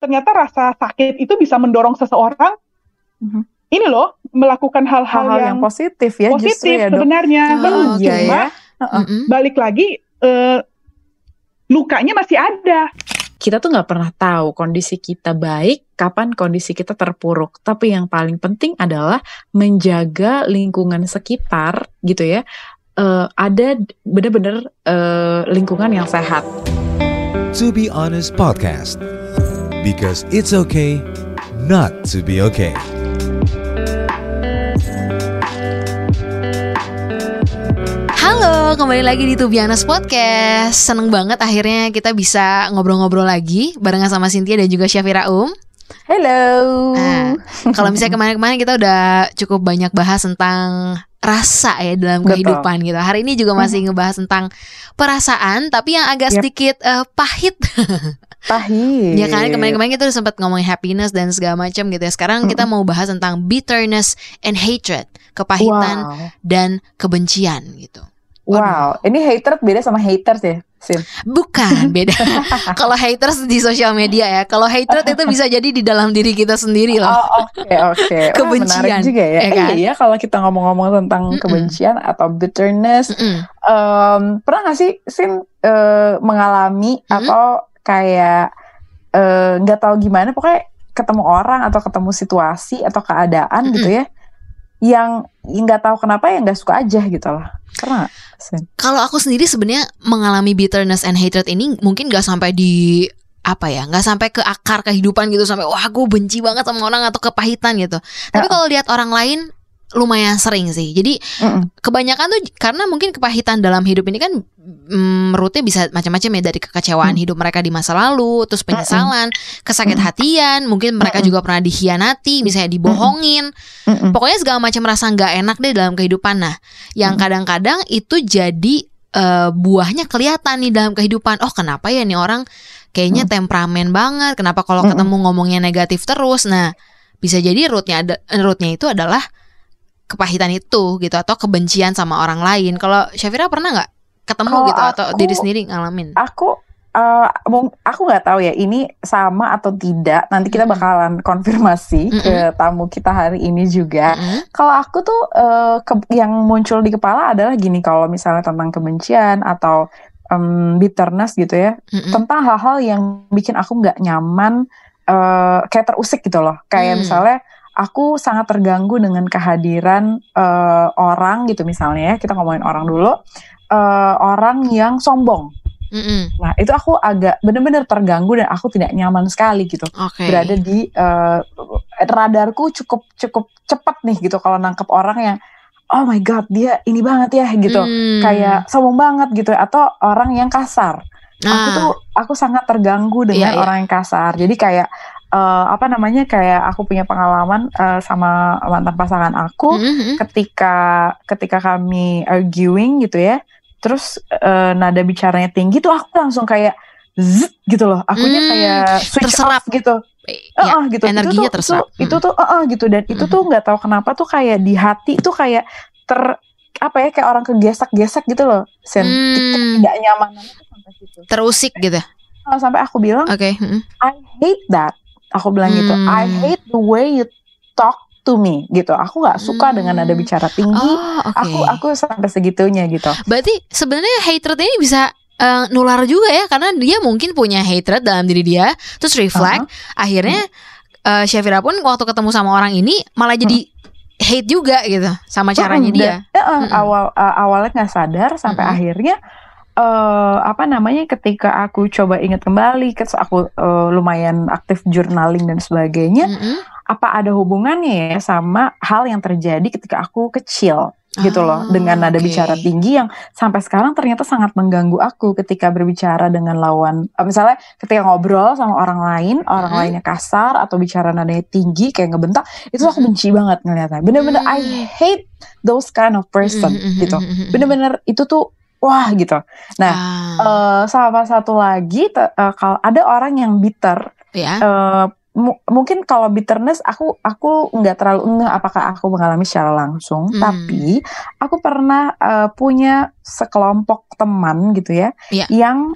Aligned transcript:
ternyata 0.00 0.32
rasa 0.32 0.72
sakit 0.74 1.20
itu 1.20 1.36
bisa 1.36 1.60
mendorong 1.60 1.94
seseorang 1.94 2.56
Mhm. 3.20 3.42
ini 3.68 3.86
loh 3.86 4.16
melakukan 4.32 4.88
hal-hal 4.88 5.26
yang, 5.36 5.44
yang, 5.44 5.58
positif 5.60 6.16
ya 6.16 6.32
justru 6.40 6.48
positif 6.48 6.76
ya 6.80 6.88
dok. 6.88 7.04
sebenarnya. 7.04 7.44
Oh, 7.60 7.96
Cuma 8.00 8.40
ya. 8.40 8.44
Balik 9.28 9.60
lagi 9.60 10.00
eh, 10.00 10.58
lukanya 11.68 12.16
masih 12.16 12.40
ada. 12.40 12.88
Kita 13.36 13.56
tuh 13.56 13.72
nggak 13.72 13.88
pernah 13.88 14.08
tahu 14.12 14.52
kondisi 14.52 14.96
kita 14.96 15.32
baik, 15.32 15.96
kapan 15.96 16.32
kondisi 16.32 16.72
kita 16.72 16.92
terpuruk. 16.92 17.60
Tapi 17.60 17.92
yang 17.92 18.08
paling 18.08 18.36
penting 18.36 18.76
adalah 18.76 19.20
menjaga 19.52 20.44
lingkungan 20.44 21.04
sekitar 21.04 21.88
gitu 22.00 22.24
ya. 22.24 22.40
Eh, 22.96 23.26
ada 23.28 23.68
bener-bener 24.04 24.64
eh, 24.84 25.42
lingkungan 25.48 25.92
yang 25.92 26.08
sehat. 26.08 26.44
To 27.52 27.68
Be 27.68 27.92
Honest 27.92 28.32
Podcast. 28.32 29.19
Because 29.80 30.28
it's 30.28 30.52
okay 30.52 31.00
not 31.56 32.04
to 32.12 32.20
be 32.20 32.44
okay. 32.44 32.76
Halo, 38.12 38.76
kembali 38.76 39.00
lagi 39.00 39.24
di 39.24 39.40
Tubianas 39.40 39.88
Podcast. 39.88 40.76
Seneng 40.76 41.08
banget 41.08 41.40
akhirnya 41.40 41.88
kita 41.96 42.12
bisa 42.12 42.68
ngobrol-ngobrol 42.76 43.24
lagi 43.24 43.72
barengan 43.80 44.12
sama 44.12 44.28
Cynthia 44.28 44.60
dan 44.60 44.68
juga 44.68 44.84
Syafira 44.84 45.32
Um. 45.32 45.48
Hello. 46.04 46.92
Nah, 46.92 47.40
kalau 47.72 47.88
misalnya 47.88 48.20
kemarin-kemarin 48.20 48.60
kita 48.60 48.76
udah 48.76 49.32
cukup 49.32 49.64
banyak 49.64 49.96
bahas 49.96 50.20
tentang 50.20 51.00
rasa 51.24 51.80
ya 51.80 51.96
dalam 51.96 52.20
Betul. 52.20 52.44
kehidupan 52.44 52.84
gitu. 52.84 53.00
Hari 53.00 53.24
ini 53.24 53.32
juga 53.32 53.56
masih 53.56 53.88
ngebahas 53.88 54.20
tentang 54.20 54.52
perasaan, 54.92 55.72
tapi 55.72 55.96
yang 55.96 56.04
agak 56.04 56.36
Yap. 56.36 56.36
sedikit 56.36 56.76
eh, 56.84 57.04
pahit. 57.16 57.56
Pahit. 58.42 59.14
ya 59.14 59.26
kan 59.26 59.48
kemarin-kemarin 59.48 59.92
kita 59.92 60.04
udah 60.04 60.16
sempat 60.16 60.34
ngomongin 60.36 60.64
happiness 60.64 61.10
dan 61.10 61.28
segala 61.28 61.58
macam 61.58 61.86
gitu 61.86 62.00
ya. 62.00 62.08
Sekarang 62.08 62.46
kita 62.46 62.64
mau 62.64 62.80
bahas 62.82 63.06
tentang 63.06 63.44
bitterness 63.44 64.16
and 64.40 64.56
hatred, 64.56 65.04
kepahitan 65.32 65.96
Wow. 66.02 66.32
dan 66.40 66.68
kebencian 66.96 67.76
gitu. 67.76 68.00
Wow, 68.44 68.98
ini 69.06 69.22
hatred 69.22 69.62
beda 69.62 69.78
sama 69.78 70.02
haters 70.02 70.42
ya, 70.42 70.58
Sin. 70.76 70.98
Bukan 71.22 71.70
beda. 71.94 72.16
Kalau 72.74 72.98
haters 72.98 73.46
di 73.46 73.62
sosial 73.62 73.94
media 73.94 74.26
ya. 74.26 74.42
Kalau 74.42 74.66
hatred 74.66 75.06
itu 75.06 75.22
bisa 75.24 75.46
jadi 75.46 75.62
di 75.62 75.86
dalam 75.86 76.10
diri 76.10 76.34
kita 76.34 76.58
sendiri 76.58 76.98
loh. 76.98 77.06
Oh, 77.06 77.46
oke 77.46 77.70
oke. 77.94 78.10
Wah, 78.10 78.34
Kebencian, 78.34 78.82
menarik 78.82 79.06
juga 79.06 79.22
ya. 79.22 79.40
ya 79.40 79.50
kan? 79.54 79.68
Eh, 79.70 79.76
iya 79.78 79.92
kalau 79.94 80.16
kita 80.18 80.42
ngomong-ngomong 80.42 81.06
tentang 81.06 81.30
Mm-mm. 81.30 81.38
kebencian 81.38 81.94
atau 81.94 82.26
bitterness, 82.26 83.14
Mm-mm. 83.14 83.38
em, 83.62 84.22
pernah 84.42 84.60
gak 84.66 84.78
sih 84.82 84.98
Sin 85.06 85.30
eh, 85.62 86.12
mengalami 86.18 86.98
Mm-mm. 86.98 87.16
atau 87.22 87.69
kayak 87.82 88.52
eh, 89.14 89.54
nggak 89.60 89.78
tahu 89.80 89.94
gimana 90.00 90.30
pokoknya 90.36 90.68
ketemu 90.90 91.22
orang 91.22 91.64
atau 91.66 91.80
ketemu 91.80 92.10
situasi 92.12 92.82
atau 92.82 93.00
keadaan 93.00 93.70
Mm-mm. 93.70 93.74
gitu 93.78 93.88
ya 94.02 94.04
yang 94.80 95.28
nggak 95.44 95.84
tahu 95.84 96.00
kenapa 96.00 96.32
ya 96.32 96.40
nggak 96.40 96.56
suka 96.56 96.80
aja 96.80 97.04
gitu 97.04 97.28
loh. 97.28 97.44
Pernah 97.76 98.08
nggak, 98.08 98.12
Sin? 98.40 98.64
Kalau 98.80 99.00
aku 99.04 99.20
sendiri 99.20 99.44
sebenarnya 99.44 99.84
mengalami 100.00 100.56
bitterness 100.56 101.04
and 101.04 101.20
hatred 101.20 101.44
ini 101.52 101.76
mungkin 101.84 102.08
gak 102.08 102.24
sampai 102.24 102.56
di 102.56 103.04
apa 103.40 103.72
ya 103.72 103.88
nggak 103.88 104.04
sampai 104.04 104.28
ke 104.28 104.44
akar 104.44 104.84
kehidupan 104.84 105.32
gitu 105.32 105.48
sampai 105.48 105.64
wah 105.64 105.88
gue 105.88 106.04
benci 106.04 106.44
banget 106.44 106.60
sama 106.60 106.84
orang 106.84 107.08
atau 107.08 107.24
kepahitan 107.24 107.72
gitu 107.80 107.96
tapi 108.36 108.46
kalau 108.52 108.68
lihat 108.68 108.84
orang 108.92 109.08
lain 109.08 109.48
lumayan 109.90 110.38
sering 110.38 110.70
sih. 110.70 110.94
Jadi 110.94 111.18
Mm-mm. 111.42 111.74
kebanyakan 111.82 112.30
tuh 112.30 112.40
karena 112.54 112.86
mungkin 112.86 113.10
kepahitan 113.10 113.58
dalam 113.58 113.82
hidup 113.82 114.06
ini 114.06 114.22
kan 114.22 114.30
mm, 114.62 115.34
rootnya 115.34 115.66
bisa 115.66 115.80
macam-macam 115.90 116.30
ya 116.30 116.42
dari 116.46 116.58
kekecewaan 116.62 117.14
Hmm. 117.14 117.22
hidup 117.26 117.34
mereka 117.34 117.58
di 117.58 117.74
masa 117.74 117.90
lalu 117.98 118.46
terus 118.46 118.62
penyesalan 118.62 119.34
kesakit 119.66 119.98
hatian 119.98 120.70
mungkin 120.70 120.94
mereka 120.94 121.18
Mm-mm. 121.18 121.28
juga 121.34 121.38
pernah 121.42 121.58
dikhianati 121.58 122.46
misalnya 122.46 122.70
dibohongin. 122.70 123.50
Mm-mm. 123.90 124.14
pokoknya 124.14 124.38
segala 124.38 124.58
macam 124.62 124.82
rasa 124.86 125.10
nggak 125.10 125.32
enak 125.42 125.56
deh 125.58 125.72
dalam 125.74 125.92
kehidupan. 125.98 126.38
Nah 126.38 126.54
yang 126.94 127.18
kadang-kadang 127.18 127.82
itu 127.90 128.22
jadi 128.22 128.86
eh, 129.10 129.50
buahnya 129.50 130.06
kelihatan 130.06 130.62
nih 130.62 130.70
dalam 130.70 130.92
kehidupan. 130.94 131.42
Oh 131.42 131.50
kenapa 131.50 131.90
ya 131.90 132.06
nih 132.06 132.14
orang 132.14 132.46
kayaknya 132.94 133.26
temperamen 133.26 133.90
banget? 133.90 134.38
Kenapa 134.38 134.62
kalau 134.62 134.86
Mm-mm. 134.86 134.94
ketemu 134.94 135.14
ngomongnya 135.26 135.58
negatif 135.58 136.06
terus? 136.06 136.46
Nah 136.46 136.70
bisa 137.18 137.36
jadi 137.36 137.66
rootnya 137.66 137.96
ada 138.06 138.14
rootnya 138.38 138.78
itu 138.78 138.86
adalah 138.86 139.20
kepahitan 140.10 140.50
itu 140.50 140.98
gitu 140.98 141.14
atau 141.14 141.38
kebencian 141.38 141.94
sama 141.94 142.18
orang 142.18 142.42
lain. 142.42 142.74
Kalau 142.74 143.06
Syafira 143.14 143.46
pernah 143.46 143.70
nggak 143.70 143.90
ketemu 144.26 144.50
Kalau 144.52 144.66
gitu 144.66 144.82
atau 144.82 145.04
aku- 145.08 145.16
diri 145.16 145.34
sendiri 145.34 145.60
ngalamin? 145.66 146.18
Aku 146.18 146.58
mung- 147.46 147.70
aku 147.80 148.00
nggak 148.02 148.26
tahu 148.26 148.42
ya 148.42 148.50
ini 148.50 148.90
sama 148.98 149.54
atau 149.54 149.70
tidak. 149.70 150.26
Nanti 150.26 150.50
kita 150.50 150.66
bakalan 150.66 151.22
konfirmasi 151.22 152.10
ke 152.10 152.34
tamu 152.54 152.90
kita 152.90 153.10
hari 153.10 153.38
ini 153.40 153.62
juga. 153.64 154.18
Mm-mm. 154.18 154.50
kalau 154.50 154.74
aku 154.74 154.98
tuh 155.00 155.20
eh, 155.32 155.76
ke- 155.80 156.10
yang 156.10 156.34
muncul 156.44 156.82
di 156.82 156.90
kepala 156.90 157.30
adalah 157.30 157.54
gini 157.54 157.78
kalau 157.78 158.10
misalnya 158.10 158.42
tentang 158.42 158.74
kebencian 158.74 159.40
atau 159.40 159.86
em, 160.26 160.78
bitterness 160.78 161.34
gitu 161.34 161.54
ya 161.54 161.78
Mm-mm. 161.90 162.10
tentang 162.10 162.42
hal-hal 162.42 162.78
yang 162.78 163.02
bikin 163.30 163.54
aku 163.54 163.78
nggak 163.78 163.98
nyaman 163.98 164.66
eh, 165.06 165.60
kayak 165.66 165.90
terusik 165.90 166.22
gitu 166.22 166.38
loh. 166.38 166.58
Kayak 166.66 166.98
Hmm. 166.98 167.02
misalnya 167.02 167.36
aku 167.76 168.18
sangat 168.18 168.50
terganggu 168.50 168.98
dengan 168.98 169.26
kehadiran 169.26 170.18
eh, 170.18 170.88
orang 170.98 171.46
gitu 171.50 171.62
misalnya 171.66 172.14
ya 172.14 172.16
kita 172.18 172.34
ngomongin 172.34 172.62
orang 172.66 172.84
dulu 172.86 173.12
eh, 173.70 174.14
orang 174.18 174.70
yang 174.72 174.98
sombong 174.98 175.54
Mm-mm. 175.90 176.38
Nah, 176.38 176.54
itu 176.54 176.70
aku 176.70 176.94
agak 176.94 177.42
bener-bener 177.42 177.82
terganggu 177.82 178.38
dan 178.38 178.46
aku 178.46 178.70
tidak 178.70 178.94
nyaman 178.94 179.26
sekali 179.26 179.66
gitu. 179.66 179.90
oke 179.90 180.22
Berada 180.22 180.54
di 180.54 180.86
eh, 180.86 181.38
radarku 182.06 182.70
cukup 182.70 183.10
cukup 183.18 183.50
cepat 183.66 183.98
nih 184.06 184.22
gitu 184.22 184.38
kalau 184.38 184.54
nangkep 184.62 184.86
orang 184.86 185.18
yang 185.18 185.36
oh 185.90 186.06
my 186.06 186.22
god, 186.22 186.46
dia 186.46 186.78
ini 186.86 187.02
banget 187.02 187.42
ya 187.42 187.50
gitu. 187.58 187.82
Hmm. 187.82 188.22
Kayak 188.22 188.70
sombong 188.70 188.94
banget 188.94 189.28
gitu 189.34 189.50
atau 189.50 189.90
orang 189.98 190.38
yang 190.38 190.46
kasar. 190.46 191.02
Aku 191.42 191.50
Nah, 191.50 191.74
tuh 191.74 191.92
aku 192.14 192.32
sangat 192.38 192.70
terganggu 192.70 193.26
dengan 193.26 193.50
Iya, 193.50 193.56
iya. 193.56 193.60
orang 193.60 193.76
yang 193.82 193.90
kasar. 193.90 194.38
Jadi 194.38 194.54
kayak 194.54 194.88
eh, 195.30 195.64
apa 195.70 195.86
namanya? 195.86 196.22
kayak 196.24 196.60
aku 196.68 196.84
punya 196.84 197.02
pengalaman 197.02 197.70
eh, 197.72 198.00
sama 198.00 198.58
mantan 198.62 198.94
pasangan 198.94 199.34
aku 199.40 199.74
Mm-mm. 199.74 200.14
ketika 200.18 200.76
ketika 201.24 201.58
kami 201.58 202.22
arguing 202.24 203.00
gitu 203.00 203.16
ya 203.16 203.38
terus 203.78 204.18
eh, 204.28 204.72
nada 204.72 205.00
bicaranya 205.00 205.48
tinggi 205.48 205.80
tuh 205.80 205.90
aku 205.90 206.12
langsung 206.12 206.44
kayak 206.44 206.76
zzz 207.16 207.50
gitu 207.64 207.88
loh 207.88 208.00
akunya 208.04 208.40
Hmm, 208.40 208.50
kayak 208.50 208.84
switch 209.02 209.32
terserap. 209.32 209.60
off 209.60 209.64
gitu 209.66 209.94
ya, 210.28 210.62
Heeh, 210.62 210.82
gitu 210.92 211.04
energinya 211.06 211.48
itu 211.48 211.50
tuh, 211.50 211.54
terserap. 211.58 211.86
itu, 211.90 212.02
itu 212.04 212.16
tuh 212.20 212.32
heeh, 212.36 212.60
gitu 212.68 212.84
dan 212.86 213.02
itu 213.08 213.24
tuh 213.24 213.40
nggak 213.46 213.62
tahu 213.64 213.78
kenapa 213.80 214.10
tuh 214.12 214.28
kayak 214.28 214.58
di 214.60 214.74
hati 214.76 215.16
tuh 215.16 215.32
kayak 215.32 215.64
ter 216.04 216.20
apa 216.80 216.96
ya 216.96 217.08
kayak 217.10 217.28
orang 217.28 217.44
kegesek-gesek 217.44 218.24
gitu 218.24 218.44
loh 218.44 218.62
sen 218.80 219.04
Hmm. 219.04 219.80
tidak 219.80 219.94
nyaman 219.96 220.28
tuh 220.32 220.64
sampai 220.64 220.92
situ 220.96 221.18
terusik 221.26 221.72
gitu 221.76 222.00
sampai 222.50 222.80
aku 222.80 222.96
bilang 222.98 223.24
oke 223.24 223.50
mm-mm. 223.56 223.80
I 224.00 224.12
hate 224.40 224.64
that 224.68 224.96
aku 225.30 225.48
bilang 225.50 225.72
gitu 225.72 225.90
Hmm. 225.90 226.06
I 226.06 226.24
hate 226.26 226.64
the 226.64 226.78
way 226.78 227.14
you 227.14 227.26
talk 227.72 227.96
to 228.20 228.34
me 228.34 228.68
gitu 228.68 228.92
aku 228.92 229.20
nggak 229.20 229.38
suka 229.38 229.70
dengan 229.70 229.96
nada 229.96 230.08
Hmm. 230.08 230.18
bicara 230.18 230.46
tinggi 230.48 230.76
oh 230.76 231.18
oke 231.24 231.34
aku 231.34 231.58
aku 231.64 231.86
sampai 231.94 232.26
segitunya 232.26 232.84
gitu 232.86 233.08
Berarti 233.24 233.64
sebenarnya 233.66 234.12
hatred 234.24 234.58
ini 234.58 234.76
bisa 234.78 235.08
eh, 235.36 235.64
nular 235.70 236.04
juga 236.04 236.28
ya 236.28 236.44
karena 236.46 236.68
dia 236.74 237.00
mungkin 237.00 237.32
punya 237.32 237.60
hatred 237.60 238.02
dalam 238.02 238.24
diri 238.24 238.44
dia, 238.44 238.68
terus 238.98 239.16
reflect, 239.16 239.64
akhirnya 239.94 240.44
eh, 241.00 241.24
Syafira 241.24 241.58
pun 241.58 241.72
waktu 241.80 242.04
ketemu 242.04 242.28
sama 242.28 242.52
orang 242.52 242.70
ini 242.70 243.00
malah 243.14 243.34
jadi 243.34 243.64
hate 244.20 244.44
juga 244.44 244.84
gitu 244.84 245.08
sama 245.24 245.56
caranya 245.56 245.88
Mm-mm, 245.88 245.96
dia. 245.96 246.12
dan- 246.28 246.28
eh, 246.30 246.36
eh, 246.36 246.60
Mm-mm. 246.60 246.76
awal 246.76 247.04
eh, 247.08 247.34
awalnya 247.38 247.70
nggak 247.72 247.88
sadar 247.88 248.30
sampai 248.36 248.62
Mm-mm. 248.62 248.74
akhirnya 248.76 249.16
eh 249.80 250.36
apa 250.44 250.68
namanya 250.68 251.08
ketika 251.08 251.64
aku 251.64 251.88
coba 251.88 252.20
ingat 252.20 252.44
kembali 252.44 252.92
terus 252.92 253.16
aku 253.16 253.48
eh, 253.48 253.88
lumayan 253.88 254.44
aktif 254.48 254.84
journaling 254.84 255.48
dan 255.48 255.56
sebagainya 255.56 256.28
Mm-mm. 256.28 256.56
apa 256.84 257.16
ada 257.16 257.32
hubungannya 257.32 258.12
ya 258.12 258.20
sama 258.20 258.76
hal 258.84 259.08
yang 259.08 259.24
terjadi 259.24 259.64
ketika 259.64 260.04
aku 260.04 260.28
kecil 260.30 260.92
gitu 261.10 261.42
loh 261.42 261.66
Ah, 261.66 261.72
dengan 261.74 261.98
nada 261.98 262.16
oke. 262.16 262.22
bicara 262.22 262.54
tinggi 262.54 262.94
yang 262.94 263.10
sampai 263.34 263.58
sekarang 263.58 263.98
ternyata 263.98 264.22
sangat 264.22 264.54
mengganggu 264.54 264.94
aku 264.94 265.34
ketika 265.34 265.66
berbicara 265.66 266.30
dengan 266.30 266.54
lawan 266.54 267.10
eh, 267.10 267.24
misalnya 267.26 267.58
ketika 267.82 268.06
ngobrol 268.06 268.54
sama 268.54 268.78
orang 268.78 269.00
lain 269.02 269.36
orang 269.42 269.72
Mm-mm. 269.74 269.80
lainnya 269.82 270.02
kasar 270.04 270.54
atau 270.54 270.78
bicara 270.78 271.10
nadanya 271.10 271.42
tinggi 271.42 271.90
kayak 271.90 272.14
ngebentak 272.14 272.44
itu 272.70 272.84
aku 272.84 273.02
benci 273.02 273.34
banget 273.34 273.58
ngeliatnya 273.64 274.00
bener-bener 274.04 274.42
I 274.44 274.60
Mm. 274.60 274.86
hate 274.86 275.24
those 275.64 275.90
kind 275.90 276.14
of 276.14 276.28
person 276.28 276.78
Mm-mm, 276.78 277.00
gitu 277.00 277.18
mm-mm, 277.18 277.26
mm-mm. 277.26 277.50
bener-bener 277.50 277.92
itu 278.06 278.22
tuh 278.22 278.54
wah 278.80 279.12
gitu 279.12 279.38
nah 279.76 279.94
Ah, 279.94 280.36
eh 280.40 280.82
sama 280.86 281.22
satu 281.22 281.54
lagi 281.54 282.08
te- 282.08 282.32
eh, 282.32 282.52
kalau 282.54 282.80
ada 282.80 283.00
orang 283.02 283.36
yang 283.36 283.52
bitter 283.56 284.08
ya. 284.32 284.56
eh, 284.56 285.06
mu- 285.32 285.60
mungkin 285.64 286.02
kalau 286.02 286.26
bitterness 286.26 286.80
aku 286.80 287.14
aku 287.16 287.70
nggak 287.72 287.96
terlalu 287.96 288.22
ngeh 288.36 288.50
apakah 288.50 288.90
aku 288.90 289.06
mengalami 289.08 289.44
secara 289.44 289.70
langsung 289.76 290.26
Hmm. 290.28 290.40
tapi 290.40 290.98
aku 291.36 291.56
pernah 291.58 292.12
eh, 292.12 292.48
punya 292.50 293.12
sekelompok 293.20 294.16
teman 294.16 294.72
gitu 294.72 294.96
ya 294.96 295.14
Iya. 295.30 295.46
yang 295.48 295.94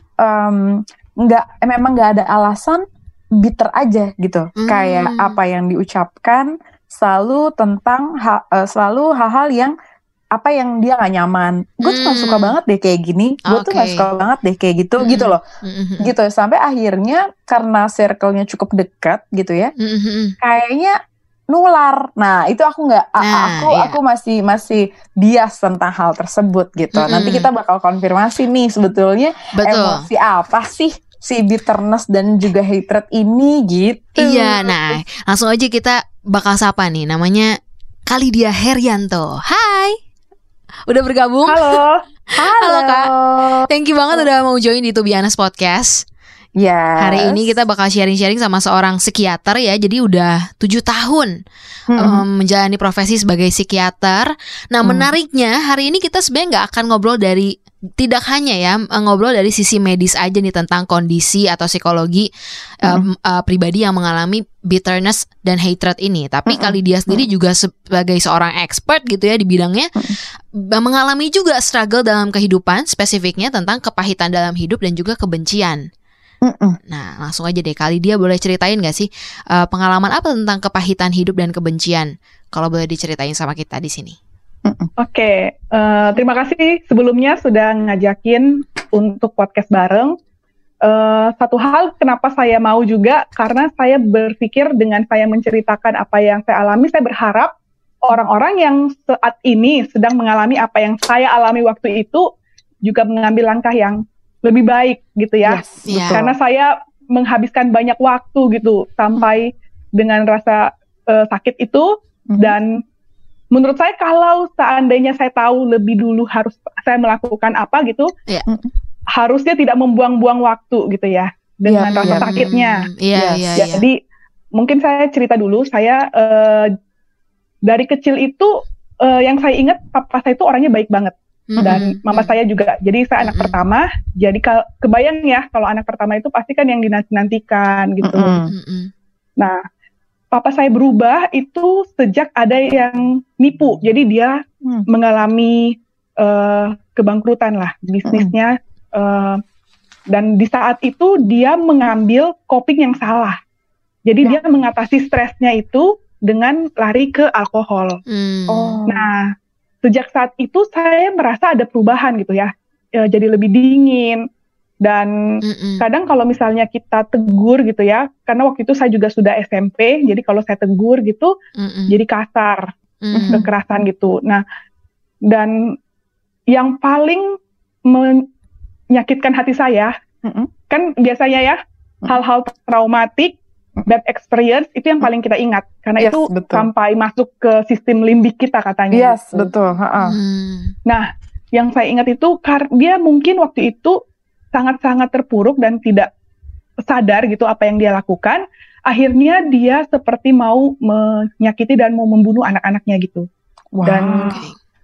nggak 1.14 1.44
memang 1.62 1.90
nggak 1.94 2.10
ada 2.14 2.24
alasan 2.26 2.84
bitter 3.26 3.70
aja 3.72 4.14
gitu. 4.14 4.46
Hmm. 4.48 4.68
Kayak 4.68 5.10
apa 5.16 5.42
yang 5.44 5.66
diucapkan 5.66 6.58
selalu 6.86 7.50
tentang 7.52 8.14
ha- 8.16 8.46
selalu 8.64 9.10
hal-hal 9.12 9.48
yang 9.50 9.72
apa 10.26 10.48
yang 10.50 10.82
dia 10.82 10.94
gak 10.94 11.12
nyaman. 11.12 11.54
Gue 11.74 11.90
tuh 11.90 12.02
gak 12.02 12.16
Hmm. 12.16 12.24
suka 12.26 12.36
banget 12.38 12.62
deh 12.66 12.78
kayak 12.78 13.00
gini. 13.00 13.26
Gue 13.38 13.60
tuh 13.62 13.70
gak 13.70 13.88
suka 13.88 14.06
banget 14.14 14.38
deh 14.42 14.54
kayak 14.54 14.74
gitu 14.82 14.96
Hmm. 14.98 15.08
gitu 15.08 15.24
loh. 15.26 15.40
Mm-mm. 15.60 16.02
Gitu 16.02 16.22
sampai 16.28 16.58
akhirnya 16.58 17.18
karena 17.42 17.86
circle-nya 17.86 18.44
cukup 18.44 18.74
dekat 18.74 19.22
gitu 19.30 19.52
ya. 19.52 19.70
Mm-mm. 19.72 20.34
Kayaknya 20.36 20.94
nular. 21.44 22.08
Nah, 22.16 22.48
itu 22.48 22.64
aku 22.64 22.88
nggak 22.88 23.06
Nah, 23.12 23.60
aku 23.60 23.68
iya. 23.70 23.82
aku 23.86 23.98
masih 24.00 24.36
masih 24.40 24.82
bias 25.12 25.60
tentang 25.60 25.92
hal 25.92 26.16
tersebut 26.16 26.72
gitu. 26.72 26.98
Nanti 26.98 27.28
Mm-mm. 27.28 27.38
kita 27.38 27.52
bakal 27.52 27.78
konfirmasi 27.78 28.48
nih 28.48 28.72
sebetulnya 28.72 29.30
Betul. 29.52 29.76
emosi 29.76 30.16
apa 30.16 30.64
sih 30.64 30.88
si 31.20 31.40
bitterness 31.40 32.04
dan 32.04 32.36
juga 32.36 32.60
hatred 32.60 33.08
ini 33.08 33.64
gitu. 33.64 34.20
Iya, 34.20 34.60
nah 34.60 35.00
langsung 35.24 35.48
aja 35.48 35.68
kita 35.68 36.04
bakal 36.20 36.56
sapa 36.56 36.88
nih 36.88 37.04
namanya 37.04 37.56
Kalidia 38.04 38.52
Herianto. 38.52 39.40
Hai. 39.40 40.03
Udah 40.84 41.00
bergabung? 41.00 41.48
Halo. 41.48 42.04
Halo, 42.28 42.78
Kak. 42.84 43.06
Thank 43.72 43.88
you 43.88 43.96
banget 43.96 44.20
udah 44.24 44.44
mau 44.44 44.56
join 44.60 44.84
di 44.84 44.92
Honest 45.16 45.36
Podcast. 45.36 46.04
Ya. 46.54 46.76
Hari 47.08 47.34
ini 47.34 47.50
kita 47.50 47.66
bakal 47.66 47.90
sharing-sharing 47.90 48.38
sama 48.38 48.60
seorang 48.60 49.00
psikiater 49.00 49.58
ya. 49.58 49.74
Jadi 49.74 49.98
udah 49.98 50.54
tujuh 50.54 50.84
tahun 50.84 51.42
em, 51.88 52.28
menjalani 52.38 52.76
profesi 52.78 53.18
sebagai 53.18 53.48
psikiater. 53.50 54.36
Nah, 54.70 54.80
Hmm. 54.84 54.94
menariknya 54.94 55.66
hari 55.66 55.88
ini 55.90 55.98
kita 55.98 56.20
sebenarnya 56.22 56.48
nggak 56.60 56.66
akan 56.70 56.84
ngobrol 56.92 57.16
dari 57.18 57.58
tidak 57.92 58.24
hanya 58.32 58.56
ya 58.56 58.80
eh, 58.80 59.00
ngobrol 59.04 59.36
dari 59.36 59.52
sisi 59.52 59.76
medis 59.76 60.16
aja 60.16 60.40
nih 60.40 60.54
tentang 60.54 60.88
kondisi 60.88 61.44
atau 61.44 61.68
psikologi 61.68 62.32
em, 62.80 63.12
eh, 63.12 63.42
pribadi 63.44 63.84
yang 63.84 63.92
mengalami 63.92 64.40
bitterness 64.64 65.28
dan 65.44 65.60
hatred 65.60 66.00
ini. 66.00 66.24
Tapi 66.32 66.56
Mm-mm. 66.56 66.64
kali 66.64 66.80
dia 66.80 67.04
sendiri 67.04 67.28
juga 67.28 67.52
sebagai 67.52 68.16
seorang 68.16 68.64
expert 68.64 69.04
gitu 69.04 69.28
ya 69.28 69.36
di 69.36 69.44
bidangnya 69.44 69.92
eh, 69.92 70.80
mengalami 70.80 71.28
juga 71.28 71.60
struggle 71.60 72.00
dalam 72.00 72.32
kehidupan 72.32 72.88
spesifiknya 72.88 73.52
tentang 73.52 73.84
kepahitan 73.84 74.32
dalam 74.32 74.56
hidup 74.56 74.80
dan 74.80 74.96
juga 74.96 75.12
kebencian. 75.20 75.92
Mm-mm. 76.40 76.72
Nah, 76.88 77.20
langsung 77.20 77.44
aja 77.44 77.60
deh 77.60 77.76
kali 77.76 78.00
dia 78.00 78.16
boleh 78.16 78.36
ceritain 78.40 78.80
gak 78.80 78.96
sih 78.96 79.12
eh, 79.48 79.66
pengalaman 79.68 80.08
apa 80.08 80.32
tentang 80.32 80.64
kepahitan 80.64 81.12
hidup 81.12 81.36
dan 81.36 81.52
kebencian? 81.52 82.16
Kalau 82.48 82.72
boleh 82.72 82.88
diceritain 82.88 83.34
sama 83.36 83.52
kita 83.52 83.76
di 83.82 83.92
sini. 83.92 84.14
Oke, 84.96 85.60
eh, 85.60 86.08
terima 86.16 86.32
kasih 86.32 86.84
sebelumnya 86.88 87.36
sudah 87.36 87.76
ngajakin 87.76 88.64
untuk 88.88 89.36
podcast 89.36 89.68
bareng. 89.68 90.16
Eh, 90.80 91.28
satu 91.36 91.56
hal 91.60 91.96
kenapa 91.96 92.32
saya 92.32 92.56
mau 92.60 92.80
juga 92.84 93.28
karena 93.32 93.68
saya 93.76 94.00
berpikir 94.00 94.72
dengan 94.76 95.04
saya 95.08 95.28
menceritakan 95.28 95.96
apa 95.96 96.18
yang 96.20 96.40
saya 96.44 96.64
alami, 96.64 96.88
saya 96.88 97.04
berharap 97.04 97.56
orang-orang 98.04 98.54
yang 98.60 98.76
saat 99.08 99.40
ini 99.44 99.88
sedang 99.88 100.16
mengalami 100.16 100.60
apa 100.60 100.80
yang 100.80 101.00
saya 101.00 101.32
alami 101.32 101.64
waktu 101.64 102.04
itu 102.04 102.36
juga 102.84 103.04
mengambil 103.08 103.56
langkah 103.56 103.72
yang 103.72 104.04
lebih 104.44 104.64
baik 104.64 105.00
gitu 105.16 105.40
ya. 105.40 105.60
Yes, 105.60 105.88
betul. 105.88 106.12
Karena 106.12 106.32
saya 106.36 106.66
menghabiskan 107.08 107.72
banyak 107.72 107.96
waktu 107.96 108.60
gitu 108.60 108.88
sampai 108.96 109.56
dengan 109.88 110.28
rasa 110.28 110.76
eh, 111.04 111.28
sakit 111.28 111.60
itu 111.60 112.00
Mhm. 112.24 112.40
dan 112.40 112.62
menurut 113.52 113.76
saya 113.76 113.92
kalau 113.94 114.48
seandainya 114.52 115.12
saya 115.14 115.30
tahu 115.30 115.68
lebih 115.68 116.00
dulu 116.00 116.24
harus 116.24 116.56
saya 116.82 116.96
melakukan 116.96 117.52
apa 117.54 117.84
gitu, 117.84 118.08
Iya. 118.24 118.40
Mm-mm. 118.44 118.70
harusnya 119.04 119.52
tidak 119.52 119.76
membuang-buang 119.76 120.40
waktu 120.40 120.96
gitu 120.96 121.06
ya 121.08 121.32
dengan 121.54 121.92
Iya, 121.92 121.98
rasa 122.00 122.14
iya. 122.16 122.22
sakitnya. 122.24 122.72
Hmm, 122.88 122.96
Iya, 122.98 123.18
Yes. 123.20 123.34
iya, 123.36 123.50
Ya, 123.50 123.54
iya. 123.54 123.66
Jadi 123.76 123.92
mungkin 124.48 124.78
saya 124.80 125.06
cerita 125.12 125.36
dulu, 125.36 125.62
saya 125.66 126.08
eh, 126.08 126.66
dari 127.60 127.84
kecil 127.84 128.16
itu 128.16 128.48
eh, 128.98 129.20
yang 129.24 129.38
saya 129.38 129.54
ingat 129.54 129.78
papa 129.90 130.20
saya 130.20 130.34
itu 130.34 130.44
orangnya 130.44 130.70
baik 130.70 130.88
banget 130.88 131.14
dan 131.60 131.80
mama 132.00 132.24
saya 132.24 132.48
juga. 132.48 132.80
Jadi 132.80 133.04
saya 133.04 133.28
anak 133.28 133.36
Mm-mm. 133.36 133.42
pertama, 133.44 133.80
jadi 134.16 134.38
kal- 134.40 134.68
kebayang 134.80 135.20
ya 135.28 135.44
kalau 135.52 135.68
anak 135.68 135.84
pertama 135.84 136.16
itu 136.16 136.32
pasti 136.32 136.56
kan 136.56 136.64
yang 136.64 136.80
dinanti-nantikan 136.80 137.92
gitu. 137.92 138.16
Mm-mm. 138.16 138.96
Nah, 139.36 139.60
papa 140.34 140.50
saya 140.50 140.66
berubah 140.66 141.30
itu 141.30 141.86
sejak 141.94 142.34
ada 142.34 142.58
yang 142.58 143.22
nipu. 143.38 143.78
Jadi 143.78 144.02
dia 144.10 144.42
Hmm. 144.58 144.82
mengalami 144.90 145.78
eh, 146.14 146.66
kebangkrutan 146.92 147.54
lah 147.54 147.74
bisnisnya. 147.80 148.58
eh, 148.90 149.36
dan 150.06 150.38
di 150.38 150.46
saat 150.46 150.78
itu 150.82 151.18
dia 151.18 151.54
mengambil 151.54 152.38
coping 152.46 152.82
yang 152.82 152.94
salah. 152.94 153.38
Jadi 154.02 154.22
Ya. 154.22 154.30
dia 154.38 154.40
mengatasi 154.46 155.06
stresnya 155.06 155.50
itu 155.50 155.98
dengan 156.20 156.70
lari 156.74 157.10
ke 157.10 157.26
alkohol. 157.26 157.98
Mm. 158.06 158.46
Oh. 158.46 158.86
Nah, 158.86 159.34
sejak 159.80 160.12
saat 160.14 160.30
itu 160.38 160.62
saya 160.70 161.10
merasa 161.10 161.56
ada 161.56 161.66
perubahan 161.66 162.14
gitu 162.20 162.32
ya. 162.32 162.54
Eh, 162.88 163.10
jadi 163.10 163.26
lebih 163.26 163.50
dingin 163.50 164.30
dan 164.74 165.38
Mm-mm. 165.38 165.78
kadang 165.78 166.04
kalau 166.04 166.26
misalnya 166.26 166.66
kita 166.66 167.06
tegur 167.06 167.62
gitu 167.62 167.86
ya, 167.86 168.10
karena 168.26 168.50
waktu 168.50 168.66
itu 168.66 168.74
saya 168.74 168.90
juga 168.90 169.06
sudah 169.06 169.38
SMP, 169.46 170.02
jadi 170.02 170.18
kalau 170.26 170.42
saya 170.42 170.58
tegur 170.58 170.98
gitu, 171.06 171.38
Mm-mm. 171.54 171.86
jadi 171.86 172.04
kasar, 172.04 172.74
Mm. 173.04 173.36
kekerasan 173.38 173.84
gitu. 173.84 174.18
Nah, 174.24 174.48
dan 175.20 175.76
yang 176.48 176.80
paling 176.80 177.36
menyakitkan 177.84 179.36
hati 179.36 179.52
saya, 179.52 179.94
Mm-mm. 180.24 180.48
kan 180.66 180.96
biasanya 180.96 181.40
ya 181.44 181.56
Mm. 182.02 182.08
hal-hal 182.10 182.40
traumatik, 182.66 183.38
bad 183.86 184.02
experience 184.10 184.66
itu 184.74 184.90
yang 184.90 184.98
paling 184.98 185.20
kita 185.22 185.38
ingat, 185.38 185.66
karena 185.82 186.08
Yes, 186.08 186.12
itu 186.14 186.20
betul. 186.30 186.54
sampai 186.54 186.98
masuk 186.98 187.28
ke 187.38 187.52
sistem 187.70 188.02
limbik 188.02 188.38
kita 188.38 188.58
katanya. 188.58 189.14
Yes, 189.14 189.30
gitu. 189.30 189.46
betul. 189.46 189.70
Ha-ha. 189.76 190.10
Mm. 190.10 190.82
Nah, 190.82 191.14
yang 191.54 191.70
saya 191.70 191.86
ingat 191.86 192.10
itu 192.10 192.42
kar 192.42 192.66
dia 192.74 192.98
mungkin 192.98 193.38
waktu 193.38 193.76
itu 193.76 194.02
sangat-sangat 194.54 195.10
terpuruk 195.10 195.58
dan 195.58 195.82
tidak 195.82 196.14
sadar 196.86 197.26
gitu 197.26 197.42
apa 197.50 197.66
yang 197.66 197.82
dia 197.82 197.90
lakukan. 197.90 198.46
Akhirnya 198.86 199.42
dia 199.50 199.82
seperti 199.90 200.30
mau 200.30 200.78
menyakiti 200.78 201.74
dan 201.74 201.98
mau 201.98 202.06
membunuh 202.06 202.46
anak-anaknya 202.46 203.02
gitu. 203.02 203.26
Wow. 203.74 203.90
Dan-. 203.90 204.30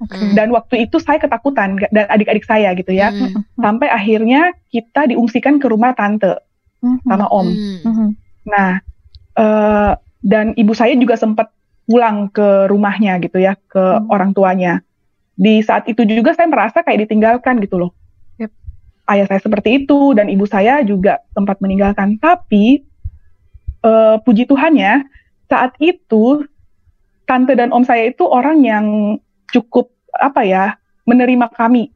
Mm. 0.00 0.32
Dan 0.32 0.48
waktu 0.56 0.88
itu 0.88 0.96
saya 0.96 1.20
ketakutan 1.20 1.76
dan 1.92 2.08
adik-adik 2.08 2.48
saya 2.48 2.72
gitu 2.72 2.88
ya. 2.90 3.12
Mm. 3.12 3.44
Sampai 3.60 3.92
akhirnya 3.92 4.56
kita 4.72 5.12
diungsikan 5.12 5.60
ke 5.60 5.68
rumah 5.68 5.92
tante 5.92 6.40
Mhm. 6.80 7.04
sama 7.04 7.28
om. 7.28 7.46
Mm. 7.84 8.10
Nah, 8.48 8.80
eh, 9.36 9.92
dan 10.24 10.56
ibu 10.56 10.72
saya 10.72 10.96
juga 10.96 11.20
sempat 11.20 11.52
pulang 11.84 12.32
ke 12.32 12.70
rumahnya 12.70 13.18
gitu 13.20 13.42
ya, 13.42 13.58
ke 13.66 13.80
Hmm. 13.80 14.06
orang 14.08 14.30
tuanya. 14.30 14.78
Di 15.34 15.58
saat 15.64 15.90
itu 15.90 16.06
juga 16.06 16.36
saya 16.38 16.46
merasa 16.46 16.86
kayak 16.86 17.08
ditinggalkan 17.08 17.58
gitu 17.60 17.82
loh. 17.82 17.90
Ayah 19.10 19.26
saya 19.26 19.42
seperti 19.42 19.82
itu 19.84 20.14
dan 20.14 20.30
ibu 20.30 20.46
saya 20.46 20.86
juga 20.86 21.18
sempat 21.34 21.58
meninggalkan. 21.58 22.14
Tapi 22.22 22.86
eh, 23.82 24.16
puji 24.22 24.46
Tuhannya 24.46 25.02
saat 25.50 25.74
itu 25.82 26.46
tante 27.26 27.58
dan 27.58 27.74
om 27.74 27.82
saya 27.82 28.10
itu 28.10 28.22
orang 28.26 28.62
yang 28.62 28.86
cukup 29.50 29.90
apa 30.14 30.46
ya 30.46 30.64
menerima 31.06 31.50
kami 31.54 31.90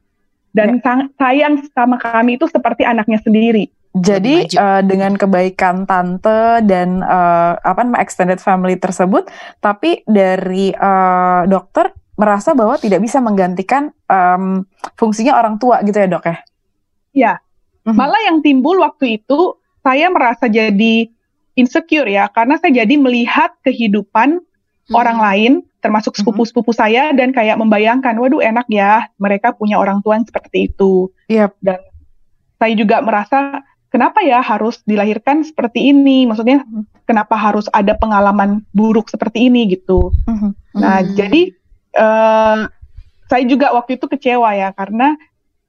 dan 0.51 0.79
sang- 0.83 1.11
sayang 1.15 1.63
sama 1.71 1.99
kami 1.99 2.35
itu 2.35 2.47
seperti 2.51 2.83
anaknya 2.83 3.19
sendiri. 3.23 3.71
Jadi 3.95 4.51
eh, 4.51 4.81
dengan 4.83 5.15
kebaikan 5.15 5.87
tante 5.87 6.59
dan 6.67 6.99
eh, 6.99 7.53
apa 7.55 7.79
namanya 7.79 8.03
extended 8.03 8.43
family 8.43 8.75
tersebut, 8.75 9.31
tapi 9.63 10.03
dari 10.03 10.75
eh, 10.75 11.41
dokter 11.47 11.95
merasa 12.15 12.55
bahwa 12.55 12.79
tidak 12.79 13.03
bisa 13.03 13.19
menggantikan 13.19 13.91
em, 14.07 14.63
fungsinya 14.95 15.35
orang 15.35 15.59
tua 15.59 15.83
gitu 15.83 15.99
ya 15.99 16.07
dok 16.07 16.23
ya? 16.23 16.39
Ya, 17.15 17.39
Mhm. 17.85 17.95
Malah 17.95 18.21
yang 18.25 18.37
timbul 18.41 18.81
waktu 18.81 19.21
itu 19.21 19.61
saya 19.85 20.09
merasa 20.09 20.49
jadi 20.49 21.05
insecure 21.53 22.09
ya 22.09 22.25
karena 22.33 22.57
saya 22.57 22.81
jadi 22.81 22.97
melihat 22.97 23.53
kehidupan 23.61 24.41
Mm. 24.89 24.93
orang 24.97 25.17
lain 25.21 25.53
termasuk 25.79 26.17
Mhm. 26.17 26.19
sepupu-sepupu 26.25 26.73
saya 26.73 27.13
dan 27.13 27.29
kayak 27.29 27.61
membayangkan 27.61 28.17
waduh 28.17 28.41
enak 28.41 28.65
ya 28.73 29.05
mereka 29.21 29.53
punya 29.53 29.77
orang 29.77 30.01
tua 30.01 30.17
yang 30.17 30.25
seperti 30.25 30.73
itu. 30.73 31.13
Yep. 31.29 31.61
Dan 31.61 31.79
saya 32.57 32.73
juga 32.73 33.05
merasa 33.05 33.61
kenapa 33.93 34.25
ya 34.25 34.41
harus 34.41 34.81
dilahirkan 34.81 35.45
seperti 35.45 35.93
ini? 35.93 36.25
Maksudnya 36.25 36.65
Mhm. 36.65 37.05
kenapa 37.05 37.37
harus 37.37 37.69
ada 37.69 37.93
pengalaman 37.93 38.65
buruk 38.73 39.13
seperti 39.13 39.45
ini 39.45 39.69
gitu. 39.69 40.09
Mhm. 40.25 40.49
Nah, 40.81 41.05
Hmm. 41.05 41.13
jadi 41.13 41.53
eh, 41.95 42.59
saya 43.29 43.43
juga 43.47 43.71
waktu 43.71 43.95
itu 43.95 44.09
kecewa 44.09 44.51
ya 44.51 44.75
karena 44.75 45.15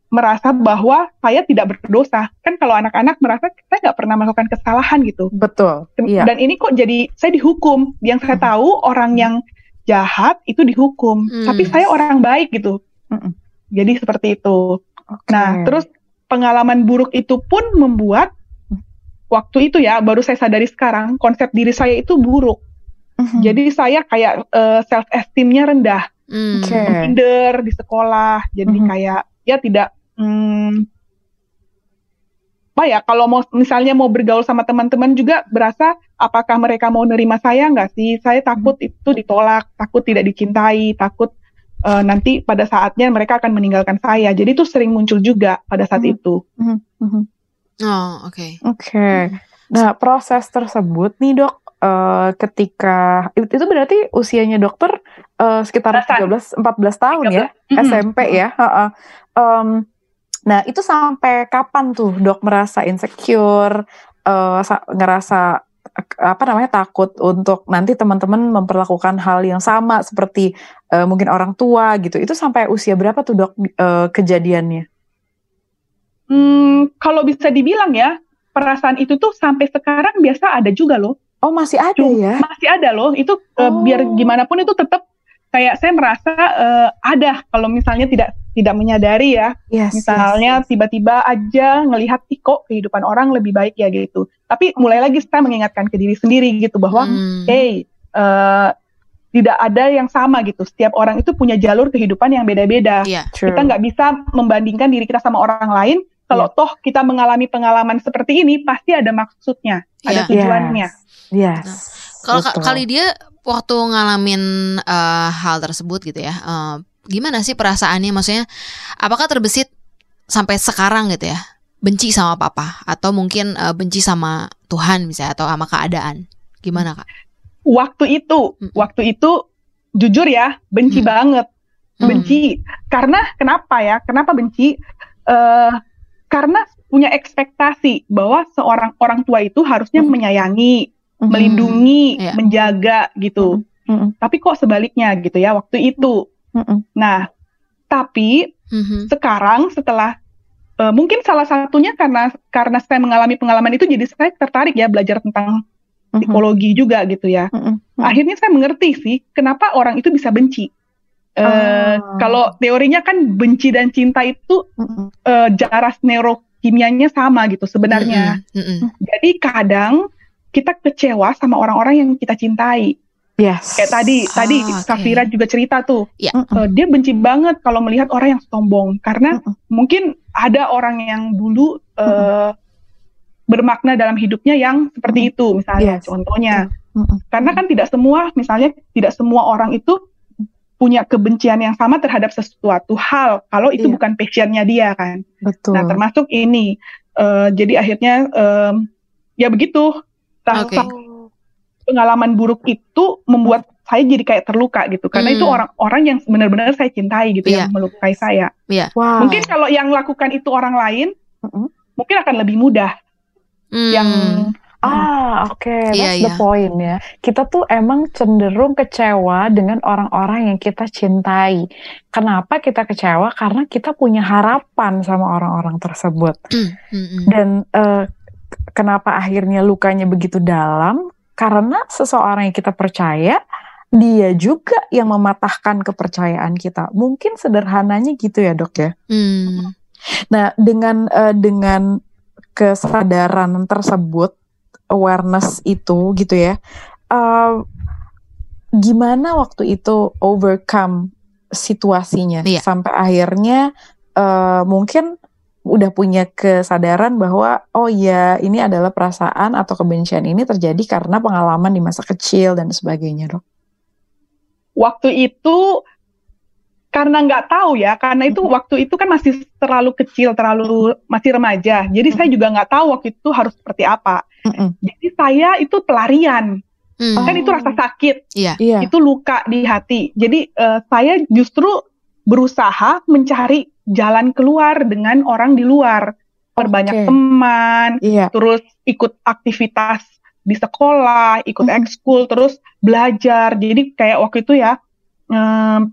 merasa 0.07 0.55
bahwa 0.55 1.11
saya 1.19 1.43
tidak 1.43 1.77
berdosa. 1.77 2.31
Kan 2.41 2.57
kalau 2.57 2.79
anak-anak 2.79 3.19
merasa 3.19 3.51
saya 3.67 3.91
nggak 3.91 3.99
pernah 3.99 4.15
melakukan 4.15 4.47
kesalahan 4.47 5.03
gitu. 5.03 5.29
Betul. 5.31 5.91
Dan- 5.99 6.07
Iya. 6.07 6.23
Dan 6.25 6.37
ini 6.39 6.55
kok 6.55 6.73
jadi 6.73 7.11
saya 7.13 7.35
dihukum. 7.35 7.99
Yang 8.01 8.27
saya 8.27 8.39
tahu 8.39 8.69
orang 8.83 9.19
yang 9.19 9.35
jahat 9.87 10.39
itu 10.45 10.63
dihukum, 10.63 11.27
Hmm. 11.27 11.47
tapi 11.47 11.63
saya 11.65 11.87
orang 11.87 12.19
baik 12.19 12.51
gitu. 12.51 12.83
Mhm. 13.11 13.31
Jadi 13.71 13.93
seperti 13.99 14.27
itu. 14.35 14.83
Oke. 15.07 15.31
Nah, 15.31 15.63
terus 15.63 15.87
pengalaman 16.27 16.83
buruk 16.83 17.11
itu 17.11 17.39
pun 17.41 17.63
membuat 17.75 18.35
waktu 19.27 19.71
itu 19.71 19.79
ya 19.79 19.99
baru 19.99 20.23
saya 20.23 20.39
sadari 20.39 20.67
sekarang 20.67 21.19
konsep 21.19 21.51
diri 21.51 21.71
saya 21.71 21.95
itu 21.95 22.15
buruk. 22.15 22.63
Mhm. 23.17 23.43
Jadi 23.43 23.63
saya 23.71 24.03
kayak 24.03 24.47
self 24.87 25.07
esteemnya 25.11 25.67
rendah, 25.67 26.03
Hmm. 26.27 26.63
Oke. 26.63 26.79
minder 26.79 27.53
di 27.63 27.73
sekolah. 27.73 28.45
Jadi 28.53 28.77
Mhm. 28.77 28.87
kayak 28.87 29.21
ya 29.43 29.57
tidak 29.57 29.89
hmm, 30.17 30.89
apa 32.77 32.85
ya 32.93 33.01
kalau 33.01 33.25
mau 33.25 33.41
misalnya 33.57 33.97
mau 33.97 34.05
bergaul 34.13 34.45
sama 34.45 34.61
teman-teman 34.61 35.17
juga 35.17 35.49
berasa 35.49 35.97
apakah 36.21 36.61
mereka 36.61 36.93
mau 36.93 37.09
nerima 37.09 37.41
saya 37.41 37.73
nggak 37.73 37.97
sih? 37.97 38.21
Saya 38.21 38.45
takut 38.45 38.77
itu 38.85 39.17
ditolak, 39.17 39.73
takut 39.81 40.05
tidak 40.05 40.29
dicintai, 40.29 40.93
takut 40.93 41.33
eh, 41.81 42.03
nanti 42.05 42.45
pada 42.45 42.69
saatnya 42.69 43.09
mereka 43.09 43.41
akan 43.41 43.53
meninggalkan 43.57 43.97
saya. 43.97 44.33
Jadi 44.37 44.53
itu 44.53 44.69
sering 44.69 44.93
muncul 44.93 45.25
juga 45.25 45.65
pada 45.65 45.89
saat 45.89 46.05
Mhm. 46.05 46.13
itu. 46.21 46.45
Mhm. 46.61 46.77
Mhm. 47.01 47.23
Oh, 47.85 48.13
oke. 48.29 48.47
Oke. 48.65 49.13
Nah, 49.69 49.93
proses 49.97 50.45
tersebut 50.49 51.17
nih, 51.17 51.33
Dok, 51.37 51.55
eh, 51.81 52.29
ketika 52.37 53.29
itu 53.33 53.57
itu 53.57 53.65
berarti 53.65 53.97
usianya 54.13 54.61
dokter 54.61 55.01
eh, 55.37 55.63
sekitar 55.65 55.97
Belasan. 56.01 56.17
13 56.29 56.45
14 56.57 56.97
tahun 56.97 57.25
ya, 57.29 57.47
Mhm. 57.73 57.77
SMP 57.89 58.19
ya. 58.37 58.49
Heeh. 58.53 58.89
Em, 59.33 59.69
nah, 60.47 60.63
itu 60.63 60.79
sampai 60.81 61.51
kapan 61.51 61.91
tuh, 61.91 62.15
Dok, 62.15 62.41
merasa 62.41 62.87
insecure, 62.87 63.83
sa- 64.63 64.87
ngerasa 64.87 65.61
apa 66.19 66.43
namanya 66.45 66.83
takut 66.83 67.15
untuk 67.19 67.65
nanti 67.67 67.97
teman-teman 67.97 68.53
memperlakukan 68.53 69.17
hal 69.17 69.41
yang 69.43 69.63
sama 69.63 70.03
seperti 70.03 70.53
eh, 70.87 71.07
mungkin 71.07 71.27
orang 71.27 71.53
tua 71.53 71.99
gitu. 71.99 72.17
Itu 72.17 72.33
sampai 72.33 72.71
usia 72.71 72.95
berapa 72.95 73.21
tuh, 73.21 73.35
Dok, 73.35 73.53
eh, 73.59 74.07
kejadiannya? 74.11 74.87
Hmm, 76.27 76.91
kalau 76.99 77.23
bisa 77.23 77.51
dibilang 77.51 77.95
ya 77.95 78.19
perasaan 78.51 78.99
itu 78.99 79.15
tuh 79.15 79.31
sampai 79.31 79.71
sekarang 79.71 80.19
biasa 80.19 80.59
ada 80.59 80.71
juga 80.75 80.99
loh. 80.99 81.19
Oh, 81.39 81.55
masih 81.55 81.79
ada 81.79 81.95
Cuma- 81.95 82.19
ya? 82.19 82.35
masih 82.43 82.67
ada 82.67 82.91
loh 82.91 83.15
itu 83.15 83.31
Oh. 83.55 83.85
biar 83.85 84.03
gimana 84.19 84.43
pun 84.43 84.59
itu 84.59 84.73
tetap 84.75 85.07
kayak 85.53 85.79
saya 85.79 85.93
merasa 85.95 86.33
eh, 86.35 86.89
ada 87.05 87.47
kalau 87.47 87.71
misalnya 87.71 88.11
tidak 88.11 88.35
tidak 88.57 88.73
menyadari 88.73 89.37
ya 89.37 89.53
Yes, 89.69 89.93
misalnya 89.93 90.53
yes, 90.55 90.61
yes. 90.65 90.69
tiba-tiba 90.69 91.21
aja 91.21 91.85
ngelihat 91.85 92.25
"Ih, 92.27 92.41
kok 92.41 92.65
kehidupan 92.65 93.03
orang 93.03 93.31
lebih 93.31 93.53
baik 93.53 93.77
ya 93.77 93.87
gitu 93.87 94.25
tapi 94.43 94.73
mulai 94.75 94.99
lagi 94.99 95.21
saya 95.21 95.39
mengingatkan 95.39 95.87
ke 95.87 95.95
diri 95.95 96.15
sendiri 96.15 96.49
gitu 96.57 96.79
bahwa 96.79 97.05
Hmm. 97.05 97.45
hey 97.45 97.85
eh, 98.11 98.71
tidak 99.29 99.53
ada 99.55 99.85
yang 99.87 100.09
sama 100.09 100.41
gitu 100.41 100.65
setiap 100.65 100.97
orang 100.97 101.21
itu 101.21 101.31
punya 101.31 101.55
jalur 101.55 101.93
kehidupan 101.93 102.33
yang 102.33 102.43
beda-beda 102.43 103.05
Iya. 103.05 103.29
True. 103.31 103.53
kita 103.53 103.61
nggak 103.63 103.83
bisa 103.85 104.05
membandingkan 104.33 104.89
diri 104.89 105.05
kita 105.05 105.21
sama 105.21 105.37
orang 105.37 105.69
lain 105.69 105.99
kalau 106.25 106.49
Iya. 106.49 106.57
toh 106.57 106.71
kita 106.81 107.01
mengalami 107.01 107.45
pengalaman 107.45 108.01
seperti 108.01 108.41
ini 108.41 108.65
pasti 108.65 108.91
ada 108.91 109.13
maksudnya 109.13 109.85
ada 110.01 110.25
Iya. 110.25 110.27
tujuannya 110.27 110.89
Yes. 111.29 111.93
Kalau 112.23 112.41
ka- 112.41 112.55
betul. 112.55 112.65
kali 112.65 112.83
dia 112.87 113.07
waktu 113.43 113.77
ngalamin 113.77 114.43
eh, 114.81 115.31
hal 115.33 115.61
tersebut 115.61 116.01
gitu 116.03 116.19
ya, 116.19 116.33
eh, 116.33 116.75
gimana 117.07 117.41
sih 117.43 117.55
perasaannya? 117.55 118.11
Maksudnya, 118.13 118.45
apakah 118.99 119.27
terbesit 119.27 119.71
sampai 120.27 120.59
sekarang 120.59 121.09
gitu 121.15 121.31
ya, 121.31 121.39
benci 121.79 122.11
sama 122.11 122.35
papa 122.35 122.83
atau 122.85 123.15
mungkin 123.15 123.55
eh, 123.55 123.75
benci 123.75 124.03
sama 124.03 124.47
Tuhan 124.67 125.07
misalnya 125.07 125.35
atau 125.39 125.47
sama 125.47 125.67
keadaan? 125.67 126.27
Gimana 126.61 126.95
kak? 126.95 127.07
waktu 127.67 128.23
itu 128.23 128.55
Mm-mm. 128.63 128.71
waktu 128.79 129.11
itu 129.11 129.51
jujur 129.91 130.31
ya 130.31 130.55
benci 130.71 131.03
Hmm. 131.03 131.11
banget 131.11 131.47
Hmm. 131.99 132.07
benci 132.07 132.63
karena 132.87 133.19
kenapa 133.35 133.83
ya 133.83 133.99
kenapa 134.07 134.31
benci 134.31 134.79
Eh 135.27 135.73
karena 136.31 136.63
punya 136.87 137.11
ekspektasi 137.11 138.07
bahwa 138.07 138.47
seorang 138.55 138.95
orang 139.03 139.27
tua 139.27 139.43
itu 139.43 139.67
harusnya 139.67 140.07
Hmm. 140.07 140.15
menyayangi 140.15 140.95
Mhm. 141.19 141.27
melindungi 141.27 142.05
Iya. 142.23 142.33
menjaga 142.39 143.01
gitu 143.19 143.67
Mhm. 143.91 144.23
tapi 144.23 144.39
kok 144.39 144.55
sebaliknya 144.55 145.11
gitu 145.19 145.35
ya 145.35 145.51
waktu 145.51 145.91
itu 145.91 146.31
Nah 146.95 147.29
tapi 147.87 148.53
Mhm. 148.69 149.07
sekarang 149.09 149.71
setelah 149.71 150.19
eh, 150.77 150.93
mungkin 150.93 151.25
salah 151.25 151.49
satunya 151.49 151.97
karena 151.97 152.29
karena 152.53 152.77
saya 152.85 153.01
mengalami 153.01 153.41
pengalaman 153.41 153.73
itu 153.73 153.89
jadi 153.89 154.05
saya 154.05 154.29
tertarik 154.37 154.77
ya 154.77 154.91
belajar 154.93 155.25
tentang 155.25 155.65
Mhm. 156.13 156.21
psikologi 156.21 156.77
juga 156.77 157.01
gitu 157.09 157.27
ya 157.27 157.49
Mhm. 157.49 157.97
Mhm. 157.97 158.05
akhirnya 158.05 158.37
saya 158.37 158.51
mengerti 158.53 158.93
sih 158.93 159.17
kenapa 159.33 159.73
orang 159.73 159.97
itu 159.97 160.13
bisa 160.13 160.29
benci. 160.29 160.69
Eh, 161.37 161.45
Ah. 161.45 162.01
Kalau 162.17 162.57
teorinya 162.57 163.01
kan 163.01 163.37
benci 163.37 163.69
dan 163.69 163.89
cinta 163.89 164.25
itu 164.25 164.69
Mhm. 164.77 165.13
eh, 165.25 165.49
jaras 165.57 165.97
neurokimianya 166.01 167.09
sama 167.09 167.45
gitu 167.49 167.69
sebenarnya. 167.69 168.41
Mm-mm. 168.53 168.89
Mm-mm. 168.89 168.91
Jadi 169.01 169.31
kadang 169.37 170.09
kita 170.49 170.73
kecewa 170.75 171.37
sama 171.37 171.61
orang-orang 171.61 171.95
yang 172.01 172.11
kita 172.17 172.33
cintai. 172.33 172.97
Yes. 173.37 173.77
Kayak 173.77 173.93
tadi, 174.01 174.17
Ah, 174.25 174.33
tadi 174.33 174.57
oke. 174.65 174.81
Safira 174.81 175.23
juga 175.29 175.45
cerita 175.45 175.85
tuh, 175.85 176.09
Mhm. 176.17 176.57
eh, 176.57 176.69
dia 176.73 176.87
benci 176.89 177.13
banget 177.13 177.61
kalau 177.61 177.85
melihat 177.85 178.09
orang 178.09 178.41
yang 178.41 178.43
sombong 178.49 178.97
karena 179.05 179.45
Mhm. 179.45 179.53
mungkin 179.69 180.03
ada 180.33 180.73
orang 180.73 181.05
yang 181.05 181.23
dulu 181.37 181.81
eh, 181.97 182.53
bermakna 183.49 183.97
dalam 183.97 184.21
hidupnya 184.21 184.53
yang 184.53 184.93
seperti 184.93 185.33
itu, 185.33 185.57
misalnya 185.57 185.97
Yes. 185.97 186.05
contohnya. 186.05 186.69
Mhm. 186.93 187.29
Karena 187.33 187.51
kan 187.57 187.65
tidak 187.65 187.89
semua, 187.89 188.29
misalnya 188.37 188.73
tidak 188.93 189.17
semua 189.17 189.49
orang 189.49 189.73
itu 189.73 189.97
punya 190.77 191.09
kebencian 191.09 191.65
yang 191.65 191.73
sama 191.73 191.97
terhadap 191.97 192.37
sesuatu 192.37 192.93
hal 193.01 193.41
kalau 193.49 193.73
itu 193.73 193.89
Iya. 193.89 193.95
bukan 193.97 194.13
passionnya 194.13 194.61
dia 194.69 194.93
kan. 194.93 195.25
Betul. 195.41 195.73
Nah 195.73 195.89
termasuk 195.89 196.29
ini, 196.29 196.77
Eh, 197.17 197.49
jadi 197.57 197.81
akhirnya 197.81 198.29
em, 198.29 198.93
ya 199.41 199.49
begitu. 199.49 200.05
Sa- 200.45 200.69
Pengalaman 201.87 202.35
buruk 202.35 202.67
itu 202.67 203.23
membuat 203.31 203.71
saya 203.87 204.03
jadi 204.03 204.27
kayak 204.27 204.45
terluka 204.51 204.83
gitu, 204.91 205.07
karena 205.07 205.31
Hmm. 205.31 205.39
itu 205.39 205.47
orang-orang 205.47 206.03
yang 206.03 206.19
benar-benar 206.27 206.75
saya 206.75 206.91
cintai 206.91 207.31
gitu 207.39 207.47
Iya. 207.55 207.71
yang 207.71 207.71
melukai 207.71 208.19
saya. 208.19 208.51
Wow. 208.99 209.23
Mungkin 209.23 209.47
kalau 209.47 209.71
yang 209.71 209.95
lakukan 209.95 210.35
itu 210.35 210.51
orang 210.51 210.75
lain, 210.75 211.15
mungkin 211.95 212.17
akan 212.19 212.35
lebih 212.43 212.59
mudah. 212.59 212.99
Hmm. 213.71 213.93
Yang 213.95 214.09
Ah, 214.87 215.51
oke, 215.51 215.67
Iya, 215.91 216.15
that's 216.15 216.23
the 216.23 216.31
iya. 216.31 216.39
point 216.39 216.75
ya. 216.79 216.97
Kita 217.19 217.51
tuh 217.51 217.67
emang 217.67 218.07
cenderung 218.15 218.79
kecewa 218.79 219.51
dengan 219.51 219.83
orang-orang 219.83 220.53
yang 220.53 220.59
kita 220.63 220.87
cintai. 220.87 221.67
Kenapa 222.15 222.63
kita 222.63 222.87
kecewa? 222.87 223.35
Karena 223.35 223.67
kita 223.67 223.99
punya 223.99 224.23
harapan 224.23 225.03
sama 225.03 225.41
orang-orang 225.41 225.83
tersebut. 225.83 226.39
Mm, 226.55 226.71
mm-mm. 226.93 227.23
Dan 227.27 227.49
eh, 227.75 228.05
kenapa 228.71 229.19
akhirnya 229.19 229.65
lukanya 229.67 230.07
begitu 230.07 230.39
dalam? 230.39 231.11
Karena 231.37 231.85
seseorang 231.87 232.49
yang 232.49 232.57
kita 232.57 232.73
percaya, 232.73 233.45
dia 233.93 234.33
juga 234.35 234.81
yang 234.91 235.13
mematahkan 235.13 235.85
kepercayaan 235.85 236.57
kita. 236.57 236.91
Mungkin 236.97 237.37
sederhananya 237.37 238.17
gitu 238.17 238.41
ya, 238.43 238.57
Dok 238.57 238.75
ya. 238.81 238.91
Hmm. 239.07 239.77
Nah, 240.33 240.57
dengan 240.57 241.07
eh, 241.13 241.35
dengan 241.37 242.01
kesadaran 242.57 243.69
tersebut, 243.69 244.33
awareness 244.89 245.61
itu 245.63 246.17
gitu 246.17 246.35
ya, 246.35 246.57
eh, 247.13 247.55
gimana 248.73 249.37
waktu 249.37 249.79
itu 249.79 250.13
overcome 250.19 251.13
situasinya 251.53 252.43
Iya. 252.43 252.61
sampai 252.65 252.93
akhirnya 252.93 253.71
eh, 254.17 254.63
mungkin 254.65 255.21
udah 255.67 255.91
punya 255.91 256.31
kesadaran 256.31 257.19
bahwa 257.19 257.67
oh 257.75 257.91
ya 257.91 258.39
ini 258.39 258.63
adalah 258.63 258.95
perasaan 258.95 259.59
atau 259.59 259.75
kebencian 259.75 260.23
ini 260.23 260.47
terjadi 260.47 260.79
karena 260.87 261.19
pengalaman 261.19 261.75
di 261.75 261.83
masa 261.83 262.07
kecil 262.07 262.55
dan 262.55 262.71
sebagainya, 262.71 263.27
dok. 263.35 263.43
waktu 264.77 265.33
itu 265.33 265.83
karena 266.93 267.21
nggak 267.21 267.45
tahu 267.53 267.77
ya, 267.77 267.93
karena 268.01 268.25
itu 268.25 268.41
Mhm. 268.41 268.53
waktu 268.53 268.75
itu 268.89 268.95
kan 268.97 269.09
masih 269.09 269.45
terlalu 269.61 269.93
kecil, 269.93 270.33
terlalu 270.33 270.97
masih 271.05 271.37
remaja. 271.37 271.85
Jadi 271.89 272.09
saya 272.13 272.29
juga 272.29 272.49
nggak 272.49 272.71
tahu 272.73 272.87
waktu 272.97 273.07
itu 273.13 273.29
harus 273.37 273.53
seperti 273.53 273.85
apa. 273.85 274.25
Mm-mm. 274.49 274.73
Jadi 274.81 275.07
saya 275.13 275.51
itu 275.61 275.77
pelarian, 275.85 276.61
Hmm. 276.97 277.21
kan 277.21 277.37
itu 277.37 277.51
rasa 277.53 277.77
sakit, 277.77 278.33
Iya. 278.33 278.57
Iya. 278.57 278.79
itu 278.81 278.97
luka 278.97 279.45
di 279.45 279.69
hati. 279.69 280.17
Jadi 280.17 280.49
eh, 280.49 280.79
saya 280.89 281.21
justru 281.29 281.69
berusaha 282.25 283.05
mencari 283.05 283.69
jalan 283.87 284.35
keluar 284.35 284.83
dengan 284.83 285.23
orang 285.25 285.55
di 285.55 285.63
luar, 285.63 286.15
perbanyak 286.53 287.05
Oke. 287.05 287.07
teman, 287.07 287.91
Iya. 288.03 288.27
terus 288.35 288.63
ikut 288.83 289.15
aktivitas 289.23 290.03
di 290.43 290.55
sekolah, 290.55 291.43
ikut 291.47 291.67
Mhm. 291.67 291.77
ekskul, 291.83 292.27
terus 292.27 292.59
belajar. 292.83 293.55
Jadi 293.55 293.95
kayak 293.95 294.19
waktu 294.23 294.43
itu 294.47 294.59
ya, 294.59 294.79
em, 295.27 295.91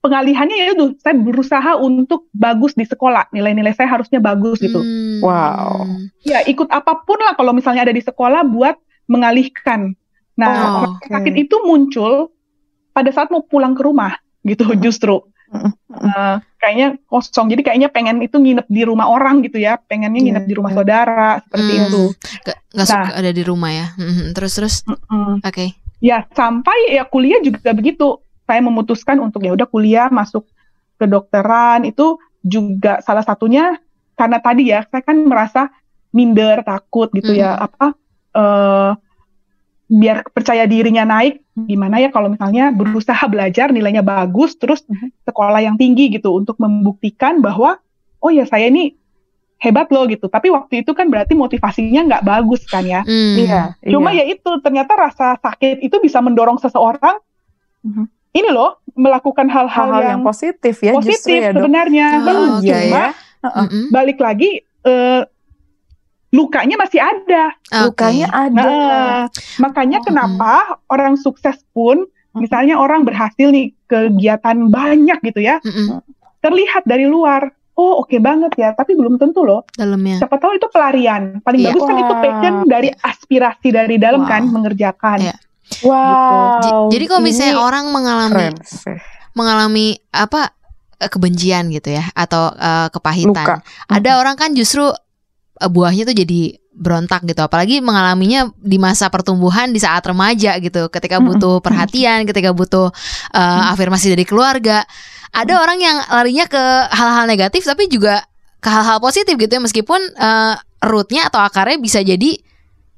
pengalihannya 0.00 0.56
ya 0.56 0.66
itu 0.72 0.96
saya 0.96 1.12
berusaha 1.16 1.76
untuk 1.76 2.28
bagus 2.32 2.72
di 2.72 2.88
sekolah, 2.88 3.28
nilai-nilai 3.36 3.76
saya 3.76 3.88
harusnya 3.88 4.16
bagus 4.16 4.56
gitu. 4.60 4.80
Hmm. 4.80 5.20
Wow. 5.20 5.84
Ya 6.24 6.40
ikut 6.48 6.72
apa 6.72 7.04
pun 7.04 7.20
lah 7.20 7.36
kalau 7.36 7.52
misalnya 7.52 7.84
ada 7.84 7.92
di 7.92 8.00
sekolah 8.00 8.44
buat 8.48 8.80
mengalihkan. 9.12 9.92
Nah, 10.40 10.48
Oh, 10.48 10.56
rasa 11.04 11.20
sakit 11.20 11.34
itu 11.36 11.56
muncul 11.68 12.32
pada 12.96 13.12
saat 13.12 13.28
mau 13.28 13.44
pulang 13.44 13.76
ke 13.76 13.84
rumah 13.84 14.16
gitu 14.40 14.72
Mhm. 14.72 14.80
justru. 14.80 15.20
Mhm. 15.52 15.70
Eh, 15.90 16.36
kayaknya 16.56 16.86
kosong. 17.06 17.50
Jadi 17.50 17.62
kayaknya 17.62 17.88
pengen 17.90 18.22
itu 18.22 18.38
nginep 18.38 18.66
di 18.66 18.82
rumah 18.86 19.06
orang 19.06 19.42
gitu 19.42 19.58
ya, 19.58 19.74
pengennya 19.76 20.22
nginep 20.22 20.44
di 20.46 20.54
rumah 20.54 20.70
iya. 20.70 20.78
saudara 20.78 21.28
seperti 21.42 21.72
Hmm. 21.74 21.84
itu. 21.86 22.02
Gak, 22.46 22.56
gak 22.70 22.78
Nah. 22.78 22.86
suka 22.86 23.10
ada 23.18 23.30
di 23.30 23.42
rumah 23.42 23.70
ya. 23.70 23.86
Mhm, 23.98 24.26
Terus 24.32 24.52
terus, 24.54 24.74
Mm-mm. 24.86 25.42
oke. 25.42 25.66
Ya 26.00 26.24
sampai 26.30 26.94
ya 26.94 27.04
kuliah 27.04 27.42
juga 27.42 27.74
begitu. 27.74 28.22
Saya 28.46 28.60
memutuskan 28.62 29.18
untuk 29.18 29.42
ya 29.42 29.52
udah 29.52 29.66
kuliah 29.66 30.08
masuk 30.08 30.46
kedokteran 30.96 31.84
itu 31.84 32.18
juga 32.40 33.00
salah 33.00 33.22
satunya 33.22 33.76
karena 34.14 34.38
tadi 34.38 34.68
ya 34.68 34.84
saya 34.84 35.00
kan 35.00 35.16
merasa 35.16 35.68
minder 36.10 36.60
takut 36.60 37.08
gitu 37.12 37.32
ya 37.32 37.56
Mhm. 37.56 37.66
apa 37.66 37.86
eh 38.30 38.90
biar 39.90 40.22
percaya 40.24 40.64
dirinya 40.64 41.02
naik 41.02 41.42
gimana 41.60 41.98
ya 41.98 42.08
kalau 42.08 42.30
misalnya 42.30 42.70
berusaha 42.70 43.20
belajar 43.26 43.68
nilainya 43.68 44.00
bagus 44.00 44.54
terus 44.54 44.86
Mhm. 44.86 45.10
sekolah 45.24 45.60
yang 45.60 45.74
tinggi 45.74 46.08
gitu 46.10 46.30
untuk 46.32 46.54
membuktikan 46.56 47.38
bahwa 47.38 47.82
oh 48.16 48.30
ya 48.30 48.44
saya 48.44 48.66
ini 48.66 48.94
hebat 49.58 49.90
loh 49.90 50.06
gitu 50.06 50.24
tapi 50.24 50.48
waktu 50.48 50.80
itu 50.80 50.94
kan 50.94 51.06
berarti 51.06 51.34
motivasinya 51.34 52.06
nggak 52.06 52.22
bagus 52.22 52.62
kan 52.64 52.80
ya 52.82 53.02
Hmm. 53.02 53.34
Iya, 53.36 53.62
Cuma 53.84 54.10
iya. 54.10 54.24
ya 54.24 54.32
itu 54.32 54.50
ternyata 54.60 54.94
rasa 54.94 55.34
sakit 55.36 55.82
itu 55.82 55.96
bisa 55.98 56.18
mendorong 56.18 56.56
seseorang 56.56 57.18
Mhm. 57.82 58.04
ini 58.32 58.48
loh 58.48 58.78
melakukan 58.94 59.48
hal-hal 59.48 59.90
yang, 59.92 60.06
yang 60.06 60.22
positif 60.22 60.78
ya 60.78 60.94
justru 60.94 61.10
positif 61.10 61.34
ya 61.36 61.50
dok. 61.50 61.56
sebenarnya. 61.58 62.06
Oh. 62.22 62.62
Iya 62.62 62.76
Cuma 62.80 63.02
ya. 63.02 63.06
Heeh. 63.40 63.64
Mm-mm. 63.66 63.84
balik 63.90 64.18
lagi 64.18 64.50
eh, 64.80 65.22
lukanya 66.30 66.78
masih 66.78 66.98
ada. 66.98 67.54
Oke. 67.84 68.06
Lukanya 68.06 68.26
ada. 68.30 68.62
Nah, 68.62 69.20
makanya 69.58 69.98
Oh, 69.98 70.04
kenapa 70.04 70.52
orang 70.86 71.14
sukses 71.14 71.58
pun 71.70 72.06
misalnya 72.32 72.78
orang 72.78 73.02
berhasil 73.02 73.50
nih 73.50 73.74
kegiatan 73.84 74.70
banyak 74.70 75.18
gitu 75.20 75.40
ya, 75.40 75.58
Mm-mm. 75.60 75.98
terlihat 76.40 76.82
dari 76.84 77.04
luar. 77.04 77.50
Oh 77.74 77.98
oke 77.98 78.12
banget 78.16 78.52
ya, 78.54 78.70
tapi 78.70 78.92
belum 78.92 79.16
tentu 79.16 79.42
loh. 79.42 79.64
Dalamnya. 79.72 80.20
Siapa 80.20 80.36
tahu 80.36 80.54
itu 80.54 80.68
pelarian. 80.68 81.40
Paling 81.40 81.60
Iya. 81.60 81.68
bagus 81.72 81.82
kan 81.82 81.96
itu 81.96 82.12
Wah. 82.12 82.20
passion 82.20 82.54
dari 82.64 82.88
aspirasi 82.92 83.68
dari 83.70 83.96
dalam 83.96 84.22
Wow. 84.22 84.28
kan 84.28 84.42
mengerjakan. 84.46 85.18
Iya. 85.22 85.34
Wow. 85.80 86.60
J- 86.60 86.72
Jadi 86.92 87.04
kalau 87.06 87.22
misalnya 87.22 87.54
ini 87.54 87.58
orang 87.58 87.84
mengalami 87.88 88.34
keren 88.36 88.54
mengalami 89.32 89.86
apa 90.10 90.50
kebencian 91.00 91.70
gitu 91.70 91.88
ya 91.90 92.04
atau 92.12 92.52
eh, 92.52 92.88
kepahitan. 92.90 93.32
Luka. 93.32 93.56
Ada 93.88 94.10
orang 94.18 94.36
kan 94.36 94.52
justru 94.52 94.90
buahnya 95.68 96.08
tuh 96.08 96.16
jadi 96.16 96.56
berontak 96.72 97.26
gitu. 97.28 97.44
Apalagi 97.44 97.84
mengalaminya 97.84 98.48
di 98.56 98.80
masa 98.80 99.12
pertumbuhan 99.12 99.74
di 99.74 99.80
saat 99.82 100.00
remaja 100.06 100.56
gitu, 100.62 100.88
ketika 100.88 101.20
butuh 101.20 101.60
perhatian, 101.60 102.24
ketika 102.24 102.56
butuh 102.56 102.88
eh, 103.34 103.62
afirmasi 103.74 104.16
dari 104.16 104.24
keluarga. 104.24 104.86
Ada 105.30 105.62
orang 105.62 105.78
yang 105.78 105.96
larinya 106.10 106.46
ke 106.50 106.62
hal-hal 106.90 107.28
negatif 107.30 107.62
tapi 107.62 107.86
juga 107.86 108.24
ke 108.58 108.66
hal-hal 108.66 108.98
positif 108.98 109.36
gitu 109.38 109.52
ya 109.52 109.62
meskipun 109.62 110.00
eh, 110.16 110.54
rootnya 110.80 111.28
atau 111.28 111.44
akarnya 111.44 111.78
bisa 111.78 112.00
jadi 112.00 112.40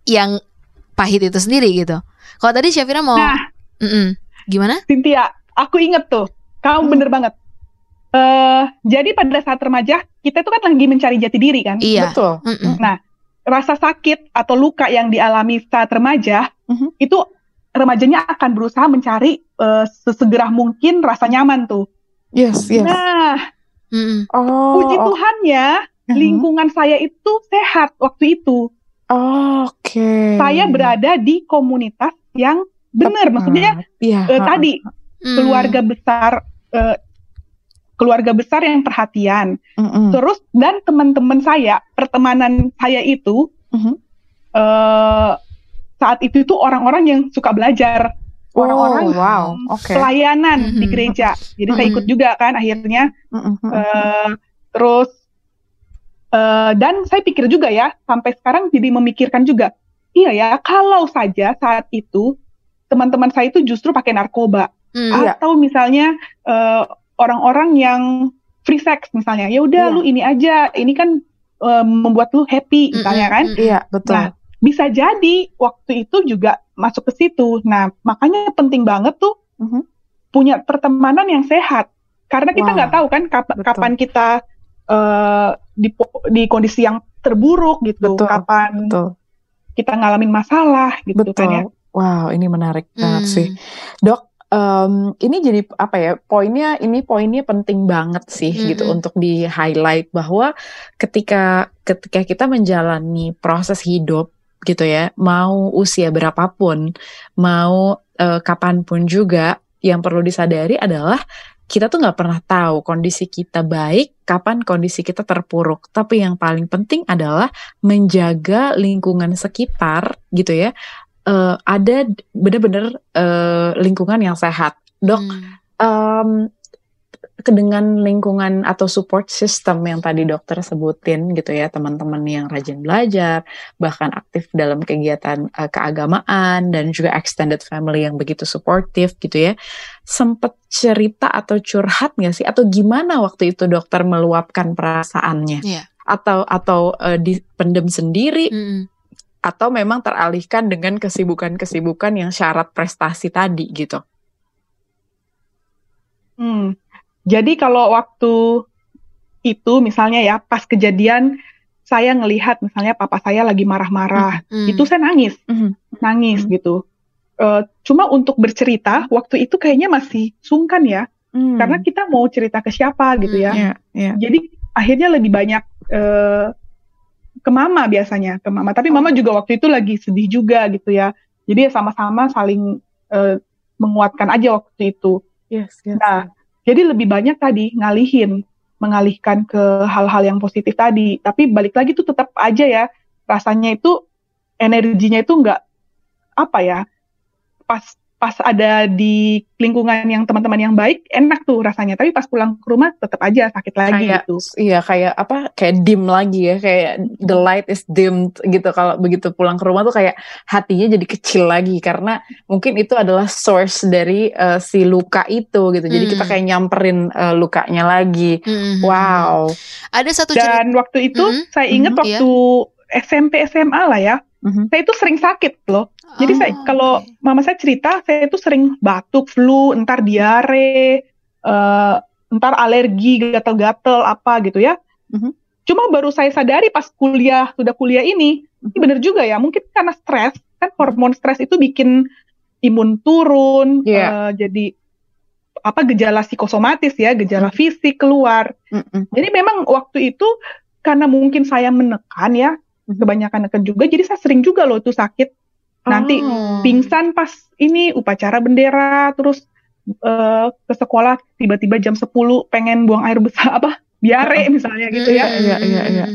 yang 0.06 0.38
pahit 0.94 1.22
itu 1.22 1.38
sendiri 1.38 1.68
gitu. 1.74 1.98
Kalau 2.38 2.52
tadi 2.54 2.70
Syafira 2.70 3.02
mau 3.02 3.18
Nah. 3.18 4.14
Gimana? 4.46 4.78
Cynthia, 4.86 5.30
aku 5.58 5.78
inget 5.82 6.06
tuh, 6.06 6.30
kamu 6.62 6.86
Hmm. 6.86 6.90
bener 6.90 7.08
banget. 7.10 7.32
Eh 8.12 8.64
jadi 8.84 9.10
pada 9.12 9.40
saat 9.40 9.56
remaja 9.58 10.04
kita 10.20 10.44
tuh 10.44 10.52
kan 10.52 10.68
lagi 10.68 10.86
mencari 10.86 11.16
jati 11.16 11.38
diri 11.40 11.60
kan. 11.64 11.80
Iya. 11.80 12.12
Betul. 12.12 12.44
Mm-mm. 12.44 12.76
Rasa 13.42 13.74
sakit 13.74 14.30
atau 14.30 14.54
luka 14.54 14.86
yang 14.86 15.08
dialami 15.08 15.58
saat 15.66 15.90
remaja 15.90 16.46
Mhm. 16.70 16.94
itu 16.96 17.18
remajanya 17.72 18.22
akan 18.28 18.50
berusaha 18.52 18.86
mencari 18.86 19.40
eh, 19.40 19.84
sesegera 19.88 20.52
mungkin 20.52 21.00
rasa 21.00 21.26
nyaman 21.26 21.66
tuh. 21.66 21.88
Yes, 22.30 22.68
yes. 22.68 22.84
Nah, 22.84 23.36
Mm-mm. 23.88 24.28
Oh. 24.30 24.76
puji 24.78 24.96
oh. 24.96 25.04
Tuhannya 25.08 25.66
Mhm. 26.06 26.16
lingkungan 26.16 26.68
saya 26.68 26.96
itu 26.96 27.32
sehat 27.48 27.96
waktu 27.96 28.38
itu. 28.38 28.68
Oh, 29.08 29.68
Oke. 29.68 30.40
Saya 30.40 30.64
berada 30.66 31.14
di 31.16 31.44
komunitas 31.44 32.12
yang 32.32 32.64
benar, 32.88 33.28
maksudnya 33.28 33.84
Iya. 33.98 34.20
eh, 34.26 34.40
ha, 34.40 34.46
tadi 34.46 34.80
Mm. 35.22 35.36
keluarga 35.36 35.80
besar 35.80 36.30
eh, 36.72 36.96
keluarga 38.02 38.34
besar 38.34 38.66
yang 38.66 38.82
perhatian. 38.82 39.62
mm-mm. 39.78 40.10
Terus 40.10 40.42
dan 40.50 40.82
teman-teman 40.82 41.38
saya, 41.38 41.78
pertemanan 41.94 42.74
saya 42.74 42.98
itu 42.98 43.46
Mhm. 43.70 43.94
eh 44.52 45.32
saat 45.96 46.18
itu 46.18 46.42
tuh 46.42 46.58
orang-orang 46.58 47.02
yang 47.06 47.20
suka 47.30 47.54
belajar, 47.54 48.10
orang-orang 48.52 49.06
Oh, 49.06 49.14
wow. 49.14 49.44
Oke. 49.70 49.94
pelayanan 49.94 50.74
di 50.74 50.90
Mhm. 50.90 50.90
gereja. 50.90 51.30
Jadi 51.54 51.70
saya 51.70 51.86
ikut 51.86 52.04
juga 52.04 52.34
kan 52.34 52.58
akhirnya. 52.58 53.14
Mm-mm. 53.30 53.54
eh 53.70 54.30
terus 54.74 55.08
eh 56.28 56.72
dan 56.74 57.06
saya 57.06 57.22
pikir 57.22 57.46
juga 57.46 57.70
ya 57.70 57.94
sampai 58.02 58.34
sekarang 58.34 58.66
jadi 58.68 58.88
memikirkan 58.90 59.44
juga, 59.44 59.70
iya 60.10 60.32
ya 60.32 60.48
kalau 60.58 61.06
saja 61.06 61.54
saat 61.54 61.86
itu 61.92 62.34
teman-teman 62.88 63.30
saya 63.30 63.48
itu 63.48 63.62
justru 63.62 63.94
pakai 63.94 64.12
narkoba 64.12 64.68
Mm. 64.92 65.08
Iya. 65.08 65.40
atau 65.40 65.56
misalnya 65.56 66.12
orang-orang 67.22 67.74
yang 67.74 68.02
free 68.62 68.78
sex 68.78 69.06
misalnya 69.12 69.46
ya 69.46 69.60
udah 69.60 69.84
Iya. 69.88 69.94
lu 69.94 70.00
ini 70.02 70.20
aja 70.20 70.54
ini 70.74 70.92
kan 70.92 71.22
eh, 71.62 71.84
membuat 71.84 72.34
lu 72.34 72.42
happy 72.44 72.90
misalnya 72.92 73.26
kan. 73.30 73.46
Iya, 73.54 73.78
betul. 73.88 74.14
Nah, 74.14 74.26
bisa 74.58 74.86
jadi 74.86 75.34
waktu 75.54 76.06
itu 76.06 76.22
juga 76.24 76.58
masuk 76.74 77.06
ke 77.06 77.12
situ 77.16 77.58
nah 77.62 77.90
makanya 78.02 78.50
penting 78.52 78.82
banget 78.82 79.18
tuh 79.18 79.34
Mhm. 79.58 79.82
punya 80.30 80.58
pertemanan 80.58 81.26
yang 81.26 81.42
sehat 81.42 81.90
karena 82.26 82.50
kita 82.50 82.70
nggak 82.72 82.90
tahu 82.90 83.06
kan 83.06 83.22
kap- 83.28 83.50
betul. 83.50 83.62
kapan 83.62 83.92
kita 83.94 84.28
eh, 84.84 85.50
di 85.72 85.88
di 86.28 86.42
kondisi 86.46 86.82
yang 86.82 86.98
terburuk 87.20 87.82
gitu 87.82 88.14
Betul, 88.14 88.26
kapan 88.26 88.70
betul. 88.86 89.14
kita 89.72 89.92
ngalamin 89.94 90.30
masalah 90.30 90.98
gitu 91.02 91.22
Betul. 91.22 91.34
kan 91.36 91.48
ya 91.50 91.62
Wow, 91.92 92.32
ini 92.32 92.48
menarik 92.48 92.88
banget 92.96 93.22
Mm. 93.22 93.28
sih. 93.28 93.46
Dok, 94.00 94.31
em, 94.52 95.16
ini 95.16 95.36
jadi 95.40 95.60
apa 95.80 95.96
ya? 95.96 96.12
Poinnya 96.20 96.76
ini 96.78 97.00
poinnya 97.00 97.42
penting 97.42 97.88
banget 97.88 98.28
sih 98.28 98.52
gitu 98.52 98.84
Mm-mm. 98.84 99.00
untuk 99.00 99.16
di 99.16 99.48
highlight 99.48 100.12
bahwa 100.12 100.52
ketika 101.00 101.72
ketika 101.82 102.20
kita 102.28 102.44
menjalani 102.44 103.32
proses 103.40 103.80
hidup 103.82 104.28
gitu 104.62 104.84
ya, 104.84 105.10
mau 105.18 105.72
usia 105.72 106.12
berapapun, 106.12 106.92
mau 107.40 107.98
eh, 108.20 108.38
kapan 108.44 108.84
pun 108.86 109.08
juga, 109.10 109.58
yang 109.82 109.98
perlu 109.98 110.22
disadari 110.22 110.78
adalah 110.78 111.18
kita 111.66 111.88
tuh 111.88 112.04
nggak 112.04 112.18
pernah 112.20 112.38
tahu 112.44 112.84
kondisi 112.84 113.26
kita 113.32 113.64
baik, 113.64 114.28
kapan 114.28 114.60
kondisi 114.60 115.00
kita 115.00 115.24
terpuruk. 115.24 115.88
Tapi 115.88 116.20
yang 116.20 116.36
paling 116.36 116.68
penting 116.68 117.00
adalah 117.08 117.48
menjaga 117.80 118.76
lingkungan 118.76 119.32
sekitar 119.32 120.20
gitu 120.30 120.52
ya 120.52 120.70
eh, 121.22 121.54
ada 121.58 121.96
benar-benar 122.32 122.86
eh, 123.14 123.70
lingkungan 123.78 124.20
yang 124.20 124.34
sehat. 124.34 124.74
Dok, 124.98 125.18
Mm. 125.18 125.42
em, 125.82 126.30
ke- 127.42 127.50
dengan 127.50 127.98
lingkungan 127.98 128.62
atau 128.62 128.86
support 128.86 129.26
system 129.26 129.82
yang 129.82 129.98
tadi 129.98 130.22
dokter 130.22 130.62
sebutin 130.62 131.34
gitu 131.34 131.50
ya, 131.50 131.66
teman-teman 131.66 132.22
yang 132.22 132.46
rajin 132.46 132.78
belajar, 132.78 133.42
bahkan 133.82 134.14
aktif 134.14 134.46
dalam 134.54 134.78
kegiatan 134.78 135.50
eh, 135.50 135.66
keagamaan 135.66 136.70
dan 136.70 136.94
juga 136.94 137.10
extended 137.18 137.58
family 137.66 138.06
yang 138.06 138.14
begitu 138.14 138.46
suportif 138.46 139.18
gitu 139.18 139.50
ya. 139.50 139.52
Sempet 140.06 140.54
cerita 140.70 141.26
atau 141.30 141.58
curhat 141.58 142.14
nggak 142.14 142.34
sih? 142.34 142.46
Atau 142.46 142.70
gimana 142.70 143.18
waktu 143.18 143.50
itu 143.54 143.66
dokter 143.66 144.06
meluapkan 144.06 144.78
perasaannya? 144.78 145.66
Iya. 145.66 145.82
Atau 146.02 146.46
atau 146.46 146.94
eh, 146.98 147.18
dipendem 147.18 147.90
sendiri 147.90 148.50
Mm-mm. 148.54 148.90
Atau 149.42 149.68
memang 149.74 150.00
teralihkan 150.06 150.70
dengan 150.70 151.02
kesibukan-kesibukan 151.02 152.14
yang 152.14 152.30
syarat 152.30 152.70
prestasi 152.70 153.28
tadi 153.28 153.66
gitu. 153.74 153.98
Hmm. 156.38 156.78
Jadi 157.26 157.58
kalau 157.58 157.90
waktu 157.92 158.64
itu 159.42 159.72
misalnya 159.82 160.22
ya 160.22 160.38
pas 160.38 160.62
kejadian 160.62 161.42
saya 161.82 162.14
ngelihat 162.14 162.62
misalnya 162.62 162.94
papa 162.94 163.18
saya 163.18 163.42
lagi 163.42 163.66
marah-marah, 163.66 164.46
Mm. 164.48 164.70
itu 164.70 164.82
saya 164.86 165.02
nangis, 165.02 165.34
Mhm. 165.50 165.98
nangis 165.98 166.40
Mhm. 166.46 166.50
gitu. 166.56 166.86
Eh, 167.36 167.62
cuma 167.82 168.06
untuk 168.06 168.38
bercerita 168.38 169.10
waktu 169.10 169.44
itu 169.50 169.58
kayaknya 169.58 169.90
masih 169.90 170.30
sungkan 170.38 170.86
ya, 170.86 171.10
karena 171.34 171.82
kita 171.82 172.06
mau 172.06 172.22
cerita 172.30 172.62
ke 172.62 172.70
siapa 172.70 173.18
gitu 173.18 173.34
ya. 173.34 173.52
Iya, 173.52 173.72
iya. 173.92 174.12
Jadi 174.14 174.38
akhirnya 174.72 175.08
lebih 175.10 175.30
banyak 175.34 175.62
eh, 175.92 176.46
ke 177.42 177.50
mama 177.50 177.84
biasanya, 177.90 178.38
ke 178.38 178.48
mama. 178.48 178.70
Tapi 178.72 178.88
mama 178.88 179.10
juga 179.10 179.34
waktu 179.42 179.58
itu 179.58 179.66
lagi 179.66 179.98
sedih 179.98 180.26
juga 180.30 180.70
gitu 180.70 180.94
ya. 180.94 181.10
Jadi 181.44 181.68
ya 181.68 181.70
sama-sama 181.74 182.30
saling 182.30 182.78
eh, 183.10 183.42
menguatkan 183.82 184.30
aja 184.30 184.62
waktu 184.62 184.94
itu. 184.94 185.18
Yes, 185.50 185.82
yes. 185.82 185.98
Nah, 185.98 186.30
jadi 186.62 186.86
lebih 186.94 187.10
banyak 187.10 187.36
tadi 187.36 187.74
ngalihin, 187.74 188.46
mengalihkan 188.78 189.42
ke 189.42 189.62
hal-hal 189.90 190.22
yang 190.22 190.38
positif 190.38 190.78
tadi. 190.78 191.18
Tapi 191.18 191.50
balik 191.50 191.74
lagi 191.74 191.92
tuh 191.92 192.06
tetap 192.06 192.30
aja 192.38 192.64
ya, 192.64 192.84
rasanya 193.26 193.74
itu 193.74 194.06
energinya 194.56 195.18
itu 195.22 195.34
nggak 195.34 195.60
apa 196.38 196.58
ya, 196.62 196.80
pas 197.66 197.82
pas 198.22 198.38
ada 198.38 198.86
di 198.86 199.42
lingkungan 199.58 200.06
yang 200.06 200.22
teman-teman 200.22 200.54
yang 200.62 200.74
baik 200.78 201.02
enak 201.10 201.42
tuh 201.42 201.58
rasanya. 201.58 201.98
Tapi 201.98 202.14
pas 202.14 202.22
pulang 202.22 202.54
ke 202.54 202.70
rumah 202.70 202.94
tetap 202.94 203.18
aja 203.18 203.50
sakit 203.50 203.74
lagi 203.74 204.06
kayak 204.06 204.22
gitu. 204.22 204.38
iya 204.62 204.78
kayak 204.78 205.10
apa 205.18 205.50
kayak 205.58 205.82
dim 205.82 206.06
lagi 206.06 206.46
ya. 206.46 206.56
Kayak 206.62 206.92
the 207.18 207.34
light 207.34 207.66
is 207.66 207.82
dimmed 207.90 208.38
gitu. 208.46 208.70
Kalau 208.70 208.94
begitu 209.02 209.34
pulang 209.34 209.58
ke 209.58 209.66
rumah 209.66 209.82
tuh 209.82 209.90
kayak 209.90 210.14
hatinya 210.46 210.94
jadi 210.94 211.02
kecil 211.02 211.50
lagi. 211.50 211.82
Karena 211.82 212.22
mungkin 212.46 212.78
itu 212.78 212.94
adalah 212.94 213.26
source 213.26 213.90
dari 213.90 214.30
uh, 214.30 214.62
si 214.62 214.86
luka 214.86 215.26
itu 215.26 215.74
gitu. 215.74 215.86
Jadi 215.90 216.04
kita 216.06 216.22
Hmm. 216.22 216.30
kayak 216.30 216.44
nyamperin 216.46 216.98
uh, 217.10 217.34
lukanya 217.34 217.90
lagi. 217.90 218.38
Mhm. 218.38 218.86
wow. 218.86 219.50
Ada 219.90 220.22
satu 220.22 220.38
cerita. 220.38 220.62
dan 220.62 220.70
waktu 220.78 221.10
itu 221.10 221.26
Mhm, 221.26 221.42
saya 221.50 221.66
ingat 221.66 221.92
mhm, 221.92 222.00
waktu 222.06 222.30
SMP 222.92 223.42
SMA 223.48 223.82
lah 223.82 223.98
ya 223.98 224.16
Mhm. 224.42 224.68
saya 224.68 224.80
itu 224.82 224.94
sering 224.98 225.16
sakit 225.16 225.54
loh 225.70 225.88
Jadi 226.12 226.32
Oh, 226.34 226.38
saya 226.44 226.52
kalau 226.68 226.92
oke. 227.00 227.24
mama 227.24 227.40
saya 227.40 227.56
cerita, 227.56 228.04
saya 228.04 228.28
itu 228.28 228.36
sering 228.36 228.76
batuk, 228.84 229.32
flu, 229.32 229.72
entar 229.72 230.04
diare, 230.04 231.08
eh, 231.40 231.96
entar 232.28 232.52
alergi, 232.52 233.32
gatal-gatal 233.32 234.04
apa 234.04 234.44
gitu 234.44 234.60
ya. 234.60 234.76
Mhm. 235.08 235.32
Cuma 235.64 235.88
baru 235.88 236.12
saya 236.12 236.28
sadari 236.28 236.68
pas 236.68 236.84
kuliah, 236.92 237.48
sudah 237.56 237.72
kuliah 237.72 238.04
ini, 238.04 238.44
ini 238.44 238.76
bener 238.76 239.00
juga 239.00 239.24
ya. 239.24 239.40
Mungkin 239.40 239.64
karena 239.72 239.96
stres, 239.96 240.36
kan 240.60 240.68
hormon 240.76 241.16
stres 241.16 241.40
itu 241.40 241.56
bikin 241.56 242.04
imun 242.60 243.00
turun, 243.00 243.80
Iya. 243.88 244.04
eh, 244.04 244.30
jadi 244.36 244.64
apa 245.64 245.80
gejala 245.88 246.20
psikosomatis 246.28 246.92
ya, 247.00 247.16
gejala 247.16 247.48
fisik 247.48 248.04
keluar. 248.04 248.52
Mm-mm. 248.68 249.08
Jadi 249.16 249.28
memang 249.32 249.64
waktu 249.64 250.12
itu 250.12 250.28
karena 250.84 251.08
mungkin 251.08 251.48
saya 251.48 251.72
menekan 251.72 252.36
ya. 252.36 252.52
Kebanyakan 252.96 253.48
nekan 253.48 253.62
juga, 253.64 253.84
jadi 253.88 254.02
saya 254.06 254.18
sering 254.20 254.40
juga 254.44 254.64
loh 254.68 254.78
tuh 254.80 254.92
sakit 254.94 255.28
Nanti 255.82 256.22
Oh. 256.22 256.62
pingsan 256.62 257.10
pas 257.10 257.26
ini 257.58 257.90
upacara 257.90 258.38
bendera 258.38 259.10
terus 259.18 259.42
eh, 259.82 260.46
ke 260.54 260.74
sekolah 260.78 261.18
tiba-tiba 261.34 261.82
jam 261.82 261.98
10 261.98 262.46
pengen 262.54 262.86
buang 262.86 263.02
air 263.02 263.18
besar 263.18 263.50
apa 263.58 263.82
diare 263.98 264.46
misalnya 264.46 264.94
gitu 264.94 265.10
ya. 265.10 265.26
Iya, 265.26 265.56
iya, 265.58 265.82
iya. 265.90 266.06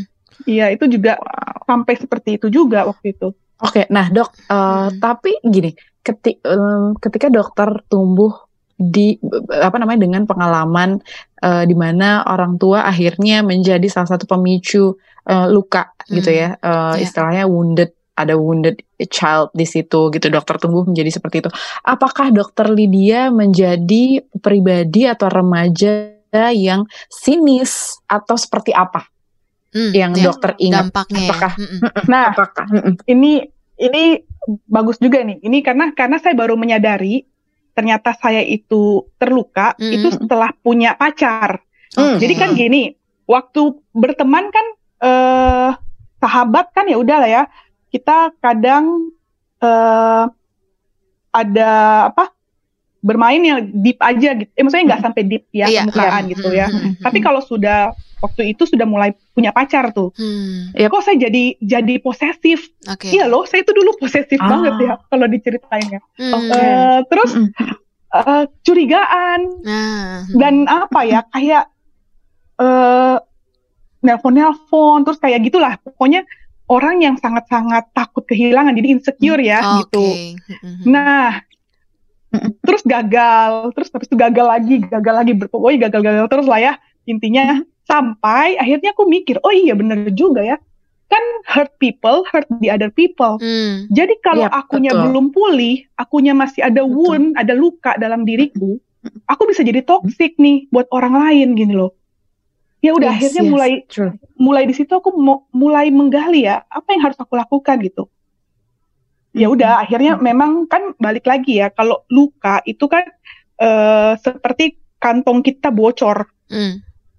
Iya, 0.48 0.66
itu 0.72 0.88
juga 0.88 1.20
sampai 1.68 2.00
seperti 2.00 2.40
itu 2.40 2.48
juga 2.48 2.88
waktu 2.88 3.12
itu. 3.12 3.36
Oke, 3.60 3.90
nah 3.92 4.08
dok, 4.08 4.32
eh, 4.48 4.56
Hmm. 4.56 5.04
tapi 5.04 5.36
gini, 5.44 5.76
keti- 6.00 6.40
em, 6.48 6.96
ketika 7.04 7.28
dokter 7.28 7.68
tumbuh 7.92 8.48
di 8.78 9.18
apa 9.52 9.82
namanya 9.82 10.06
dengan 10.06 10.24
pengalaman 10.24 11.02
eh, 11.44 11.64
di 11.68 11.76
mana 11.76 12.24
orang 12.24 12.56
tua 12.56 12.86
akhirnya 12.88 13.44
menjadi 13.44 13.84
salah 13.92 14.16
satu 14.16 14.30
pemicu 14.30 14.96
eh, 15.28 15.48
luka 15.48 15.92
gitu 16.08 16.28
Hmm. 16.28 16.40
ya, 16.40 16.50
Eh, 16.56 16.94
Iya. 16.96 17.04
istilahnya 17.04 17.44
wounded, 17.46 17.92
ada 18.14 18.34
wounded 18.34 18.80
child 19.08 19.52
di 19.52 19.64
situ 19.64 20.10
gitu, 20.10 20.28
dokter 20.28 20.58
tumbuh 20.58 20.82
menjadi 20.82 21.12
seperti 21.12 21.44
itu. 21.44 21.50
Apakah 21.84 22.32
dokter 22.32 22.66
Lydia 22.68 23.30
menjadi 23.30 24.24
pribadi 24.40 25.06
atau 25.06 25.28
remaja 25.28 26.16
yang 26.50 26.84
sinis 27.08 27.96
atau 28.04 28.36
seperti 28.36 28.72
apa 28.72 29.06
Hmm, 29.68 29.92
yang 29.92 30.12
ya, 30.12 30.24
dokter 30.26 30.56
ingat? 30.58 30.90
dampaknya 30.90 31.22
ya. 31.22 31.30
Apakah? 31.30 31.54
Mm-mm. 31.56 31.80
Nah, 32.08 32.26
Apakah? 32.32 32.66
Ini 33.06 33.32
ini 33.78 34.04
bagus 34.66 34.98
juga 34.98 35.22
nih. 35.22 35.38
Ini 35.40 35.58
karena 35.60 35.92
karena 35.92 36.18
saya 36.18 36.34
baru 36.34 36.56
menyadari 36.56 37.22
ternyata 37.72 38.16
saya 38.18 38.42
itu 38.42 39.06
terluka 39.16 39.78
Mm. 39.78 39.92
itu 39.94 40.08
setelah 40.10 40.50
punya 40.58 40.96
pacar. 40.96 41.62
Hmm. 41.94 42.18
Jadi 42.18 42.34
kan 42.34 42.50
gini, 42.54 42.90
waktu 43.24 43.62
berteman 43.92 44.50
kan 44.50 44.66
eh 45.00 45.72
sahabat 46.18 46.72
kan 46.72 46.86
ya 46.86 46.98
udah 46.98 47.18
lah 47.20 47.30
ya. 47.32 47.44
Kita 47.88 48.34
kadang 48.38 49.14
eh 49.60 50.26
ada 51.32 51.72
apa? 52.08 52.34
bermain 52.98 53.40
yang 53.40 53.62
deep 53.78 54.02
aja 54.02 54.36
gitu. 54.36 54.50
Eh 54.52 54.66
maksudnya 54.66 54.86
nggak 54.90 55.04
sampai 55.06 55.22
deep 55.24 55.46
ya 55.54 55.70
Iya. 55.70 55.86
permukaan 55.86 56.24
Iya. 56.26 56.32
gitu 56.34 56.50
ya. 56.50 56.68
Mm, 56.68 56.76
mm, 56.76 56.84
mm, 56.84 56.94
Tapi 57.00 57.18
kalau 57.22 57.40
sudah 57.40 57.80
waktu 58.20 58.52
itu 58.52 58.66
sudah 58.66 58.84
mulai 58.84 59.14
punya 59.32 59.54
pacar 59.54 59.94
tuh. 59.94 60.12
Hmm, 60.12 60.74
Yap. 60.74 60.90
Kok 60.92 61.04
saya 61.06 61.16
jadi 61.22 61.56
jadi 61.56 61.96
posesif? 62.02 62.68
Oke. 62.84 63.08
Iya 63.08 63.30
loh, 63.30 63.46
saya 63.46 63.62
itu 63.62 63.72
dulu 63.72 63.96
posesif 63.96 64.42
Ah. 64.42 64.50
banget 64.50 64.74
ya 64.82 64.94
kalau 65.08 65.28
diceritain 65.30 65.88
ya. 65.88 66.02
Hmm, 66.20 66.34
Oke. 66.36 66.58
Eh, 66.58 67.00
terus 67.06 67.32
Mm-mm. 67.32 67.48
eh, 68.12 68.44
curigaan 68.66 69.40
Nah. 69.62 70.26
dan 70.34 70.54
apa 70.66 71.00
ya 71.06 71.22
kayak 71.30 71.64
eh 72.58 73.18
nelpon-nelpon 74.08 75.04
terus 75.04 75.20
kayak 75.20 75.44
gitulah 75.44 75.76
pokoknya 75.84 76.24
orang 76.72 77.04
yang 77.04 77.16
sangat-sangat 77.20 77.92
takut 77.92 78.24
kehilangan 78.28 78.76
jadi 78.76 78.88
insecure 78.96 79.40
ya 79.44 79.60
Oke. 79.64 79.88
gitu. 79.88 80.04
Mm-mm. 80.52 80.84
Nah, 80.88 81.44
terus 82.64 82.84
gagal, 82.84 83.72
terus 83.72 83.88
habis 83.92 84.08
itu 84.12 84.20
gagal 84.20 84.48
lagi, 84.48 84.76
gagal 84.84 85.16
lagi, 85.16 85.32
pokoknya 85.48 85.88
gagal-gagal 85.88 86.28
terus 86.28 86.48
lah 86.48 86.60
ya 86.60 86.74
intinya 87.08 87.64
sampai 87.88 88.60
akhirnya 88.60 88.92
aku 88.92 89.08
mikir, 89.08 89.40
oh 89.48 89.54
iya 89.56 89.72
bener 89.72 90.12
juga 90.12 90.44
ya, 90.44 90.60
kan 91.08 91.24
hurt 91.48 91.72
people, 91.80 92.28
hurt 92.28 92.44
the 92.60 92.68
other 92.68 92.92
people. 92.92 93.40
Hmm, 93.40 93.88
Jadi 93.96 94.20
kalau 94.20 94.52
Yap, 94.52 94.68
akunya 94.68 94.92
betul. 94.92 95.04
belum 95.08 95.26
pulih, 95.32 95.76
akunya 95.96 96.36
masih 96.36 96.68
ada 96.68 96.84
Betul. 96.84 97.00
wound, 97.00 97.28
ada 97.40 97.54
luka 97.56 97.96
dalam 97.96 98.28
diriku, 98.28 98.76
aku 99.32 99.48
bisa 99.48 99.64
jadi 99.64 99.88
toxic 99.88 100.36
nih 100.36 100.68
buat 100.68 100.92
orang 100.92 101.16
lain 101.16 101.56
gini 101.56 101.74
loh. 101.80 101.96
Ya 102.78 102.94
udah 102.94 103.10
Yes, 103.10 103.18
akhirnya 103.18 103.44
yes, 103.44 103.52
mulai 103.52 103.72
true. 103.90 104.12
mulai 104.38 104.64
di 104.70 104.74
situ 104.78 104.94
aku 104.94 105.10
mulai 105.50 105.90
menggali 105.90 106.46
ya 106.46 106.62
apa 106.70 106.94
yang 106.94 107.10
harus 107.10 107.18
aku 107.18 107.34
lakukan 107.34 107.82
gitu. 107.82 108.06
Ya 109.34 109.50
udah 109.50 109.82
akhirnya 109.82 110.18
memang 110.18 110.70
kan 110.70 110.94
balik 110.98 111.26
lagi 111.26 111.58
ya 111.62 111.74
kalau 111.74 112.06
luka 112.10 112.62
itu 112.70 112.86
kan 112.86 113.06
eh, 113.58 114.14
seperti 114.22 114.78
kantong 115.02 115.42
kita 115.42 115.70
bocor, 115.74 116.26
hmm, 116.50 116.74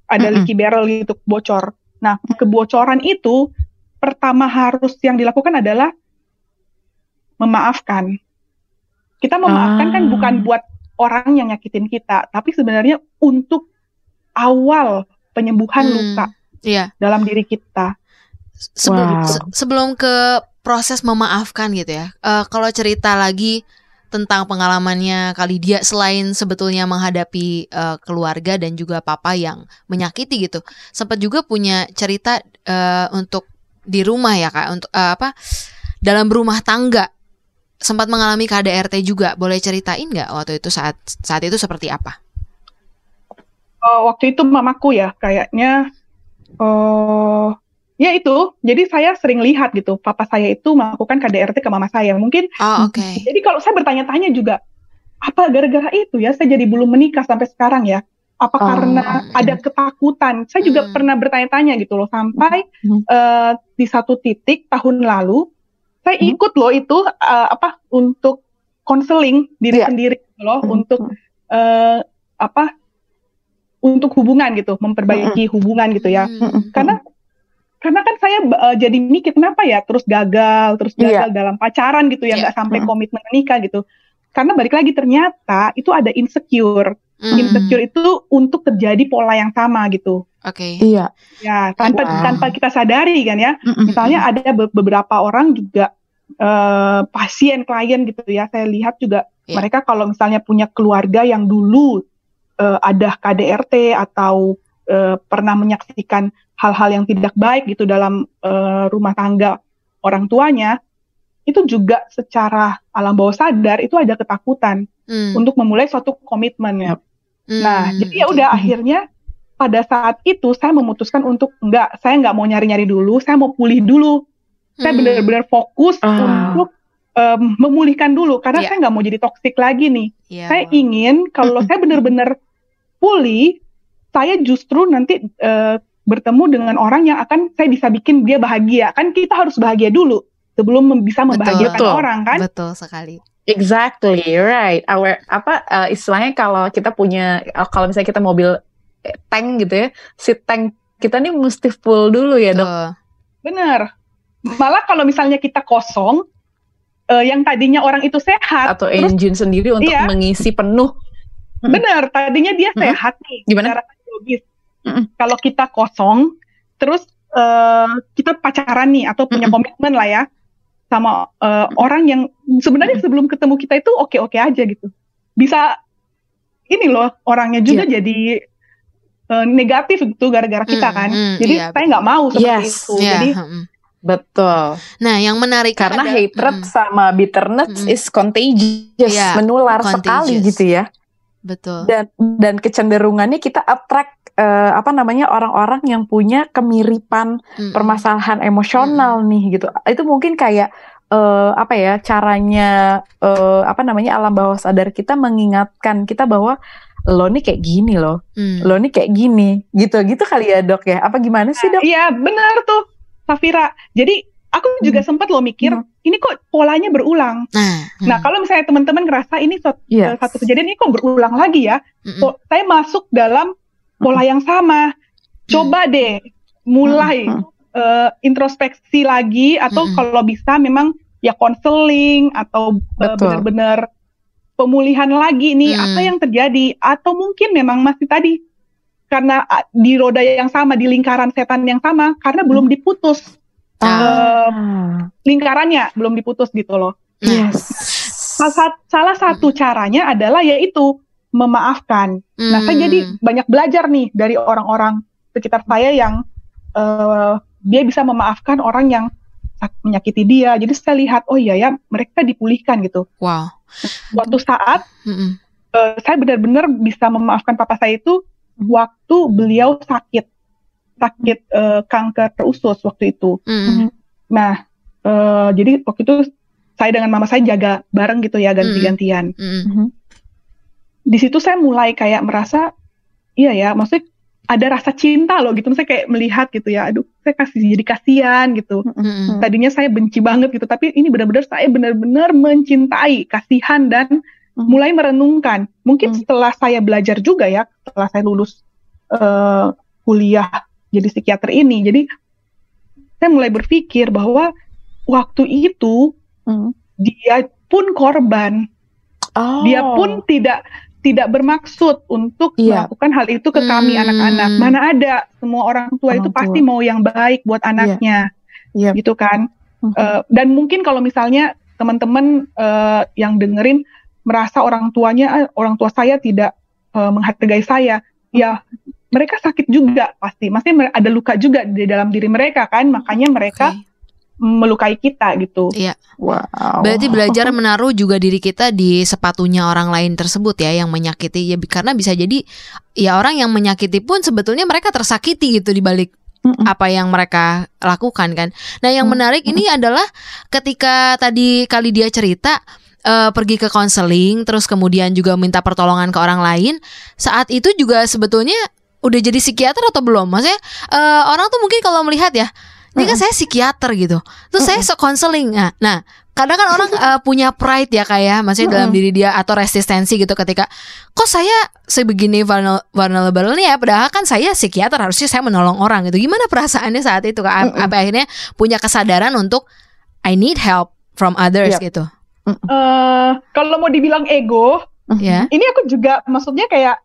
ada 0.07 0.31
Mm-mm. 0.31 0.43
leaky 0.43 0.55
barrel 0.55 0.87
gitu 0.87 1.15
bocor. 1.27 1.75
Nah, 1.99 2.19
kebocoran 2.39 3.03
itu 3.03 3.51
pertama 3.99 4.47
harus 4.47 4.95
yang 5.03 5.19
dilakukan 5.19 5.59
adalah 5.59 5.91
memaafkan. 7.39 8.19
Kita 9.19 9.35
memaafkan 9.39 9.91
kan 9.91 10.03
Ah. 10.07 10.11
bukan 10.11 10.35
buat 10.47 10.63
orang 10.99 11.35
yang 11.39 11.51
nyakitin 11.51 11.91
kita, 11.91 12.31
tapi 12.31 12.55
sebenarnya 12.55 12.99
untuk 13.19 13.71
awal 14.35 15.07
penyembuhan 15.33 15.85
Hmm. 15.85 15.95
luka 15.95 16.27
Iya. 16.61 16.91
dalam 16.97 17.23
diri 17.23 17.43
kita. 17.43 17.95
Sebelum 18.75 19.23
Wow. 19.23 19.27
se- 19.27 19.47
sebelum 19.55 19.89
ke 19.95 20.43
proses 20.61 21.01
memaafkan 21.01 21.71
gitu 21.73 21.95
ya. 21.95 22.07
eh, 22.19 22.45
kalau 22.47 22.67
cerita 22.69 23.15
lagi 23.15 23.63
tentang 24.09 24.49
pengalamannya 24.49 25.37
kali 25.37 25.61
dia 25.61 25.85
selain 25.85 26.33
sebetulnya 26.33 26.85
menghadapi 26.85 27.69
eh, 27.69 27.97
keluarga 28.03 28.59
dan 28.59 28.75
juga 28.75 28.99
papa 28.99 29.33
yang 29.33 29.63
menyakiti 29.87 30.49
gitu. 30.49 30.61
Sempat 30.91 31.19
juga 31.19 31.41
punya 31.43 31.87
cerita 31.93 32.41
eh, 32.65 33.07
untuk 33.13 33.47
di 33.89 34.05
rumah 34.05 34.35
ya 34.35 34.51
Kak, 34.51 34.67
untuk 34.69 34.91
eh, 34.91 35.13
apa? 35.15 35.33
Dalam 35.99 36.27
berumah 36.27 36.61
tangga 36.61 37.09
sempat 37.79 38.11
mengalami 38.11 38.45
KDRT 38.45 39.01
juga. 39.03 39.35
Boleh 39.35 39.63
ceritain 39.63 40.05
nggak 40.05 40.29
waktu 40.29 40.59
itu 40.59 40.67
saat 40.69 40.99
saat 41.23 41.47
itu 41.47 41.55
seperti 41.55 41.87
apa? 41.89 42.19
Eh, 43.79 44.01
waktu 44.11 44.35
itu 44.35 44.43
mamaku 44.43 44.99
ya 44.99 45.15
kayaknya 45.23 45.87
eh 46.59 47.49
ya 47.99 48.11
itu 48.15 48.55
jadi 48.63 48.83
saya 48.91 49.11
sering 49.15 49.39
lihat 49.39 49.71
gitu 49.75 49.99
papa 49.99 50.27
saya 50.27 50.51
itu 50.51 50.75
melakukan 50.75 51.19
KDRT 51.23 51.63
ke 51.63 51.71
mama 51.71 51.87
saya 51.87 52.15
mungkin 52.19 52.51
Oh, 52.59 52.91
oke. 52.91 52.99
jadi 53.23 53.39
kalau 53.39 53.63
saya 53.63 53.79
bertanya-tanya 53.79 54.35
juga 54.35 54.59
apa 55.19 55.51
gara-gara 55.51 55.91
itu 55.95 56.19
ya 56.19 56.35
saya 56.35 56.59
jadi 56.59 56.67
belum 56.67 56.91
menikah 56.91 57.23
sampai 57.27 57.47
sekarang 57.51 57.87
ya 57.87 58.03
apa 58.39 58.55
Oh, 58.55 58.67
karena 58.67 59.03
ada 59.35 59.55
ketakutan 59.59 60.47
saya 60.47 60.63
juga 60.63 60.87
Hmm. 60.87 60.95
pernah 60.95 61.15
bertanya-tanya 61.19 61.75
gitu 61.79 61.99
loh 61.99 62.07
sampai 62.11 62.67
Hmm. 62.83 63.03
eh, 63.07 63.53
di 63.75 63.87
satu 63.87 64.19
titik 64.19 64.67
tahun 64.71 65.03
lalu 65.03 65.47
saya 66.03 66.19
Hmm. 66.19 66.35
ikut 66.35 66.53
loh 66.55 66.71
itu 66.71 66.97
eh, 67.07 67.49
apa 67.51 67.79
untuk 67.91 68.43
konseling 68.83 69.51
diri 69.59 69.83
Iya. 69.83 69.91
sendiri 69.91 70.17
gitu 70.23 70.43
loh 70.43 70.63
Hmm. 70.63 70.83
untuk 70.83 71.01
eh, 71.51 71.99
apa 72.39 72.78
untuk 73.79 74.11
hubungan 74.19 74.53
gitu 74.55 74.75
memperbaiki 74.77 75.47
hubungan 75.49 75.95
gitu 75.95 76.11
ya 76.11 76.27
Hmm. 76.27 76.71
karena 76.75 76.99
karena 77.79 78.01
kan 78.03 78.15
saya 78.19 78.39
eh, 78.43 78.75
jadi 78.77 78.99
mikir 78.99 79.39
kenapa 79.39 79.63
ya 79.63 79.79
terus 79.87 80.03
gagal 80.03 80.75
terus 80.77 80.99
Iya. 80.99 81.25
gagal 81.25 81.29
dalam 81.31 81.55
pacaran 81.57 82.11
gitu 82.11 82.27
ya 82.27 82.35
Iya. 82.35 82.43
nggak 82.43 82.57
sampai 82.59 82.79
Mm. 82.83 82.87
komitmen 82.91 83.23
menikah 83.31 83.59
gitu 83.63 83.87
karena 84.35 84.53
balik 84.55 84.75
lagi 84.75 84.91
ternyata 84.91 85.71
itu 85.75 85.91
ada 85.95 86.11
insecure 86.11 86.99
Hmm. 87.19 87.35
insecure 87.39 87.83
itu 87.83 88.27
untuk 88.31 88.63
terjadi 88.63 89.03
pola 89.07 89.35
yang 89.35 89.51
sama 89.51 89.87
gitu 89.91 90.27
Oke. 90.43 90.79
Iya. 90.79 91.11
ya 91.39 91.71
tanpa 91.75 92.03
Wow. 92.03 92.23
tanpa 92.23 92.47
kita 92.51 92.67
sadari 92.69 93.23
kan 93.23 93.39
ya 93.39 93.55
Mm-mm. 93.59 93.91
misalnya 93.91 94.27
ada 94.27 94.51
be- 94.51 94.71
beberapa 94.71 95.15
orang 95.19 95.55
juga 95.55 95.95
eh, 96.29 97.01
pasien 97.09 97.65
klien 97.65 98.05
gitu 98.05 98.21
ya 98.27 98.47
saya 98.47 98.67
lihat 98.67 98.99
juga 98.99 99.25
Iya. 99.47 99.57
mereka 99.57 99.81
kalau 99.81 100.05
misalnya 100.07 100.39
punya 100.39 100.69
keluarga 100.69 101.25
yang 101.25 101.47
dulu 101.47 102.05
eh, 102.59 102.79
ada 102.83 103.15
KDRT 103.17 103.95
atau 103.95 104.59
eh, 104.85 105.17
pernah 105.27 105.55
menyaksikan 105.55 106.29
hal-hal 106.55 106.91
yang 106.91 107.05
tidak 107.05 107.33
baik 107.35 107.67
gitu 107.67 107.85
dalam 107.85 108.27
eh, 108.43 108.85
rumah 108.89 109.15
tangga 109.15 109.63
orang 110.01 110.27
tuanya 110.27 110.79
itu 111.43 111.65
juga 111.65 112.05
secara 112.09 112.77
alam 112.93 113.17
bawah 113.17 113.33
sadar 113.33 113.81
itu 113.81 113.97
ada 113.97 114.15
ketakutan 114.15 114.85
Hmm. 115.09 115.33
untuk 115.33 115.57
memulai 115.57 115.89
suatu 115.89 116.21
komitmen. 116.21 116.85
Nah, 116.85 117.01
Hmm, 117.49 117.97
jadi 117.97 118.13
ya 118.13 118.27
udah 118.29 118.53
akhirnya 118.53 119.09
pada 119.57 119.81
saat 119.81 120.21
itu 120.21 120.53
saya 120.53 120.77
memutuskan 120.77 121.25
untuk 121.25 121.57
enggak, 121.65 121.97
saya 121.99 122.21
nggak 122.21 122.37
mau 122.37 122.45
nyari-nyari 122.45 122.85
dulu, 122.85 123.17
saya 123.17 123.41
mau 123.41 123.57
pulih 123.57 123.81
dulu. 123.81 124.29
Saya 124.77 124.93
Hmm. 124.93 125.01
benar-benar 125.01 125.49
fokus 125.49 125.97
Ah. 126.05 126.53
untuk 126.53 126.77
em, 127.17 127.57
memulihkan 127.59 128.15
dulu 128.15 128.39
karena 128.39 128.63
Iya. 128.63 128.69
saya 128.69 128.77
nggak 128.79 128.95
mau 128.95 129.03
jadi 129.03 129.19
toksik 129.19 129.57
lagi 129.59 129.91
nih. 129.91 130.09
Iya. 130.29 130.47
Saya 130.47 130.63
ingin 130.71 131.27
kalau 131.33 131.59
saya 131.67 131.81
benar-benar 131.81 132.37
pulih, 132.99 133.59
saya 134.13 134.39
justru 134.43 134.87
nanti 134.91 135.23
eh, 135.23 135.77
bertemu 136.09 136.45
dengan 136.49 136.75
orang 136.81 137.05
yang 137.05 137.19
akan 137.21 137.53
saya 137.53 137.69
bisa 137.69 137.93
bikin 137.93 138.25
dia 138.25 138.41
bahagia. 138.41 138.91
Kan 138.97 139.13
kita 139.13 139.35
harus 139.35 139.61
bahagia 139.61 139.93
dulu 139.93 140.25
sebelum 140.57 141.05
bisa 141.05 141.23
membahagiakan 141.23 141.79
Betul. 141.79 141.93
orang 141.93 142.19
kan? 142.25 142.39
Betul 142.43 142.71
sekali. 142.75 143.17
Exactly, 143.49 144.37
right. 144.37 144.85
Our 144.85 145.25
apa 145.25 145.65
uh, 145.65 145.89
istilahnya 145.89 146.37
kalau 146.37 146.69
kita 146.69 146.93
punya 146.93 147.41
uh, 147.57 147.65
kalau 147.65 147.89
misalnya 147.89 148.13
kita 148.13 148.21
mobil 148.21 148.61
tank 149.33 149.65
gitu 149.65 149.75
ya, 149.85 149.89
si 150.21 150.37
tank 150.37 150.77
kita 151.01 151.17
nih 151.23 151.33
mesti 151.33 151.73
full 151.73 152.13
dulu 152.13 152.37
ya 152.37 152.53
dok. 152.53 152.69
Bener. 153.41 153.95
Malah 154.45 154.85
kalau 154.85 155.09
misalnya 155.09 155.41
kita 155.41 155.65
kosong, 155.65 156.27
eh, 157.09 157.25
yang 157.27 157.43
tadinya 157.43 157.83
orang 157.83 158.05
itu 158.05 158.19
sehat, 158.21 158.79
Atau 158.79 158.91
terus 158.91 159.15
engine 159.15 159.35
sendiri 159.35 159.75
untuk 159.75 159.91
Iya. 159.91 160.07
mengisi 160.07 160.53
penuh. 160.53 160.95
Mm. 161.61 161.71
bener, 161.71 162.03
tadinya 162.09 162.53
dia 162.53 162.71
Mm-mm. 162.71 162.81
sehat 162.81 163.15
nih, 163.21 163.39
Gimana? 163.45 163.67
secara 163.69 163.83
biologis. 163.99 164.43
Mm-mm. 164.81 165.05
Kalau 165.13 165.37
kita 165.37 165.65
kosong, 165.69 166.19
terus 166.75 167.03
eh, 167.31 167.93
kita 168.13 168.33
pacaran 168.35 168.89
nih 168.89 169.05
atau 169.07 169.25
punya 169.25 169.47
Mm-mm. 169.47 169.59
komitmen 169.59 169.93
lah 169.93 170.07
ya 170.07 170.23
sama 170.87 171.29
eh, 171.37 171.67
orang 171.75 172.03
yang 172.05 172.23
sebenarnya 172.57 172.99
sebelum 172.99 173.27
ketemu 173.27 173.55
kita 173.57 173.75
itu 173.77 173.91
oke-oke 173.91 174.35
aja 174.35 174.63
gitu. 174.63 174.87
Bisa 175.33 175.77
ini 176.65 176.87
loh 176.87 177.11
orangnya 177.23 177.59
juga 177.61 177.83
Iya. 177.83 177.99
jadi 177.99 178.19
eh, 179.29 179.47
negatif 179.47 179.99
gitu 180.01 180.29
gara-gara 180.29 180.63
kita 180.63 180.89
Mm, 180.89 180.95
kan. 180.95 181.11
mm, 181.11 181.35
Jadi 181.37 181.55
iya, 181.55 181.69
saya 181.69 181.85
nggak 181.87 182.07
mau 182.07 182.25
seperti 182.29 182.49
Yes. 182.65 182.77
itu. 182.81 182.95
Iya, 182.97 183.13
Jadi 183.13 183.31
mm. 183.35 183.65
Betul. 183.99 184.79
Nah, 185.03 185.17
yang 185.19 185.37
menarik 185.37 185.75
Karena 185.75 186.01
ada- 186.01 186.15
hatred 186.15 186.57
Mm, 186.57 186.65
sama 186.65 187.11
bitterness 187.11 187.67
Mm-mm. 187.77 187.91
is 187.91 188.07
contagious, 188.07 189.11
Iya, 189.11 189.35
menular 189.35 189.83
sekali 189.83 190.39
contagious. 190.39 190.47
gitu 190.47 190.65
ya. 190.65 190.87
Betul. 191.43 191.87
Dan 191.87 192.11
dan 192.39 192.59
kecenderungannya 192.59 193.39
kita 193.39 193.63
attract 193.63 194.35
eh, 194.39 194.71
apa 194.75 194.91
namanya 194.95 195.31
orang-orang 195.31 195.83
yang 195.87 196.03
punya 196.07 196.47
kemiripan 196.51 197.43
Mm-mm. 197.43 197.73
permasalahan 197.75 198.39
emosional 198.43 199.23
nih 199.27 199.59
gitu. 199.59 199.67
Itu 199.85 200.03
mungkin 200.07 200.39
kayak 200.39 200.71
eh, 201.09 201.51
apa 201.57 201.75
ya 201.75 201.95
caranya 201.99 203.01
eh, 203.19 203.63
apa 203.65 203.83
namanya 203.83 204.19
alam 204.19 204.35
bawah 204.35 204.59
sadar 204.59 204.95
kita 204.95 205.19
mengingatkan 205.19 206.07
kita 206.07 206.29
bahwa 206.29 206.61
lo 207.09 207.25
nih 207.33 207.41
kayak 207.41 207.63
gini 207.65 207.97
loh, 207.97 208.21
Mm. 208.37 208.69
lo 208.69 208.75
nih 208.77 208.93
kayak 208.93 209.11
gini, 209.17 209.65
gitu 209.73 209.97
gitu 210.05 210.23
kali 210.29 210.53
ya 210.53 210.61
dok 210.61 210.85
ya? 210.85 211.01
Apa 211.01 211.17
gimana 211.19 211.57
sih 211.57 211.73
dok? 211.73 211.81
Iya 211.81 212.13
benar 212.13 212.63
tuh 212.69 212.85
Safira. 213.25 213.73
Jadi 213.97 214.25
aku 214.49 214.81
juga 214.81 215.01
sempat 215.01 215.29
loh 215.29 215.41
mikir 215.41 215.71
Hmm. 215.71 215.85
ini 216.03 216.17
kok 216.17 216.41
polanya 216.49 216.89
berulang. 216.89 217.45
Nah, 217.53 217.85
Nah 218.01 218.19
kalau 218.19 218.41
misalnya 218.41 218.65
teman-teman 218.65 219.05
ngerasa 219.05 219.37
ini 219.39 219.61
suatu, 219.61 219.81
Iya. 219.87 220.17
satu 220.17 220.39
kejadian 220.39 220.73
ini 220.73 220.77
kok 220.77 220.91
berulang 220.91 221.35
lagi 221.35 221.69
ya, 221.69 221.83
kok 222.17 222.41
saya 222.47 222.65
masuk 222.65 223.05
dalam 223.11 223.53
pola 223.97 224.23
yang 224.23 224.41
sama. 224.41 224.95
Coba 225.45 225.85
deh 225.85 226.21
mulai 226.63 227.25
Hmm. 227.25 227.45
eh, 227.71 228.11
introspeksi 228.23 229.05
lagi 229.05 229.55
atau 229.55 229.87
Mm-mm. 229.87 229.95
kalau 229.95 230.23
bisa 230.23 230.57
memang 230.57 230.93
ya 231.21 231.31
konseling 231.33 232.33
atau 232.33 232.75
eh, 232.99 233.15
benar-benar 233.15 233.87
pemulihan 234.55 235.07
lagi 235.07 235.55
nih 235.55 235.73
Mm. 235.73 235.85
apa 235.85 236.01
yang 236.03 236.17
terjadi 236.19 236.75
atau 236.77 237.15
mungkin 237.15 237.55
memang 237.55 237.79
masih 237.79 238.11
tadi 238.11 238.43
karena 239.07 239.47
ah, 239.47 239.63
di 239.71 239.95
roda 239.95 240.19
yang 240.19 240.51
sama 240.51 240.75
di 240.75 240.85
lingkaran 240.85 241.31
setan 241.31 241.63
yang 241.63 241.79
sama 241.79 242.19
karena 242.19 242.43
belum 242.43 242.67
diputus 242.67 243.38
Ah. 243.79 245.07
lingkarannya 245.23 245.95
belum 245.95 246.19
diputus 246.19 246.51
gitu 246.51 246.75
loh. 246.75 246.99
Nah, 247.23 247.51
Yes. 247.51 247.63
Salah, 248.39 248.55
sat- 248.55 248.83
salah 248.87 249.17
satu 249.19 249.51
caranya 249.51 250.15
adalah 250.15 250.43
yaitu 250.43 251.03
memaafkan. 251.35 252.23
Nah, 252.39 252.63
saya 252.63 252.77
mm. 252.79 252.83
jadi 252.87 252.99
banyak 253.19 253.47
belajar 253.51 253.85
nih 253.91 254.15
dari 254.15 254.39
orang-orang 254.39 255.03
sekitar 255.35 255.67
saya 255.67 255.91
yang 255.91 256.23
eh, 256.79 257.35
dia 257.67 257.83
bisa 257.83 258.07
memaafkan 258.07 258.63
orang 258.63 258.87
yang 258.89 259.05
sak- 259.59 259.75
menyakiti 259.83 260.23
dia. 260.23 260.55
Jadi 260.55 260.73
saya 260.73 260.97
lihat, 261.03 261.23
oh 261.27 261.37
iya 261.37 261.59
ya, 261.59 261.75
mereka 261.91 262.23
dipulihkan 262.23 262.81
gitu. 262.87 263.11
wow. 263.19 263.51
Suatu 264.15 264.39
saat 264.41 264.87
eh, 265.05 265.99
saya 266.01 266.17
benar-benar 266.17 266.71
bisa 266.79 267.11
memaafkan 267.11 267.59
papa 267.59 267.77
saya 267.77 267.99
itu 267.99 268.23
waktu 268.59 269.17
beliau 269.31 269.79
sakit, 269.83 270.27
sakit 270.99 271.39
eh, 271.49 271.81
kanker 271.87 272.43
usus 272.45 272.83
waktu 272.83 273.15
itu. 273.17 273.39
Mm-mm. 273.47 273.89
Nah, 274.35 274.67
eh, 275.07 275.49
jadi 275.55 275.87
waktu 275.87 276.03
itu 276.03 276.15
saya 276.79 276.91
dengan 276.95 277.11
mama 277.15 277.27
saya 277.31 277.43
jaga 277.47 277.87
bareng 277.95 278.21
gitu 278.23 278.39
ya 278.43 278.53
ganti-gantian. 278.53 279.33
Mm-mm. 279.39 279.63
Mhm. 279.71 279.87
Di 281.09 281.19
situ 281.23 281.41
saya 281.41 281.57
mulai 281.57 281.97
kayak 281.97 282.21
merasa, 282.21 282.77
iya 283.33 283.57
ya, 283.57 283.73
maksudnya 283.73 284.05
ada 284.49 284.67
rasa 284.77 284.93
cinta 284.93 285.41
loh 285.41 285.57
gitu. 285.57 285.73
Saya 285.73 285.89
kayak 285.89 286.07
melihat 286.13 286.53
gitu 286.53 286.69
ya, 286.69 286.93
aduh, 286.93 287.05
saya 287.25 287.33
kasih 287.33 287.79
jadi 287.79 287.85
kasihan 287.87 288.47
gitu. 288.53 288.85
Mm-mm. 288.85 289.41
Tadinya 289.41 289.73
saya 289.73 289.89
benci 289.89 290.21
banget 290.21 290.53
gitu, 290.53 290.69
tapi 290.69 290.93
ini 290.93 291.09
benar-benar 291.09 291.49
saya 291.49 291.71
benar-benar 291.73 292.37
mencintai, 292.37 293.25
kasihan 293.25 293.89
dan 293.89 294.21
Hmm. 294.59 294.67
mulai 294.67 294.91
merenungkan. 294.91 295.71
Mungkin 295.87 296.11
Hmm. 296.11 296.19
setelah 296.19 296.51
saya 296.51 296.83
belajar 296.83 297.23
juga 297.23 297.47
ya, 297.47 297.71
setelah 297.87 298.11
saya 298.11 298.27
lulus 298.27 298.67
eh, 299.09 299.67
kuliah 300.03 300.68
jadi 300.89 301.07
psikiater 301.09 301.51
ini, 301.53 301.85
jadi 301.85 302.01
saya 303.19 303.29
mulai 303.29 303.51
berpikir 303.51 304.09
bahwa 304.09 304.55
waktu 305.05 305.45
itu 305.49 306.15
Hmm. 306.49 306.73
dia 306.97 307.45
pun 307.69 307.93
korban, 307.93 308.65
Oh. 309.37 309.61
dia 309.63 309.85
pun 309.85 310.25
tidak 310.25 310.65
tidak 310.99 311.31
bermaksud 311.31 312.03
untuk 312.11 312.59
Iya. 312.59 312.85
melakukan 312.89 313.11
hal 313.15 313.27
itu 313.31 313.49
ke 313.55 313.63
kami 313.63 313.95
Hmm. 313.95 314.03
anak-anak. 314.09 314.51
Mana 314.59 314.79
ada 314.91 315.15
semua 315.39 315.63
orang 315.69 315.89
tua 316.01 316.17
Orang 316.17 316.19
itu 316.21 316.29
tua. 316.33 316.39
pasti 316.43 316.59
mau 316.65 316.81
yang 316.83 317.05
baik 317.05 317.45
buat 317.47 317.63
anaknya, 317.63 318.33
Iya. 318.75 318.97
gitu 318.97 319.15
kan? 319.15 319.47
Mhm. 319.81 319.95
Eh, 319.95 320.21
dan 320.27 320.47
mungkin 320.57 320.83
kalau 320.83 320.99
misalnya 320.99 321.55
teman-teman 321.79 322.51
eh, 322.51 323.03
yang 323.15 323.39
dengerin 323.39 323.87
merasa 324.27 324.61
orang 324.61 324.91
tuanya, 324.91 325.27
"Ah, 325.31 325.47
orang 325.55 325.79
tua 325.79 325.89
saya 325.89 326.19
tidak 326.19 326.57
eh, 326.97 327.11
menghargai 327.13 327.63
saya, 327.63 328.01
ya 328.33 328.65
mereka 329.09 329.41
sakit 329.41 329.67
juga 329.69 330.13
pasti, 330.21 330.53
masih 330.53 330.93
ada 330.93 331.09
luka 331.09 331.35
juga 331.41 331.65
di 331.65 331.89
dalam 331.89 332.13
diri 332.13 332.29
mereka 332.29 332.69
kan, 332.69 332.93
makanya 332.93 333.29
mereka 333.33 333.67
Oke. 333.73 333.89
melukai 334.39 334.95
kita 335.01 335.33
gitu. 335.41 335.73
Wow. 336.21 336.85
Berarti 336.85 337.07
belajar 337.09 337.49
menaruh 337.55 337.95
juga 337.97 338.21
diri 338.21 338.43
kita 338.43 338.75
di 338.75 339.07
sepatunya 339.07 339.71
orang 339.71 339.89
lain 339.89 340.13
tersebut 340.19 340.59
ya 340.61 340.85
yang 340.85 340.91
menyakiti 340.93 341.55
ya 341.55 341.57
karena 341.63 341.95
bisa 341.95 342.13
jadi 342.13 342.43
ya 342.93 343.17
orang 343.17 343.39
yang 343.39 343.51
menyakiti 343.55 344.03
pun 344.05 344.21
sebetulnya 344.21 344.67
mereka 344.67 344.91
tersakiti 344.91 345.63
gitu 345.63 345.71
di 345.73 345.81
balik 345.81 346.19
apa 346.65 346.87
yang 346.91 347.11
mereka 347.11 347.67
lakukan 347.83 348.35
kan. 348.35 348.49
Nah, 348.83 348.91
yang 348.91 349.07
menarik 349.11 349.43
ini 349.47 349.67
adalah 349.67 350.05
ketika 350.53 351.19
tadi 351.19 351.67
kali 351.67 351.91
dia 351.91 352.07
cerita 352.11 352.63
eh, 353.03 353.31
pergi 353.35 353.57
ke 353.59 353.69
konseling 353.71 354.47
terus 354.47 354.71
kemudian 354.71 355.13
juga 355.15 355.35
minta 355.35 355.63
pertolongan 355.63 356.15
ke 356.15 356.19
orang 356.19 356.41
lain, 356.43 356.75
saat 357.19 357.51
itu 357.51 357.75
juga 357.75 358.07
sebetulnya 358.07 358.59
udah 358.99 359.21
jadi 359.23 359.39
psikiater 359.39 359.83
atau 359.91 360.03
belum? 360.03 360.27
Maksudnya 360.27 360.59
eh, 360.91 361.23
orang 361.29 361.47
tuh 361.49 361.61
mungkin 361.63 361.81
kalau 361.81 362.03
melihat 362.03 362.33
ya, 362.35 362.49
ini 362.95 363.05
kan 363.07 363.17
saya 363.17 363.31
psikiater 363.31 363.91
gitu. 363.95 364.19
Terus 364.51 364.65
saya 364.67 364.81
se-konseling. 364.83 365.55
Nah, 365.55 365.71
nah, 365.79 366.03
kadang 366.35 366.59
kan 366.59 366.69
orang 366.75 366.91
eh, 367.07 367.19
punya 367.23 367.55
pride 367.55 367.91
ya 367.91 368.03
kayak 368.03 368.43
maksudnya 368.43 368.83
dalam 368.83 368.91
diri 368.91 369.11
dia 369.11 369.35
atau 369.35 369.55
resistensi 369.55 370.19
gitu 370.19 370.35
ketika 370.35 370.67
kok 371.15 371.27
saya 371.27 371.51
sebegini 371.87 372.43
vulner- 372.43 372.83
vulnerable 372.91 373.55
nih 373.55 373.71
ya 373.71 373.75
padahal 373.75 374.07
kan 374.11 374.23
saya 374.23 374.55
psikiater 374.55 374.99
harusnya 374.99 375.27
saya 375.27 375.43
menolong 375.43 375.79
orang 375.79 376.07
gitu. 376.07 376.19
Gimana 376.19 376.47
perasaannya 376.47 377.03
saat 377.03 377.23
itu 377.27 377.39
Kak? 377.39 377.75
Apa 377.75 378.03
akhirnya 378.03 378.27
punya 378.55 378.79
kesadaran 378.79 379.35
untuk 379.35 379.67
I 380.23 380.35
need 380.35 380.59
help 380.59 380.95
from 381.15 381.35
others 381.35 381.79
Yep. 381.79 381.83
gitu. 381.91 382.05
eh 382.49 383.31
kalau 383.53 383.77
mau 383.77 383.93
dibilang 383.93 384.25
ego, 384.25 384.81
Ya. 385.21 385.45
ini 385.49 385.65
aku 385.69 385.85
juga 385.85 386.21
maksudnya 386.25 386.65
kayak, 386.65 386.97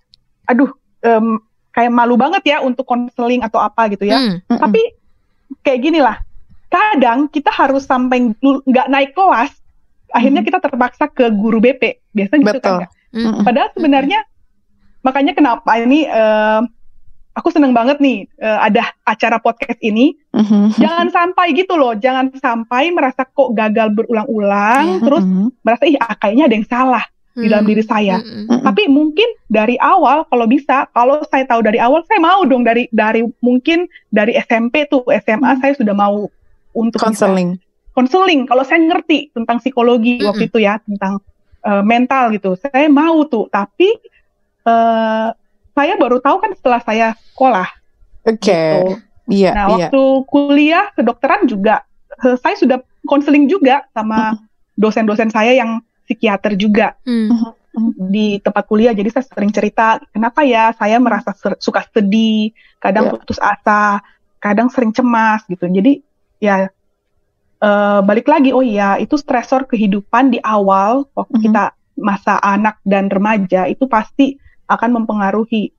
aduh, 0.45 0.71
em, 0.99 1.39
kayak 1.73 1.91
malu 1.91 2.15
banget 2.15 2.45
ya 2.45 2.57
untuk 2.61 2.85
konseling 2.85 3.41
atau 3.41 3.57
apa 3.57 3.89
gitu 3.89 4.05
ya. 4.05 4.17
Hmm. 4.21 4.37
Tapi 4.47 4.81
kayak 5.65 5.79
gini 5.81 5.99
lah, 5.99 6.21
kadang 6.69 7.25
kita 7.27 7.49
harus 7.49 7.83
sampai 7.83 8.31
nggak 8.39 8.87
naik 8.87 9.11
kelas, 9.11 9.51
akhirnya 10.13 10.45
kita 10.45 10.61
terpaksa 10.61 11.09
ke 11.09 11.33
guru 11.33 11.57
BP, 11.57 11.99
biasanya 12.13 12.41
gitu 12.45 12.57
Betul. 12.61 12.77
kan. 12.85 12.89
Hmm. 13.13 13.41
Padahal 13.41 13.69
sebenarnya 13.73 14.19
makanya 15.01 15.33
kenapa 15.33 15.69
ini 15.81 16.05
em, 16.07 16.63
aku 17.33 17.49
seneng 17.49 17.73
banget 17.73 17.97
nih 17.97 18.29
eh, 18.37 18.59
ada 18.69 18.93
acara 19.03 19.41
podcast 19.41 19.81
ini 19.81 20.13
Mhm. 20.33 20.81
Jangan 20.81 21.07
sampai 21.13 21.53
gitu 21.53 21.77
loh, 21.77 21.93
jangan 21.93 22.33
sampai 22.33 22.89
merasa 22.89 23.21
kok 23.21 23.53
gagal 23.53 23.93
berulang-ulang, 23.93 24.97
Iya. 24.97 25.03
terus 25.05 25.23
merasa 25.61 25.83
ih 25.85 25.93
ah, 26.01 26.17
kayaknya 26.17 26.49
ada 26.49 26.55
yang 26.57 26.65
salah 26.65 27.05
di 27.33 27.49
dalam 27.49 27.65
Hmm. 27.65 27.71
diri 27.73 27.83
saya. 27.83 28.17
Mm-mm. 28.21 28.45
Mhm. 28.45 28.61
Tapi 28.61 28.83
mungkin 28.87 29.25
dari 29.47 29.73
awal 29.77 30.25
kalau 30.27 30.45
bisa, 30.45 30.85
kalau 30.91 31.21
saya 31.27 31.45
tahu 31.45 31.61
dari 31.61 31.81
awal 31.81 32.05
saya 32.05 32.21
mau 32.21 32.45
dong 32.45 32.61
dari 32.61 32.85
dari 32.93 33.25
mungkin 33.41 33.85
dari 34.09 34.37
SMP 34.37 34.85
tuh 34.85 35.01
SMA 35.09 35.57
saya 35.57 35.73
sudah 35.73 35.93
mau 35.93 36.29
untuk 36.71 36.97
bisa 37.01 37.05
Counseling. 37.25 37.57
konseling. 37.93 38.45
Kalau 38.45 38.61
saya 38.61 38.81
ngerti 38.81 39.33
tentang 39.33 39.57
psikologi 39.57 40.17
Mm-mm. 40.17 40.29
waktu 40.29 40.43
itu 40.47 40.57
ya, 40.57 40.77
tentang 40.81 41.21
eh, 41.61 41.81
mental 41.81 42.29
gitu, 42.31 42.53
saya 42.53 42.85
mau 42.87 43.25
tuh. 43.25 43.49
Tapi 43.49 43.89
eh, 44.63 45.29
saya 45.73 45.93
baru 45.97 46.17
tahu 46.17 46.37
kan 46.37 46.51
setelah 46.53 46.81
saya 46.81 47.07
sekolah. 47.33 47.67
Oke. 48.23 48.45
Gitu. 48.45 48.81
Iya, 49.23 49.51
Nah, 49.55 49.65
iya. 49.71 49.87
waktu 49.87 50.01
kuliah 50.27 50.85
kedokteran 50.93 51.47
juga 51.47 51.81
eh, 52.21 52.37
saya 52.37 52.53
sudah 52.53 52.77
konseling 53.03 53.47
juga 53.47 53.83
sama 53.91 54.37
dosen-dosen 54.75 55.29
saya 55.29 55.53
yang 55.53 55.79
psikiater 56.13 56.53
juga 56.53 56.93
Hmm. 57.01 57.57
di 57.97 58.37
tempat 58.37 58.69
kuliah. 58.69 58.93
Jadi 58.93 59.09
saya 59.09 59.25
sering 59.25 59.49
cerita, 59.49 59.97
kenapa 60.13 60.45
ya 60.45 60.77
saya 60.77 61.01
merasa 61.01 61.33
ser- 61.33 61.57
suka 61.57 61.81
sedih, 61.89 62.53
kadang 62.77 63.09
Ya. 63.09 63.17
putus 63.17 63.41
asa, 63.41 63.97
kadang 64.37 64.69
sering 64.69 64.93
cemas 64.93 65.41
gitu. 65.49 65.65
Jadi 65.65 66.05
ya 66.37 66.69
eh, 67.63 67.99
balik 68.03 68.27
lagi, 68.27 68.51
oh 68.51 68.59
iya 68.59 68.99
itu 68.99 69.15
stresor 69.15 69.63
kehidupan 69.65 70.35
di 70.35 70.39
awal 70.43 71.07
waktu 71.15 71.39
Mhm. 71.39 71.43
kita 71.47 71.63
masa 71.95 72.35
anak 72.43 72.77
dan 72.83 73.07
remaja 73.07 73.65
itu 73.65 73.87
pasti 73.87 74.35
akan 74.67 75.01
mempengaruhi 75.01 75.71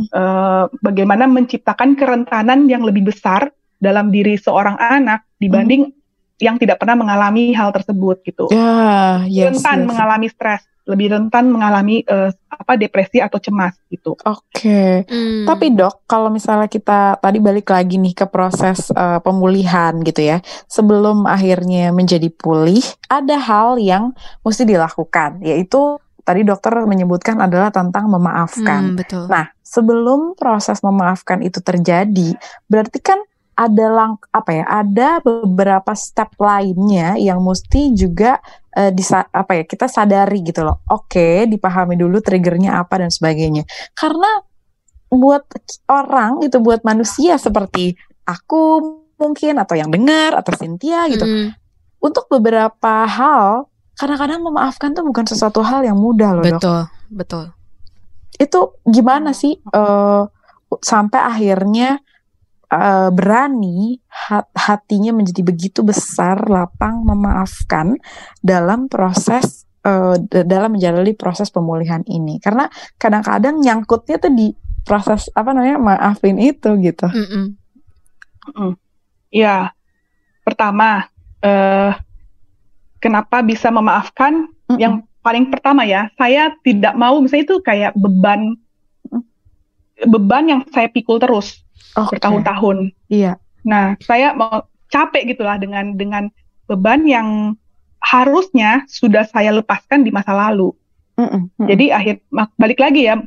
eh, 0.00 0.64
bagaimana 0.80 1.24
menciptakan 1.26 1.92
kerentanan 1.92 2.68
yang 2.68 2.80
lebih 2.84 3.08
besar 3.08 3.52
dalam 3.76 4.08
diri 4.08 4.36
seorang 4.36 4.76
anak 4.76 5.24
dibanding 5.36 5.92
yang 6.40 6.56
tidak 6.56 6.80
pernah 6.80 6.96
mengalami 6.96 7.52
hal 7.52 7.70
tersebut 7.70 8.24
gitu 8.24 8.48
Ya, 8.50 9.22
yes, 9.28 9.60
rentan 9.60 9.84
yes. 9.84 9.88
mengalami 9.92 10.26
stres, 10.32 10.62
lebih 10.88 11.12
rentan 11.12 11.52
mengalami 11.52 12.02
eh, 12.02 12.32
apa 12.50 12.74
depresi 12.74 13.22
atau 13.22 13.38
cemas 13.38 13.76
gitu. 13.92 14.18
Oke. 14.26 15.06
Hmm. 15.06 15.46
Tapi 15.46 15.70
dok, 15.76 16.08
kalau 16.08 16.32
misalnya 16.32 16.66
kita 16.66 17.20
tadi 17.20 17.38
balik 17.38 17.70
lagi 17.70 18.00
nih 18.00 18.16
ke 18.16 18.26
proses 18.26 18.90
eh, 18.90 19.20
pemulihan 19.22 19.94
gitu 20.02 20.24
ya, 20.24 20.42
sebelum 20.66 21.28
akhirnya 21.28 21.94
menjadi 21.94 22.26
pulih, 22.32 22.82
ada 23.06 23.36
hal 23.38 23.78
yang 23.78 24.16
mesti 24.42 24.66
dilakukan, 24.66 25.44
yaitu 25.44 26.00
tadi 26.24 26.44
dokter 26.44 26.74
menyebutkan 26.84 27.38
adalah 27.40 27.70
tentang 27.72 28.10
memaafkan. 28.10 28.94
Hmm, 28.94 28.98
betul. 28.98 29.24
Nah, 29.26 29.50
sebelum 29.64 30.34
proses 30.34 30.82
memaafkan 30.82 31.40
itu 31.42 31.62
terjadi, 31.62 32.34
berarti 32.66 32.98
kan 33.02 33.18
ada 33.60 33.86
lang 33.92 34.16
apa 34.32 34.50
ya? 34.56 34.64
Ada 34.64 35.20
beberapa 35.20 35.92
step 35.92 36.32
lainnya 36.40 37.20
yang 37.20 37.44
mesti 37.44 37.92
juga 37.92 38.40
eh, 38.72 38.88
disa 38.88 39.28
apa 39.28 39.60
ya? 39.60 39.62
Kita 39.68 39.84
sadari 39.84 40.40
gitu 40.40 40.64
loh. 40.64 40.80
Oke, 40.88 41.44
dipahami 41.44 42.00
dulu 42.00 42.24
triggernya 42.24 42.80
apa 42.80 43.04
dan 43.04 43.12
sebagainya. 43.12 43.68
Karena 43.92 44.40
buat 45.10 45.44
orang 45.90 46.40
gitu, 46.46 46.62
buat 46.62 46.80
manusia 46.86 47.36
seperti 47.36 47.98
aku 48.24 48.78
mungkin 49.20 49.60
atau 49.60 49.76
yang 49.76 49.92
dengar 49.92 50.38
atau 50.38 50.54
Cynthia 50.56 51.04
gitu, 51.12 51.26
Mm-mm. 51.26 51.52
untuk 52.00 52.24
beberapa 52.30 53.04
hal 53.04 53.68
kadang-kadang 53.98 54.40
memaafkan 54.40 54.96
tuh 54.96 55.04
bukan 55.04 55.28
sesuatu 55.28 55.60
hal 55.60 55.84
yang 55.84 55.98
mudah 55.98 56.32
loh, 56.32 56.40
dok 56.40 56.56
Betul, 56.56 56.80
betul. 57.12 57.44
itu 58.40 58.60
gimana 58.88 59.36
sih 59.36 59.60
eh, 59.60 60.22
sampai 60.80 61.20
akhirnya 61.20 62.00
eh, 62.70 63.10
berani 63.10 63.98
hat- 64.06 64.54
hatinya 64.54 65.10
menjadi 65.10 65.42
begitu 65.42 65.82
besar 65.82 66.46
lapang 66.46 67.02
memaafkan 67.02 67.98
dalam 68.40 68.86
proses 68.86 69.66
eh, 69.82 70.16
d- 70.18 70.46
dalam 70.46 70.78
menjalani 70.78 71.12
proses 71.12 71.50
pemulihan 71.50 72.00
ini 72.06 72.38
karena 72.38 72.70
kadang-kadang 72.96 73.58
nyangkutnya 73.58 74.16
tuh 74.16 74.32
di 74.32 74.54
proses 74.80 75.28
apa 75.36 75.52
namanya 75.52 75.76
maafin 75.76 76.40
itu 76.40 76.74
gitu 76.80 77.06
Mm-mm. 77.10 78.72
Ya, 79.30 79.70
pertama, 80.42 81.06
eh, 81.38 81.94
kenapa 82.98 83.46
bisa 83.46 83.70
memaafkan? 83.70 84.50
Mm-mm. 84.66 84.78
Yang 84.80 84.94
paling 85.22 85.52
pertama 85.54 85.86
ya, 85.86 86.10
saya 86.18 86.50
tidak 86.66 86.98
mau 86.98 87.20
misalnya 87.22 87.46
itu 87.46 87.56
kayak 87.62 87.92
beban, 87.94 88.58
beban 90.02 90.44
yang 90.50 90.60
saya 90.74 90.90
pikul 90.90 91.22
terus 91.22 91.62
Oke. 91.96 92.16
bertahun-tahun. 92.16 92.92
iya 93.08 93.34
Nah, 93.60 93.92
saya 94.00 94.32
mau 94.32 94.64
capek 94.88 95.36
gitulah 95.36 95.60
dengan 95.60 95.92
dengan 95.92 96.32
beban 96.64 97.04
yang 97.04 97.28
harusnya 98.00 98.88
sudah 98.88 99.28
saya 99.28 99.52
lepaskan 99.52 100.00
di 100.00 100.08
masa 100.08 100.32
lalu. 100.32 100.72
Mm-mm, 101.20 101.52
mm-mm. 101.52 101.68
Jadi 101.68 101.92
akhir 101.92 102.14
balik 102.56 102.80
lagi 102.80 103.04
ya, 103.04 103.20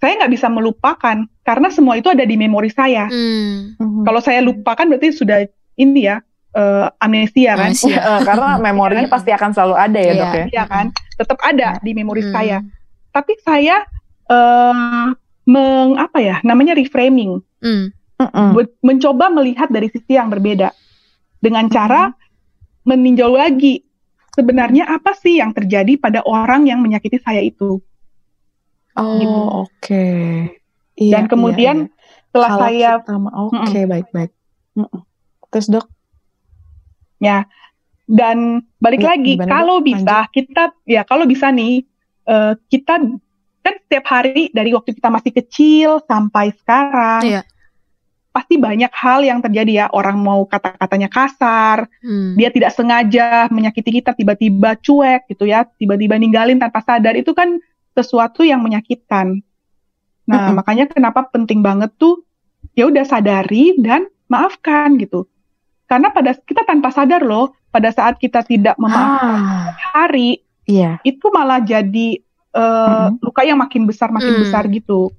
saya 0.00 0.16
nggak 0.16 0.32
bisa 0.32 0.48
melupakan 0.48 1.16
karena 1.44 1.68
semua 1.68 2.00
itu 2.00 2.08
ada 2.08 2.24
di 2.24 2.40
memori 2.40 2.72
saya. 2.72 3.12
Hmm. 3.12 3.76
Mhm. 3.76 4.02
Kalau 4.08 4.20
saya 4.24 4.40
lupakan 4.40 4.88
berarti 4.88 5.12
sudah 5.12 5.44
ini 5.76 6.08
ya 6.08 6.24
eh, 6.56 6.86
amnesia 6.98 7.52
kan? 7.52 7.76
Amnesia. 7.76 8.00
Eh, 8.08 8.20
karena 8.24 8.56
memorinya 8.56 9.04
pasti 9.20 9.30
akan 9.30 9.50
selalu 9.52 9.74
ada 9.76 10.00
ya 10.00 10.06
Iya. 10.08 10.16
dok 10.16 10.32
ya 10.32 10.44
Iya 10.48 10.64
kan? 10.64 10.86
Tetap 11.14 11.38
ada 11.44 11.68
di 11.84 11.92
memori 11.92 12.24
Hmm. 12.24 12.32
saya. 12.32 12.58
Tapi 13.12 13.32
saya 13.44 13.84
eh, 14.24 15.06
meng 15.48 15.96
apa 15.96 16.20
ya? 16.20 16.36
Namanya 16.44 16.76
reframing, 16.76 17.40
Hmm. 17.58 17.90
Mm-mm. 18.18 18.50
Be- 18.52 18.74
mencoba 18.82 19.30
melihat 19.30 19.70
dari 19.70 19.88
sisi 19.88 20.14
yang 20.14 20.28
berbeda 20.28 20.74
dengan 21.38 21.70
cara 21.70 22.10
Hmm. 22.10 22.18
meninjau 22.84 23.30
lagi 23.30 23.86
sebenarnya 24.34 24.90
apa 24.90 25.14
sih 25.14 25.38
yang 25.38 25.54
terjadi 25.54 25.98
pada 25.98 26.26
orang 26.26 26.66
yang 26.66 26.82
menyakiti 26.82 27.18
saya 27.22 27.40
itu. 27.40 27.78
oh 28.98 29.14
gitu. 29.22 29.40
oke 29.62 30.06
Iya, 30.98 31.12
Dan 31.14 31.22
iya, 31.24 31.30
kemudian 31.30 31.76
iya. 31.86 31.90
setelah 32.26 32.50
Kalau 32.50 32.62
saya 32.66 32.90
kita 32.98 33.14
ma- 33.22 33.34
oke 33.38 33.80
baik 33.86 34.08
baik 34.10 34.30
Mm-mm. 34.74 35.00
terus 35.54 35.70
dok 35.70 35.86
dan 38.08 38.64
balik 38.80 39.04
Ya, 39.04 39.14
lagi 39.14 39.36
kalau 39.36 39.84
bisa 39.84 40.26
kita 40.32 40.72
ya 40.88 41.04
kalau 41.04 41.28
bisa 41.28 41.52
nih 41.52 41.84
eh, 42.24 42.52
kita 42.66 42.98
kan 43.68 43.76
setiap 43.84 44.04
hari 44.08 44.48
dari 44.50 44.72
waktu 44.72 44.96
kita 44.96 45.08
masih 45.08 45.32
kecil 45.36 46.00
sampai 46.02 46.56
sekarang 46.56 47.20
Iya. 47.20 47.42
pasti 48.28 48.54
banyak 48.56 48.92
hal 48.92 49.20
yang 49.20 49.38
terjadi 49.38 49.72
ya 49.74 49.86
orang 49.90 50.16
mau 50.16 50.46
kata-katanya 50.46 51.08
kasar 51.08 51.84
Hmm. 52.00 52.32
dia 52.34 52.48
tidak 52.48 52.72
sengaja 52.72 53.50
menyakiti 53.50 54.00
kita 54.00 54.14
tiba-tiba 54.14 54.72
cuek 54.78 55.28
gitu 55.28 55.44
ya 55.44 55.68
tiba-tiba 55.76 56.16
ninggalin 56.16 56.56
tanpa 56.56 56.80
sadar 56.80 57.12
itu 57.12 57.34
kan 57.34 57.60
sesuatu 57.92 58.40
yang 58.40 58.62
menyakitkan 58.62 59.42
nah 60.24 60.48
Mm-mm. 60.48 60.60
makanya 60.60 60.84
kenapa 60.86 61.26
penting 61.28 61.60
banget 61.60 61.92
tuh 61.96 62.22
ya 62.72 62.86
udah 62.86 63.02
sadari 63.02 63.74
dan 63.80 64.06
maafkan 64.28 64.96
gitu 64.96 65.26
karena 65.88 66.12
pada 66.12 66.36
kita 66.36 66.62
tanpa 66.62 66.92
sadar 66.92 67.24
loh 67.24 67.56
pada 67.68 67.88
saat 67.90 68.20
kita 68.20 68.44
tidak 68.44 68.76
memaafkan 68.76 69.38
ah 69.40 69.72
hari 69.96 70.44
iya 70.62 71.00
itu 71.00 71.26
malah 71.32 71.58
jadi 71.58 72.20
eh, 72.58 73.06
Mm-mm. 73.06 73.22
luka 73.22 73.46
yang 73.46 73.58
makin 73.62 73.86
besar 73.86 74.10
makin 74.10 74.34
Mm. 74.34 74.42
besar 74.42 74.66
gitu 74.66 75.14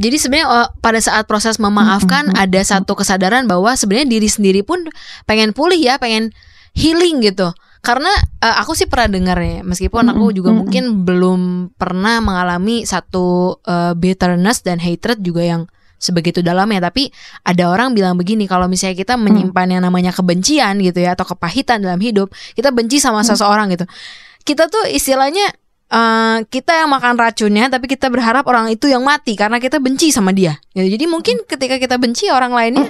Jadi 0.00 0.16
sebenarnya 0.16 0.48
oh, 0.48 0.68
pada 0.80 0.96
saat 0.96 1.28
proses 1.28 1.60
memaafkan 1.60 2.32
Mm-mm. 2.32 2.40
ada 2.40 2.60
satu 2.64 2.96
kesadaran 2.96 3.44
bahwa 3.44 3.76
sebenarnya 3.76 4.08
diri 4.08 4.28
sendiri 4.32 4.64
pun 4.64 4.88
pengen 5.28 5.52
pulih 5.52 5.76
ya, 5.76 6.00
pengen 6.00 6.32
healing 6.72 7.20
gitu. 7.20 7.52
Karena 7.84 8.08
eh, 8.40 8.56
aku 8.64 8.72
sih 8.72 8.88
pernah 8.88 9.12
dengar 9.12 9.36
ya, 9.36 9.60
meskipun 9.60 10.08
aku 10.08 10.32
Mm-mm, 10.32 10.36
juga 10.40 10.50
mungkin 10.56 11.04
belum 11.04 11.40
pernah 11.76 12.24
mengalami 12.24 12.88
satu 12.88 13.60
eh, 13.60 13.92
bitterness 13.92 14.64
dan 14.64 14.80
hatred 14.80 15.20
juga 15.20 15.44
yang 15.44 15.68
sebegitu 16.00 16.40
dalamnya, 16.40 16.88
tapi 16.88 17.12
ada 17.44 17.68
orang 17.68 17.92
bilang 17.92 18.16
begini 18.16 18.48
kalau 18.48 18.72
misalnya 18.72 18.96
kita 18.96 19.20
menyimpan 19.20 19.68
yang 19.68 19.82
namanya 19.84 20.16
kebencian 20.16 20.80
gitu 20.80 20.96
ya 20.96 21.12
atau 21.12 21.28
kepahitan 21.28 21.84
dalam 21.84 22.00
hidup, 22.00 22.32
kita 22.56 22.72
benci 22.72 22.96
sama 23.04 23.20
seseorang 23.20 23.68
gitu. 23.76 23.84
Kita 24.48 24.72
tuh 24.72 24.88
istilahnya 24.88 25.44
eh, 25.90 26.38
kita 26.46 26.72
yang 26.80 26.90
makan 26.90 27.18
racunnya 27.18 27.66
tapi 27.68 27.90
kita 27.90 28.06
berharap 28.08 28.46
orang 28.46 28.70
itu 28.70 28.86
yang 28.86 29.02
mati 29.02 29.34
karena 29.34 29.58
kita 29.58 29.82
benci 29.82 30.14
sama 30.14 30.30
dia. 30.30 30.56
Gitu. 30.72 30.96
Jadi 30.96 31.04
mungkin 31.10 31.42
ketika 31.44 31.76
kita 31.76 31.98
benci 31.98 32.30
orang 32.30 32.54
lainnya 32.54 32.86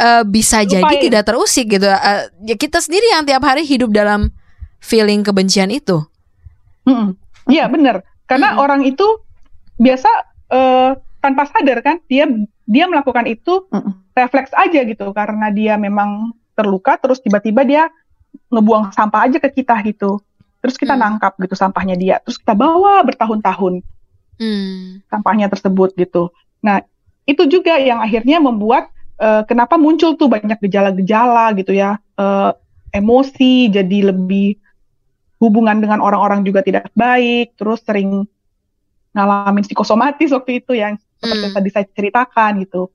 eh, 0.00 0.22
bisa 0.24 0.64
jadi 0.64 0.84
Lupain. 0.84 1.04
tidak 1.04 1.22
terusik 1.28 1.68
gitu. 1.68 1.86
Eh, 1.86 2.22
ya 2.48 2.56
kita 2.56 2.80
sendiri 2.80 3.12
yang 3.12 3.22
tiap 3.28 3.44
hari 3.44 3.62
hidup 3.68 3.92
dalam 3.92 4.32
feeling 4.80 5.22
kebencian 5.22 5.68
itu. 5.68 6.02
Iya 7.48 7.68
benar 7.68 8.04
karena 8.28 8.54
Mm-mm. 8.54 8.62
orang 8.62 8.82
itu 8.84 9.06
biasa 9.80 10.10
eh, 10.52 10.92
tanpa 11.24 11.48
sadar 11.48 11.80
kan 11.80 11.96
dia 12.06 12.28
dia 12.68 12.84
melakukan 12.84 13.24
itu 13.24 13.64
Mm-mm. 13.72 14.12
refleks 14.12 14.52
aja 14.52 14.84
gitu 14.84 15.10
karena 15.16 15.48
dia 15.48 15.80
memang 15.80 16.36
terluka 16.52 17.00
terus 17.00 17.24
tiba-tiba 17.24 17.64
dia 17.64 17.88
ngebuang 18.52 18.92
sampah 18.92 19.26
aja 19.26 19.40
ke 19.40 19.64
kita 19.64 19.80
gitu 19.88 20.20
terus 20.58 20.74
kita 20.76 20.94
Hmm. 20.94 21.02
nangkap 21.02 21.34
gitu 21.38 21.54
sampahnya 21.54 21.94
dia 21.94 22.16
terus 22.22 22.38
kita 22.38 22.54
bawa 22.54 23.02
bertahun-tahun 23.06 23.82
Hmm. 24.38 25.02
sampahnya 25.10 25.50
tersebut 25.50 25.94
gitu 25.98 26.30
nah 26.62 26.82
itu 27.28 27.44
juga 27.44 27.76
yang 27.76 28.00
akhirnya 28.00 28.40
membuat 28.40 28.88
uh, 29.20 29.42
kenapa 29.44 29.76
muncul 29.76 30.14
tuh 30.16 30.30
banyak 30.30 30.56
gejala-gejala 30.64 31.52
gitu 31.58 31.76
ya, 31.76 31.98
uh, 32.16 32.54
emosi 32.94 33.68
jadi 33.68 34.14
lebih 34.14 34.56
hubungan 35.38 35.78
dengan 35.78 36.02
orang-orang 36.02 36.42
juga 36.42 36.64
tidak 36.64 36.90
baik, 36.98 37.54
terus 37.54 37.84
sering 37.84 38.26
ngalamin 39.14 39.62
psikosomatis 39.62 40.34
waktu 40.34 40.64
itu 40.64 40.74
yang 40.74 40.98
seperti 41.18 41.46
Hmm. 41.50 41.54
tadi 41.54 41.68
saya 41.70 41.86
ceritakan 41.94 42.52
gitu. 42.64 42.90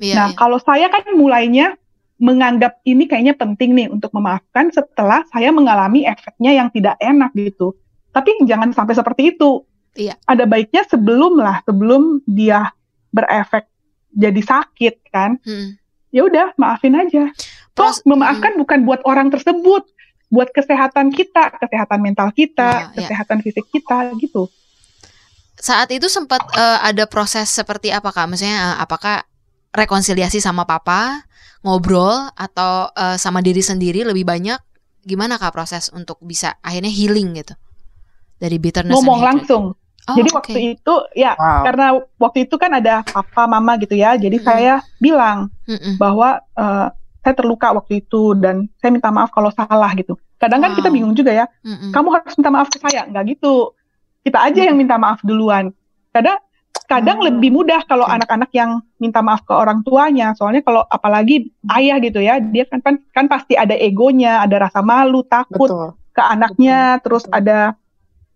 Iya, 0.00 0.14
nah, 0.16 0.28
iya. 0.32 0.36
kalau 0.36 0.58
saya 0.60 0.86
kan 0.88 1.04
mulainya 1.16 1.76
menganggap 2.22 2.78
ini 2.86 3.10
kayaknya 3.10 3.34
penting 3.34 3.74
nih 3.74 3.90
untuk 3.90 4.14
memaafkan 4.14 4.70
setelah 4.70 5.26
saya 5.34 5.50
mengalami 5.50 6.06
efeknya 6.06 6.54
yang 6.54 6.70
tidak 6.70 6.94
enak 7.02 7.34
gitu. 7.34 7.74
Tapi 8.14 8.46
jangan 8.46 8.70
sampai 8.70 8.94
seperti 8.94 9.34
itu. 9.34 9.66
Iya. 9.98 10.14
Ada 10.30 10.46
baiknya 10.46 10.86
sebelum 10.86 11.42
lah, 11.42 11.58
sebelum 11.66 12.22
dia 12.30 12.70
berefek 13.10 13.66
jadi 14.14 14.38
sakit 14.38 14.94
kan. 15.10 15.42
Mm. 15.42 15.82
Ya 16.14 16.22
udah, 16.22 16.46
maafin 16.54 16.94
aja. 16.94 17.34
Pros- 17.74 18.06
memaafkan 18.06 18.54
bukan 18.54 18.86
buat 18.86 19.02
orang 19.02 19.32
tersebut, 19.34 19.82
buat 20.30 20.48
kesehatan 20.54 21.10
kita, 21.10 21.58
kesehatan 21.58 21.98
mental 22.04 22.30
kita, 22.30 22.92
iya. 22.94 22.96
kesehatan 23.02 23.42
fisik 23.42 23.66
kita 23.68 24.14
gitu. 24.22 24.46
saat 25.62 25.94
itu 25.94 26.10
sempat 26.10 26.42
eh, 26.58 26.78
ada 26.90 27.06
proses 27.06 27.46
seperti 27.46 27.94
apa 27.94 28.10
kak? 28.10 28.26
Maksudnya 28.28 28.56
eh, 28.56 28.76
apakah 28.82 29.22
rekonsiliasi 29.72 30.42
sama 30.42 30.68
papa, 30.68 31.24
ngobrol 31.62 32.30
atau 32.34 32.90
eh, 32.92 33.16
sama 33.16 33.40
diri 33.40 33.62
sendiri 33.62 34.02
lebih 34.02 34.22
banyak? 34.22 34.58
Gimana 35.02 35.34
kak 35.34 35.50
proses 35.50 35.90
untuk 35.90 36.22
bisa 36.22 36.54
akhirnya 36.62 36.90
healing 36.90 37.34
gitu 37.34 37.54
dari 38.36 38.58
bitterness 38.58 38.94
Ngomong 38.94 39.20
langsung. 39.22 39.64
Oh, 40.02 40.14
Jadi 40.18 40.30
oke. 40.34 40.38
waktu 40.42 40.58
itu 40.74 40.94
ya 41.14 41.38
Wow. 41.38 41.62
karena 41.62 41.86
waktu 42.18 42.38
itu 42.50 42.54
kan 42.58 42.74
ada 42.74 43.06
papa 43.06 43.46
mama 43.46 43.78
gitu 43.78 43.94
ya. 43.94 44.18
Jadi 44.18 44.42
Mm-mm. 44.42 44.46
saya 44.46 44.74
bilang 44.98 45.50
Mm-mm. 45.66 45.94
bahwa 45.98 46.42
eh, 46.42 46.86
saya 47.22 47.34
terluka 47.38 47.70
waktu 47.70 48.02
itu 48.02 48.34
dan 48.34 48.66
saya 48.82 48.90
minta 48.90 49.14
maaf 49.14 49.30
kalau 49.30 49.54
salah 49.54 49.94
gitu. 49.94 50.18
Kadang 50.42 50.58
kan 50.58 50.74
kita 50.74 50.90
Wow. 50.90 50.94
bingung 50.98 51.14
juga 51.14 51.30
ya. 51.30 51.46
Mm-mm. 51.62 51.94
Kamu 51.94 52.08
harus 52.10 52.34
minta 52.34 52.50
maaf 52.50 52.66
ke 52.66 52.82
saya, 52.82 53.06
nggak 53.06 53.24
gitu. 53.30 53.78
Kita 54.22 54.38
aja 54.42 54.60
yang 54.66 54.74
minta 54.74 54.98
maaf 54.98 55.22
duluan. 55.22 55.70
Kadang 56.10 56.38
kadang 56.92 57.18
Oh, 57.20 57.24
lebih 57.24 57.50
mudah 57.56 57.80
kalau 57.88 58.04
oke. 58.04 58.12
anak-anak 58.20 58.50
yang 58.52 58.84
minta 59.00 59.24
maaf 59.24 59.40
ke 59.48 59.56
orang 59.56 59.80
tuanya. 59.80 60.36
Soalnya 60.36 60.60
kalau 60.60 60.84
apalagi 60.84 61.48
ayah 61.72 61.96
gitu 62.04 62.20
ya, 62.20 62.36
dia 62.36 62.68
kan 62.68 62.84
kan, 62.84 63.00
kan 63.16 63.26
pasti 63.32 63.56
ada 63.56 63.72
egonya, 63.72 64.44
ada 64.44 64.68
rasa 64.68 64.84
malu, 64.84 65.24
takut 65.24 65.72
Betul. 65.72 65.88
ke 66.12 66.20
anaknya, 66.20 67.00
terus 67.00 67.24
betul. 67.24 67.38
ada 67.40 67.58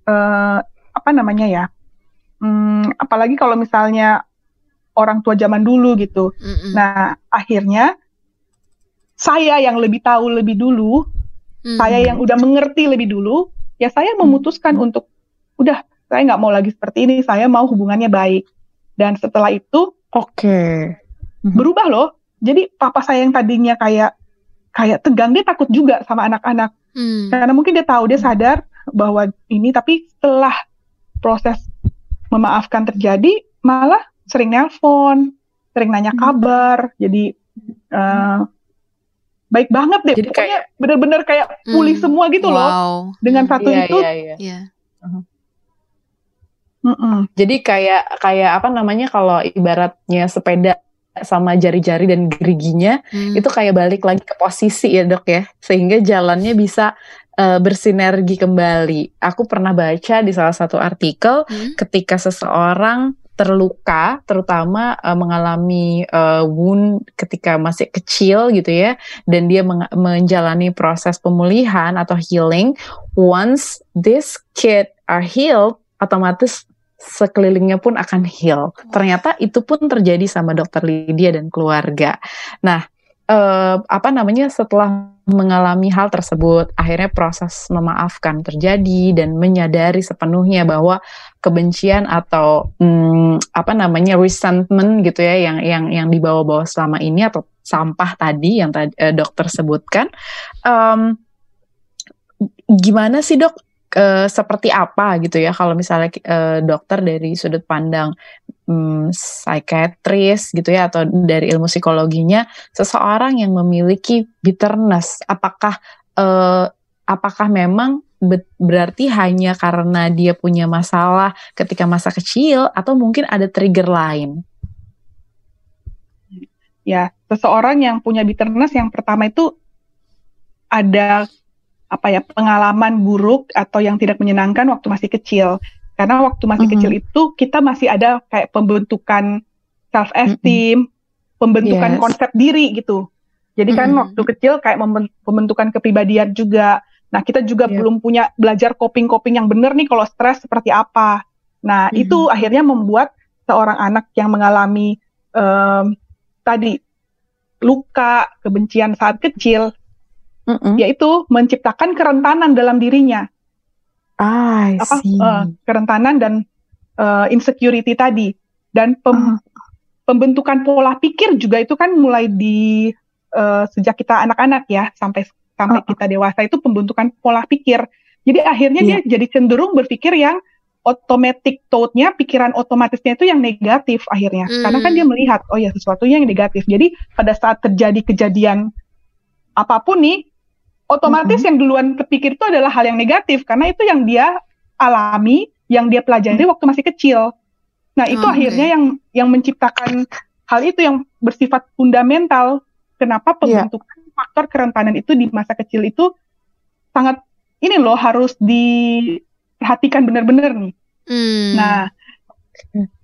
eh, 0.09 0.59
apa 0.97 1.11
namanya 1.13 1.47
ya? 1.47 1.65
Hmm, 2.41 2.89
apalagi 2.97 3.37
kalau 3.37 3.57
misalnya 3.61 4.25
orang 4.97 5.21
tua 5.21 5.37
zaman 5.37 5.61
dulu 5.61 5.93
gitu. 6.01 6.33
Mm-mm. 6.41 6.73
Nah, 6.73 7.21
akhirnya 7.29 8.01
saya 9.17 9.61
yang 9.61 9.77
lebih 9.77 10.01
tahu 10.01 10.33
lebih 10.33 10.57
dulu, 10.57 11.05
Mm. 11.67 11.83
saya 11.83 11.99
yang 11.99 12.23
udah 12.23 12.39
mengerti 12.39 12.87
lebih 12.87 13.11
dulu, 13.11 13.51
ya 13.83 13.91
saya 13.91 14.15
memutuskan 14.15 14.79
untuk 14.79 15.11
udah 15.59 15.83
saya 16.07 16.21
nggak 16.23 16.41
mau 16.41 16.51
lagi 16.51 16.71
seperti 16.71 16.99
ini, 17.05 17.17
saya 17.21 17.47
mau 17.47 17.67
hubungannya 17.67 18.07
baik. 18.07 18.47
Dan 18.95 19.15
setelah 19.15 19.51
itu 19.51 19.93
Oke. 20.11 20.97
Mhm. 21.43 21.53
berubah 21.53 21.87
loh. 21.87 22.09
Jadi 22.39 22.69
papa 22.73 23.01
saya 23.01 23.25
yang 23.25 23.33
tadinya 23.33 23.75
kayak 23.75 24.15
kayak 24.71 25.01
tegang 25.01 25.33
dia 25.33 25.41
takut 25.41 25.67
juga 25.69 26.05
sama 26.05 26.29
anak-anak 26.29 26.69
Mm. 26.93 27.29
karena 27.29 27.53
mungkin 27.53 27.73
dia 27.73 27.85
tahu 27.85 28.09
dia 28.09 28.17
sadar 28.17 28.65
bahwa 28.89 29.25
ini 29.49 29.69
tapi 29.69 30.09
setelah 30.09 30.53
proses 31.19 31.61
memaafkan 32.29 32.85
terjadi 32.85 33.41
malah 33.61 34.01
sering 34.25 34.49
nelpon, 34.49 35.33
sering 35.73 35.93
nanya 35.93 36.13
Hmm. 36.13 36.21
kabar, 36.21 36.93
jadi 36.97 37.37
eh, 37.89 38.39
baik 39.47 39.69
banget 39.69 40.01
deh. 40.05 40.17
Jadi 40.19 40.29
Pokoknya 40.29 40.59
bener-bener 40.77 41.21
kayak 41.23 41.47
pulih 41.65 41.97
Hmm. 41.97 42.03
semua 42.03 42.25
gitu 42.29 42.49
loh. 42.49 42.69
Wow. 42.69 42.97
Dengan 43.21 43.45
satu 43.47 43.69
Iya, 43.69 43.81
itu, 43.87 43.97
iya, 43.97 44.35
iya. 44.37 44.59
Mm-mm. 46.87 47.27
Jadi 47.35 47.67
kayak 47.67 48.23
kayak 48.23 48.63
apa 48.63 48.69
namanya 48.71 49.11
kalau 49.11 49.43
ibaratnya 49.43 50.31
sepeda 50.31 50.79
sama 51.19 51.57
jari-jari 51.57 52.07
dan 52.07 52.29
geriginya 52.31 53.01
Mm. 53.09 53.41
itu 53.41 53.49
kayak 53.49 53.75
balik 53.75 54.05
lagi 54.05 54.23
ke 54.23 54.37
posisi 54.37 54.95
ya 54.95 55.03
dok 55.09 55.25
ya 55.27 55.49
sehingga 55.59 55.99
jalannya 55.99 56.53
bisa 56.55 56.95
eh, 57.37 57.59
bersinergi 57.61 58.39
kembali. 58.39 59.19
Aku 59.21 59.45
pernah 59.45 59.73
baca 59.77 60.23
di 60.23 60.33
salah 60.33 60.55
satu 60.55 60.79
artikel 60.79 61.43
Mm. 61.49 61.75
ketika 61.77 62.17
seseorang 62.17 63.17
terluka, 63.37 64.25
terutama 64.25 64.97
eh, 64.97 65.17
mengalami 65.17 66.05
eh, 66.05 66.45
wound 66.45 67.05
ketika 67.17 67.57
masih 67.61 67.89
kecil 67.93 68.49
gitu 68.53 68.73
ya, 68.73 68.97
dan 69.29 69.49
dia 69.49 69.61
menjalani 69.93 70.73
proses 70.73 71.21
pemulihan 71.21 71.97
atau 71.97 72.17
healing. 72.17 72.73
Once 73.17 73.81
this 73.93 74.37
kid 74.57 74.89
are 75.09 75.25
healed, 75.25 75.77
otomatis 76.01 76.65
sekelilingnya 76.97 77.79
pun 77.79 78.01
akan 78.01 78.25
heal. 78.25 78.73
Ternyata 78.91 79.37
itu 79.39 79.61
pun 79.63 79.85
terjadi 79.87 80.25
sama 80.27 80.57
dokter 80.57 80.83
Lydia 80.83 81.37
dan 81.37 81.53
keluarga. 81.53 82.17
Nah, 82.65 82.85
eh, 83.29 83.77
apa 83.81 84.09
namanya 84.11 84.49
setelah 84.49 85.13
mengalami 85.27 85.91
hal 85.91 86.07
tersebut, 86.07 86.71
akhirnya 86.79 87.11
proses 87.11 87.67
memaafkan 87.69 88.47
terjadi 88.47 89.11
dan 89.11 89.35
menyadari 89.35 89.99
sepenuhnya 89.99 90.63
bahwa 90.63 91.03
kebencian 91.43 92.07
atau 92.07 92.71
hmm, 92.79 93.43
apa 93.51 93.73
namanya 93.75 94.15
resentment 94.15 95.03
gitu 95.03 95.27
ya 95.27 95.51
yang 95.51 95.59
yang 95.67 95.85
yang 95.91 96.09
dibawa-bawa 96.15 96.63
selama 96.63 97.03
ini 97.03 97.27
atau 97.27 97.43
sampah 97.67 98.15
tadi 98.15 98.63
yang 98.63 98.71
tadi 98.71 98.95
eh, 98.95 99.11
dokter 99.11 99.51
sebutkan 99.51 100.07
Em, 100.63 101.19
gimana 102.71 103.23
sih 103.23 103.39
dok 103.39 103.55
Eh, 103.87 104.27
seperti 104.27 104.69
apa 104.69 105.15
gitu 105.23 105.39
ya 105.39 105.55
kalau 105.55 105.79
misalnya 105.79 106.11
eh, 106.11 106.59
dokter 106.61 107.01
dari 107.07 107.39
sudut 107.39 107.63
pandang 107.63 108.13
hmm, 108.67 109.15
psikiatris 109.15 110.53
gitu 110.53 110.75
ya 110.75 110.91
atau 110.91 111.07
dari 111.07 111.49
ilmu 111.55 111.71
psikologinya 111.71 112.45
seseorang 112.75 113.39
yang 113.41 113.55
memiliki 113.55 114.27
bitterness 114.43 115.23
apakah 115.25 115.79
eh, 116.19 116.67
apakah 117.07 117.47
memang 117.47 118.03
be- 118.19 118.51
berarti 118.59 119.07
hanya 119.07 119.55
karena 119.55 120.11
dia 120.11 120.35
punya 120.35 120.67
masalah 120.67 121.33
ketika 121.55 121.87
masa 121.87 122.11
kecil 122.11 122.67
atau 122.75 122.99
mungkin 122.99 123.23
ada 123.31 123.47
trigger 123.47 123.87
lain? 123.87 124.43
Ya 126.83 127.15
seseorang 127.31 127.81
yang 127.81 128.03
punya 128.03 128.27
bitterness 128.27 128.75
yang 128.75 128.91
pertama 128.91 129.31
itu 129.31 129.55
ada 130.67 131.31
apa 131.87 132.07
ya 132.11 132.21
pengalaman 132.23 132.99
buruk 133.03 133.55
atau 133.55 133.79
yang 133.79 133.95
tidak 133.97 134.19
menyenangkan 134.19 134.67
waktu 134.67 134.87
masih 134.91 135.09
kecil 135.11 135.49
karena 135.95 136.21
waktu 136.27 136.45
masih 136.45 136.67
Mhm. 136.67 136.73
kecil 136.77 136.91
itu 136.93 137.21
kita 137.39 137.59
masih 137.63 137.87
ada 137.89 138.21
kayak 138.27 138.51
pembentukan 138.51 139.41
self 139.95 140.11
esteem 140.13 140.91
pembentukan 141.39 141.97
Yes. 141.97 142.01
konsep 142.03 142.31
diri 142.35 142.75
gitu 142.75 143.07
jadi 143.55 143.71
kan 143.73 143.89
Mhm. 143.95 143.99
waktu 144.03 144.21
kecil 144.35 144.53
kayak 144.59 144.83
pembentukan 145.23 145.71
kepribadian 145.71 146.35
juga 146.35 146.83
nah 147.15 147.23
kita 147.23 147.47
juga 147.47 147.71
Iya. 147.71 147.79
belum 147.79 148.03
punya 148.03 148.35
belajar 148.35 148.75
coping-coping 148.75 149.39
yang 149.39 149.47
benar 149.47 149.73
nih 149.79 149.87
kalau 149.87 150.03
stres 150.05 150.43
seperti 150.43 150.75
apa 150.75 151.23
nah 151.63 151.87
Mhm. 151.95 152.03
itu 152.03 152.19
akhirnya 152.27 152.67
membuat 152.67 153.15
seorang 153.47 153.79
anak 153.79 154.11
yang 154.19 154.29
mengalami 154.29 154.99
em, 155.37 155.95
tadi 156.43 156.81
luka, 157.61 158.25
kebencian 158.41 158.97
saat 158.97 159.21
kecil, 159.21 159.73
Mm-mm. 160.47 160.79
yaitu 160.79 161.27
menciptakan 161.27 161.99
kerentanan 161.99 162.55
dalam 162.55 162.79
dirinya, 162.79 163.27
apa 164.79 164.97
see. 165.03 165.19
eh, 165.19 165.45
kerentanan 165.67 166.17
dan 166.17 166.35
eh, 166.97 167.27
insecurity 167.29 167.93
tadi, 167.93 168.33
dan 168.71 168.97
pem- 169.03 169.37
Ah. 169.37 169.43
pembentukan 170.07 170.63
pola 170.63 170.97
pikir 170.97 171.35
juga 171.37 171.59
itu 171.59 171.75
kan 171.75 171.93
mulai 171.93 172.31
di 172.31 172.89
eh, 173.37 173.65
sejak 173.69 173.99
kita 174.01 174.25
anak-anak 174.25 174.65
ya 174.71 174.89
sampai 174.97 175.27
sampai 175.59 175.83
Ah. 175.83 175.87
kita 175.89 176.05
dewasa 176.07 176.41
itu 176.47 176.57
pembentukan 176.57 177.13
pola 177.21 177.45
pikir. 177.45 177.85
Jadi 178.23 178.39
akhirnya 178.41 178.83
Iya. 178.83 178.89
dia 179.03 179.19
jadi 179.19 179.27
cenderung 179.29 179.75
berpikir 179.75 180.15
yang 180.15 180.39
automatic 180.87 181.67
thought-nya, 181.67 182.15
pikiran 182.15 182.55
otomatisnya 182.55 183.19
itu 183.19 183.27
yang 183.27 183.43
negatif 183.43 184.07
akhirnya. 184.07 184.47
Hmm. 184.47 184.63
Karena 184.63 184.79
kan 184.79 184.93
dia 184.95 185.03
melihat, 185.03 185.43
oh 185.51 185.59
ya 185.59 185.75
sesuatunya 185.75 186.23
yang 186.23 186.31
negatif. 186.31 186.63
Jadi 186.65 186.95
pada 187.13 187.35
saat 187.35 187.59
terjadi 187.59 188.07
kejadian 188.07 188.71
apa 189.53 189.83
pun 189.83 189.99
nih, 189.99 190.23
otomatis 190.87 191.43
Mhm. 191.43 191.47
yang 191.47 191.57
duluan 191.59 191.87
kepikir 191.99 192.39
itu 192.39 192.45
adalah 192.47 192.71
hal 192.71 192.87
yang 192.87 192.99
negatif. 192.99 193.43
Karena 193.43 193.71
itu 193.71 193.83
yang 193.83 194.07
dia 194.07 194.39
alami, 194.79 195.51
yang 195.67 195.91
dia 195.91 196.03
pelajari 196.03 196.47
waktu 196.47 196.65
masih 196.67 196.85
kecil. 196.87 197.35
Nah 197.97 198.07
itu 198.07 198.23
Oke. 198.23 198.33
akhirnya 198.39 198.67
yang 198.77 198.83
yang 199.11 199.29
menciptakan 199.33 200.05
hal 200.47 200.61
itu 200.63 200.81
yang 200.85 201.03
bersifat 201.19 201.67
fundamental. 201.75 202.63
Kenapa 202.97 203.37
Iya. 203.45 203.67
pembentukan 203.67 203.99
faktor 204.17 204.45
kerentanan 204.49 204.97
itu 204.97 205.13
di 205.13 205.29
masa 205.29 205.53
kecil 205.53 205.85
itu 205.85 206.13
sangat 206.97 207.21
ini 207.61 207.77
loh 207.77 207.97
harus 207.97 208.33
diperhatikan 208.41 210.05
benar-benar 210.09 210.57
nih. 210.57 210.73
Hmm. 211.07 211.53
Nah, 211.57 211.81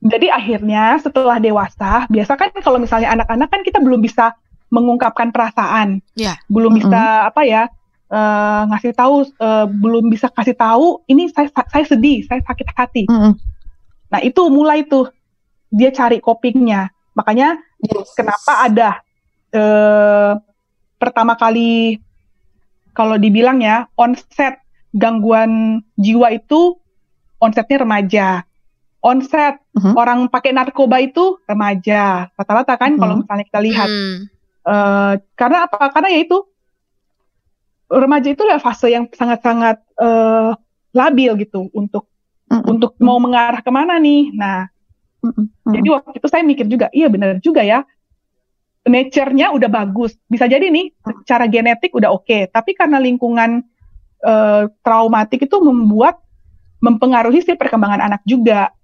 Jadi 0.01 0.33
akhirnya 0.33 0.97
setelah 0.97 1.37
dewasa, 1.37 2.09
biasa 2.09 2.41
kan 2.41 2.49
kalau 2.65 2.81
misalnya 2.81 3.13
anak-anak 3.13 3.53
kan 3.53 3.61
kita 3.61 3.85
belum 3.85 4.01
bisa 4.01 4.33
mengungkapkan 4.73 5.29
perasaan, 5.29 6.01
Iya. 6.17 6.41
belum 6.49 6.73
Mm-mm. 6.73 6.89
bisa 6.89 7.03
apa 7.29 7.45
ya 7.45 7.63
eh, 8.09 8.63
ngasih 8.69 8.93
tahu, 8.93 9.15
eh, 9.25 9.67
belum 9.71 10.09
bisa 10.09 10.29
kasih 10.29 10.53
tahu 10.53 11.01
ini 11.07 11.29
saya 11.29 11.49
saya 11.49 11.85
sedih, 11.85 12.25
saya 12.25 12.41
sakit 12.41 12.67
hati. 12.73 13.05
Mm-mm. 13.07 13.37
Nah 14.09 14.21
itu 14.21 14.43
mulai 14.49 14.85
tuh 14.85 15.13
dia 15.69 15.89
cari 15.89 16.19
copingnya. 16.19 16.89
Makanya 17.13 17.61
Yes. 17.81 18.13
kenapa 18.13 18.53
ada 18.63 18.91
eh, 19.49 20.33
pertama 20.97 21.35
kali 21.35 22.01
kalau 22.93 23.17
dibilang 23.17 23.59
ya 23.59 23.89
onset 23.95 24.61
gangguan 24.93 25.81
jiwa 25.95 26.29
itu 26.31 26.77
onsetnya 27.37 27.83
remaja. 27.83 28.29
Onset 29.01 29.59
Mhm. 29.73 29.93
orang 29.93 30.19
pakai 30.29 30.53
narkoba 30.53 31.01
itu 31.01 31.41
remaja. 31.43 32.31
Rata-rata 32.33 32.77
kan 32.77 32.95
kalau 32.95 33.17
Mhm. 33.17 33.21
misalnya 33.25 33.45
kita 33.45 33.61
lihat 33.61 33.89
Hmm. 33.89 34.17
Eh, 34.63 35.15
karena 35.35 35.67
apa? 35.67 35.91
Karena 35.91 36.09
ya 36.15 36.21
itu 36.23 36.39
remaja 37.93 38.29
itu 38.33 38.41
adalah 38.47 38.63
fase 38.63 38.89
yang 38.95 39.11
sangat-sangat 39.11 39.83
eh, 39.99 40.51
labil 40.93 41.33
gitu 41.43 41.69
untuk 41.75 42.09
Mm-mm. 42.53 42.69
untuk 42.69 42.95
mau 43.03 43.19
mengarah 43.19 43.65
ke 43.65 43.71
mana 43.73 43.99
nih. 43.99 44.31
Nah, 44.37 44.69
Mm-mm. 45.25 45.47
jadi 45.67 45.89
waktu 45.99 46.17
itu 46.21 46.29
saya 46.31 46.43
mikir 46.47 46.67
juga, 46.71 46.87
iya 46.95 47.11
benar 47.11 47.41
juga 47.43 47.65
ya. 47.65 47.83
Nature-nya 48.83 49.55
udah 49.55 49.71
bagus. 49.71 50.19
Bisa 50.27 50.51
jadi 50.51 50.67
nih, 50.67 50.91
secara 51.23 51.47
genetik 51.47 51.95
udah 51.95 52.11
oke. 52.11 52.51
Tapi 52.51 52.71
karena 52.75 52.99
lingkungan 52.99 53.63
eh, 54.23 54.63
traumatik 54.83 55.47
itu 55.47 55.57
membuat 55.59 56.23
mempengaruhi 56.83 57.47
si 57.47 57.55
perkembangan 57.55 58.11
anak 58.11 58.23
juga 58.27 58.75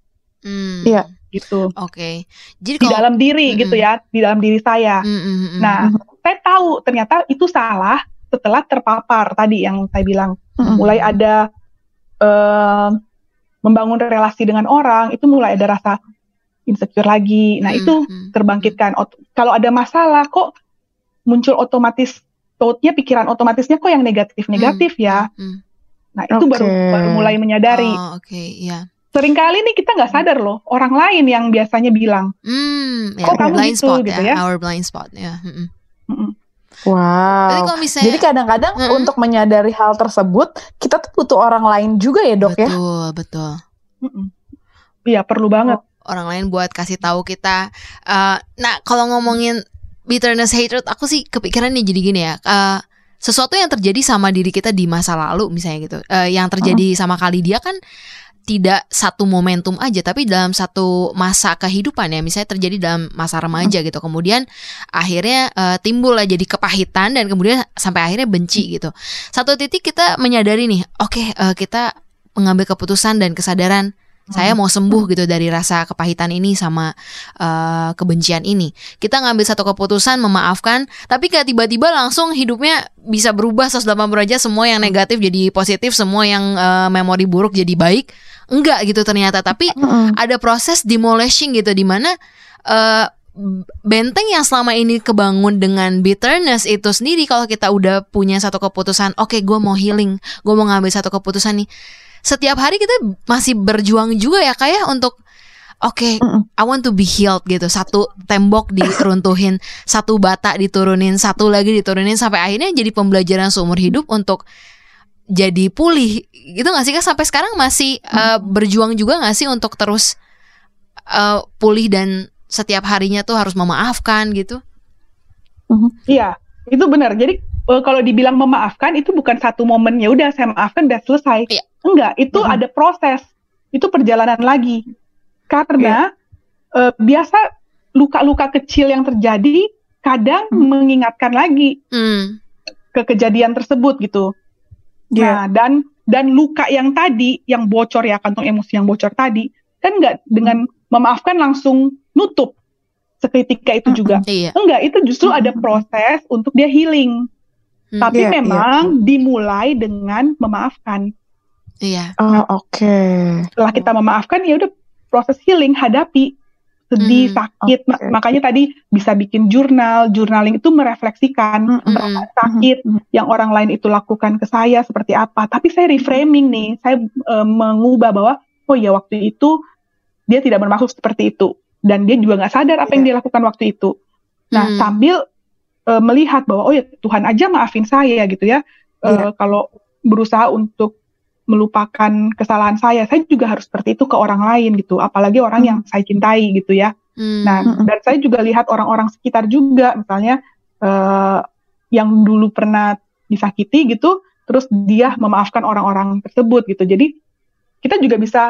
Hmm. 0.43 0.87
Iya. 0.87 1.03
Gitu. 1.29 1.69
Oke. 1.77 2.25
Jadi 2.59 2.77
Di 2.77 2.85
kalau 2.85 2.93
dalam 2.97 3.13
diri 3.15 3.53
Mm-mm. 3.53 3.61
gitu 3.65 3.75
ya, 3.77 4.01
di 4.09 4.19
dalam 4.19 4.39
diri 4.41 4.59
saya. 4.59 5.01
Hmm, 5.05 5.21
hmm, 5.21 5.37
hmm, 5.37 5.59
Nah, 5.61 5.79
saya 6.25 6.37
tahu 6.41 6.81
ternyata 6.81 7.23
itu 7.29 7.45
salah 7.45 8.01
setelah 8.29 8.61
terpapar 8.65 9.33
tadi 9.33 9.65
yang 9.65 9.85
saya 9.89 10.03
bilang. 10.05 10.31
Mm-mm. 10.57 10.75
Mulai 10.75 10.97
ada 10.99 11.49
eh, 12.19 12.89
membangun 13.59 13.99
relasi 13.99 14.47
dengan 14.47 14.65
orang, 14.65 15.11
itu 15.13 15.25
mulai 15.27 15.55
ada 15.55 15.77
rasa 15.77 15.93
insecure 16.65 17.05
lagi. 17.07 17.59
Nah, 17.61 17.73
hmm, 17.73 17.79
itu 17.81 17.93
terbangkitkan. 18.33 18.95
Ot- 18.97 19.17
Kalau 19.33 19.55
ada 19.55 19.69
masalah 19.73 20.25
kok 20.29 20.57
muncul 21.25 21.57
otomatis 21.57 22.21
thought-nya 22.59 22.91
pikiran 22.91 23.31
otomatisnya 23.31 23.79
kok 23.79 23.87
yang 23.87 24.03
negatif-negatif 24.03 24.99
ya. 24.99 25.31
Hmm. 25.39 25.63
Nah, 26.11 26.25
itu 26.27 26.45
baru 26.49 26.67
Oke. 26.67 26.91
baru 26.91 27.09
mulai 27.15 27.35
menyadari. 27.39 27.87
Oh, 27.87 28.19
oke, 28.19 28.35
iya. 28.35 28.91
Seringkali 29.09 29.57
nih 29.65 29.73
kita 29.73 29.97
nggak 29.97 30.11
sadar 30.11 30.37
loh, 30.37 30.61
orang 30.69 30.93
lain 30.93 31.25
yang 31.25 31.49
biasanya 31.49 31.89
bilang, 31.89 32.29
Hmm, 32.39 33.17
ya, 33.17 33.25
Kok 33.25 33.35
kamu 33.35 33.53
blind 33.57 33.73
gitu, 33.73 33.81
spot 33.83 33.99
gitu 34.05 34.21
ya, 34.21 34.33
ya? 34.33 34.35
our 34.37 34.57
blind 34.57 34.85
spot 34.85 35.09
ya. 35.11 35.41
Hmm, 35.41 35.53
hmm. 35.55 35.67
"Mm-mm, 36.07 36.29
Wow. 36.79 37.49
Tapi 37.49 37.61
kalau 37.65 37.79
misalnya 37.81 38.07
Jadi 38.07 38.19
kadang-kadang 38.21 38.73
Mm-mm. 38.77 38.95
untuk 38.95 39.15
menyadari 39.17 39.73
hal 39.73 39.93
tersebut, 39.93 40.53
kita 40.77 41.01
tuh 41.01 41.11
butuh 41.11 41.37
orang 41.37 41.65
lain 41.65 41.89
juga 41.97 42.21
ya 42.21 42.37
dok 42.37 42.53
ya. 42.55 42.69
betul, 42.69 43.05
betul. 43.11 43.51
mm-mm." 43.99 44.25
Iya, 45.03 45.25
perlu 45.25 45.49
banget. 45.49 45.81
Orang 46.05 46.29
lain 46.29 46.47
buat 46.47 46.69
kasih 46.69 46.97
tahu 46.97 47.25
kita. 47.25 47.73
eh, 48.05 48.37
nah, 48.55 48.75
kalau 48.83 49.09
ngomongin 49.09 49.65
bitterness, 50.05 50.53
hatred, 50.53 50.85
aku 50.85 51.05
sih 51.05 51.25
kepikiran 51.25 51.69
nih 51.69 51.81
jadi 51.83 51.99
gini 52.03 52.21
ya. 52.23 52.33
eh, 52.37 52.79
sesuatu 53.17 53.51
yang 53.51 53.67
terjadi 53.67 53.99
sama 53.99 54.31
diri 54.31 54.47
kita 54.47 54.71
di 54.71 54.87
masa 54.87 55.11
lalu 55.13 55.51
misalnya 55.51 55.79
gitu. 55.83 55.97
eh, 56.05 56.29
yang 56.31 56.47
terjadi 56.47 56.93
sama 56.93 57.17
kali 57.17 57.41
dia 57.41 57.59
kan 57.59 57.75
tidak 58.43 58.89
satu 58.89 59.29
momentum 59.29 59.77
aja 59.77 60.01
tapi 60.01 60.25
dalam 60.25 60.51
satu 60.57 61.13
masa 61.13 61.53
kehidupan 61.53 62.09
ya 62.09 62.19
misalnya 62.25 62.49
terjadi 62.57 62.75
dalam 62.81 63.01
masa 63.13 63.37
remaja 63.37 63.85
gitu 63.85 63.99
kemudian 64.01 64.49
akhirnya 64.89 65.53
eh, 65.53 65.77
timbul 65.79 66.17
lah 66.17 66.25
jadi 66.25 66.41
kepahitan 66.43 67.13
dan 67.13 67.29
kemudian 67.29 67.61
sampai 67.77 68.09
akhirnya 68.09 68.25
benci 68.25 68.79
gitu. 68.79 68.89
Satu 69.29 69.53
titik 69.53 69.85
kita 69.85 70.17
menyadari 70.17 70.65
nih 70.65 70.81
oke 70.97 71.23
eh, 71.35 71.53
kita 71.53 71.93
mengambil 72.33 72.65
keputusan 72.73 73.21
dan 73.21 73.35
kesadaran 73.37 73.93
saya 74.29 74.53
mau 74.53 74.69
sembuh 74.69 75.09
gitu 75.09 75.25
dari 75.25 75.49
rasa 75.49 75.83
kepahitan 75.89 76.29
ini 76.29 76.53
sama 76.53 76.93
eh, 77.37 77.89
kebencian 77.97 78.45
ini. 78.45 78.69
Kita 79.01 79.21
ngambil 79.25 79.45
satu 79.45 79.65
keputusan 79.65 80.21
memaafkan, 80.21 80.85
tapi 81.09 81.33
gak 81.33 81.49
tiba-tiba 81.49 81.89
langsung 81.89 82.31
hidupnya 82.31 82.87
bisa 83.01 83.33
berubah 83.33 83.67
180 83.73 83.89
derajat 83.89 84.39
semua 84.39 84.69
yang 84.69 84.79
negatif 84.79 85.17
jadi 85.17 85.49
positif, 85.49 85.97
semua 85.97 86.29
yang 86.29 86.55
eh, 86.55 86.89
memori 86.93 87.25
buruk 87.25 87.57
jadi 87.57 87.73
baik. 87.73 88.13
Enggak 88.49 88.81
gitu 88.89 89.05
ternyata, 89.05 89.45
tapi 89.45 89.69
ada 90.17 90.41
proses 90.41 90.81
demolishing 90.81 91.53
gitu 91.53 91.69
di 91.69 91.85
mana 91.85 92.09
eh, 92.65 93.05
benteng 93.85 94.27
yang 94.27 94.43
selama 94.43 94.75
ini 94.75 94.99
kebangun 94.99 95.61
dengan 95.61 96.03
bitterness 96.03 96.67
itu 96.67 96.91
sendiri 96.91 97.23
kalau 97.23 97.47
kita 97.47 97.71
udah 97.71 98.03
punya 98.03 98.35
satu 98.41 98.59
keputusan 98.59 99.15
oke 99.15 99.39
gue 99.39 99.57
mau 99.61 99.77
healing 99.77 100.19
gue 100.19 100.53
mau 100.53 100.67
ngambil 100.67 100.91
satu 100.91 101.07
keputusan 101.07 101.63
nih 101.63 101.67
setiap 102.21 102.59
hari 102.59 102.77
kita 102.77 103.15
masih 103.25 103.55
berjuang 103.55 104.15
juga 104.19 104.43
ya 104.43 104.53
kayak 104.53 104.87
untuk 104.91 105.19
oke 105.79 106.19
Mm-mm. 106.19 106.51
I 106.55 106.63
want 106.67 106.83
to 106.85 106.91
be 106.91 107.07
healed 107.07 107.43
gitu. 107.47 107.67
Satu 107.71 108.11
tembok 108.27 108.71
diruntuhin 108.75 109.57
satu 109.93 110.19
bata 110.19 110.55
diturunin 110.59 111.15
satu 111.15 111.47
lagi 111.47 111.71
diturunin 111.71 112.19
sampai 112.19 112.43
akhirnya 112.43 112.71
jadi 112.75 112.91
pembelajaran 112.91 113.49
seumur 113.49 113.79
hidup 113.79 114.05
untuk 114.11 114.43
jadi 115.29 115.71
pulih. 115.71 116.25
Gitu 116.31 116.65
gak 116.65 116.85
sih 116.85 116.93
kan 116.95 117.03
sampai 117.05 117.25
sekarang 117.27 117.53
masih 117.55 118.01
uh, 118.09 118.41
berjuang 118.41 118.97
juga 118.97 119.21
gak 119.21 119.37
sih 119.37 119.45
untuk 119.45 119.77
terus 119.77 120.17
uh, 121.05 121.45
pulih 121.61 121.87
dan 121.87 122.27
setiap 122.49 122.81
harinya 122.89 123.21
tuh 123.21 123.37
harus 123.37 123.53
memaafkan 123.53 124.33
gitu? 124.33 124.59
Iya, 126.09 126.33
itu 126.65 126.81
benar. 126.89 127.13
Jadi 127.13 127.37
eh, 127.69 127.81
kalau 127.85 128.01
dibilang 128.01 128.35
memaafkan 128.35 128.97
itu 128.97 129.13
bukan 129.13 129.37
satu 129.37 129.63
momen 129.63 130.01
ya 130.01 130.09
udah 130.09 130.33
saya 130.33 130.49
maafkan 130.51 130.89
udah 130.89 131.01
selesai. 131.05 131.45
Iya. 131.47 131.63
Enggak, 131.85 132.13
itu 132.17 132.39
Mhm. 132.41 132.49
ada 132.49 132.67
proses. 132.67 133.21
Itu 133.69 133.87
perjalanan 133.87 134.41
lagi. 134.41 134.83
Karena 135.45 136.09
Iya. 136.09 136.17
eh, 136.69 136.93
biasa 136.97 137.37
luka-luka 137.93 138.53
kecil 138.53 138.93
yang 138.93 139.01
terjadi 139.01 139.65
kadang 139.99 140.45
Hmm. 140.53 140.69
mengingatkan 140.69 141.33
lagi 141.33 141.81
hmm. 141.89 142.37
ke 142.93 143.01
kejadian 143.09 143.57
tersebut 143.57 143.97
gitu. 143.99 144.37
Iya. 145.09 145.25
Nah, 145.25 145.43
dan 145.49 145.71
dan 146.05 146.33
luka 146.33 146.65
yang 146.69 146.93
tadi 146.93 147.41
yang 147.45 147.65
bocor 147.65 148.01
ya 148.01 148.17
kantong 148.17 148.49
emosi 148.49 148.77
yang 148.77 148.85
bocor 148.85 149.13
tadi 149.13 149.49
kan 149.77 149.97
enggak 149.97 150.21
dengan 150.25 150.65
memaafkan 150.89 151.37
langsung 151.37 151.93
nutup 152.13 152.57
seketika 153.19 153.77
itu 153.77 153.89
juga. 153.93 154.21
iya 154.25 154.49
Enggak, 154.55 154.81
itu 154.85 154.97
justru 155.05 155.29
ada 155.29 155.51
proses 155.53 156.23
untuk 156.29 156.53
dia 156.53 156.65
healing. 156.65 157.29
Hmm. 157.89 158.01
Tapi 158.01 158.21
Iya, 158.21 158.29
memang 158.37 159.01
dimulai 159.01 159.73
dengan 159.73 160.37
memaafkan. 160.37 161.09
iya 161.79 162.13
Oh, 162.15 162.61
oke. 162.61 162.97
Setelah 163.49 163.71
kita 163.71 163.91
memaafkan 163.95 164.45
ya 164.45 164.59
udah 164.59 164.69
proses 165.09 165.41
healing, 165.41 165.73
hadapi 165.73 166.37
sedih, 166.89 167.29
Hmm, 167.29 167.37
sakit. 167.37 167.79
Ma- 167.85 168.01
oke. 168.01 168.09
makanya 168.09 168.41
tadi 168.49 168.73
bisa 168.89 169.13
bikin 169.13 169.45
jurnal, 169.47 170.09
journaling 170.09 170.57
itu 170.57 170.69
merefleksikan 170.69 171.65
Mm-mm. 171.65 171.85
perasaan 171.85 172.29
sakit 172.33 172.77
Mm-mm. 172.81 173.01
yang 173.09 173.29
orang 173.29 173.49
lain 173.49 173.69
itu 173.73 173.85
lakukan 173.85 174.37
ke 174.37 174.45
saya 174.45 174.81
seperti 174.81 175.13
apa. 175.13 175.45
Tapi 175.45 175.69
saya 175.69 175.89
reframing 175.89 176.49
nih, 176.49 176.69
saya 176.81 176.97
eh, 177.05 177.45
mengubah 177.45 178.09
bahwa 178.09 178.33
oh 178.65 178.77
ya 178.77 178.89
waktu 178.89 179.33
itu 179.33 179.61
dia 180.25 180.41
tidak 180.41 180.61
bermaksud 180.61 180.93
seperti 180.93 181.33
itu 181.33 181.57
dan 181.81 182.05
dia 182.05 182.17
juga 182.17 182.37
nggak 182.37 182.53
sadar 182.53 182.77
apa 182.81 182.91
yang 182.93 183.03
dia 183.05 183.15
lakukan 183.17 183.41
waktu 183.41 183.73
itu. 183.73 183.97
Nah, 184.49 184.65
Hmm. 184.65 184.77
sambil 184.77 185.15
eh, 185.89 186.01
melihat 186.01 186.45
bahwa 186.45 186.69
oh 186.69 186.73
ya 186.73 186.85
Tuhan 187.01 187.25
aja 187.25 187.49
maafin 187.49 187.89
saya 187.89 188.29
gitu 188.29 188.45
ya. 188.45 188.61
Iya. 189.01 189.33
Kalau 189.39 189.73
berusaha 190.05 190.51
untuk 190.53 190.99
melupakan 191.49 192.29
kesalahan 192.37 192.77
saya, 192.77 193.09
saya 193.09 193.25
juga 193.25 193.49
harus 193.49 193.65
seperti 193.65 193.97
itu 193.97 194.05
ke 194.05 194.13
orang 194.13 194.45
lain 194.45 194.77
gitu. 194.77 195.01
Apalagi 195.01 195.41
orang 195.41 195.65
yang 195.65 195.77
saya 195.89 196.05
cintai 196.05 196.53
gitu 196.53 196.77
ya. 196.77 196.93
Hmm. 197.17 197.41
Nah, 197.43 197.57
Mm-mm. 197.65 197.85
dan 197.89 197.99
saya 198.05 198.17
juga 198.21 198.39
lihat 198.45 198.69
orang-orang 198.69 199.09
sekitar 199.09 199.49
juga, 199.49 199.97
misalnya 199.97 200.45
eh, 200.77 201.39
yang 201.89 202.21
dulu 202.21 202.53
pernah 202.53 202.95
disakiti 203.25 203.89
gitu, 203.89 204.21
terus 204.45 204.69
dia 204.69 205.17
memaafkan 205.17 205.65
orang-orang 205.65 206.21
tersebut 206.21 206.69
gitu. 206.69 206.85
Jadi 206.85 207.17
kita 207.81 207.97
juga 207.97 208.15
bisa 208.21 208.43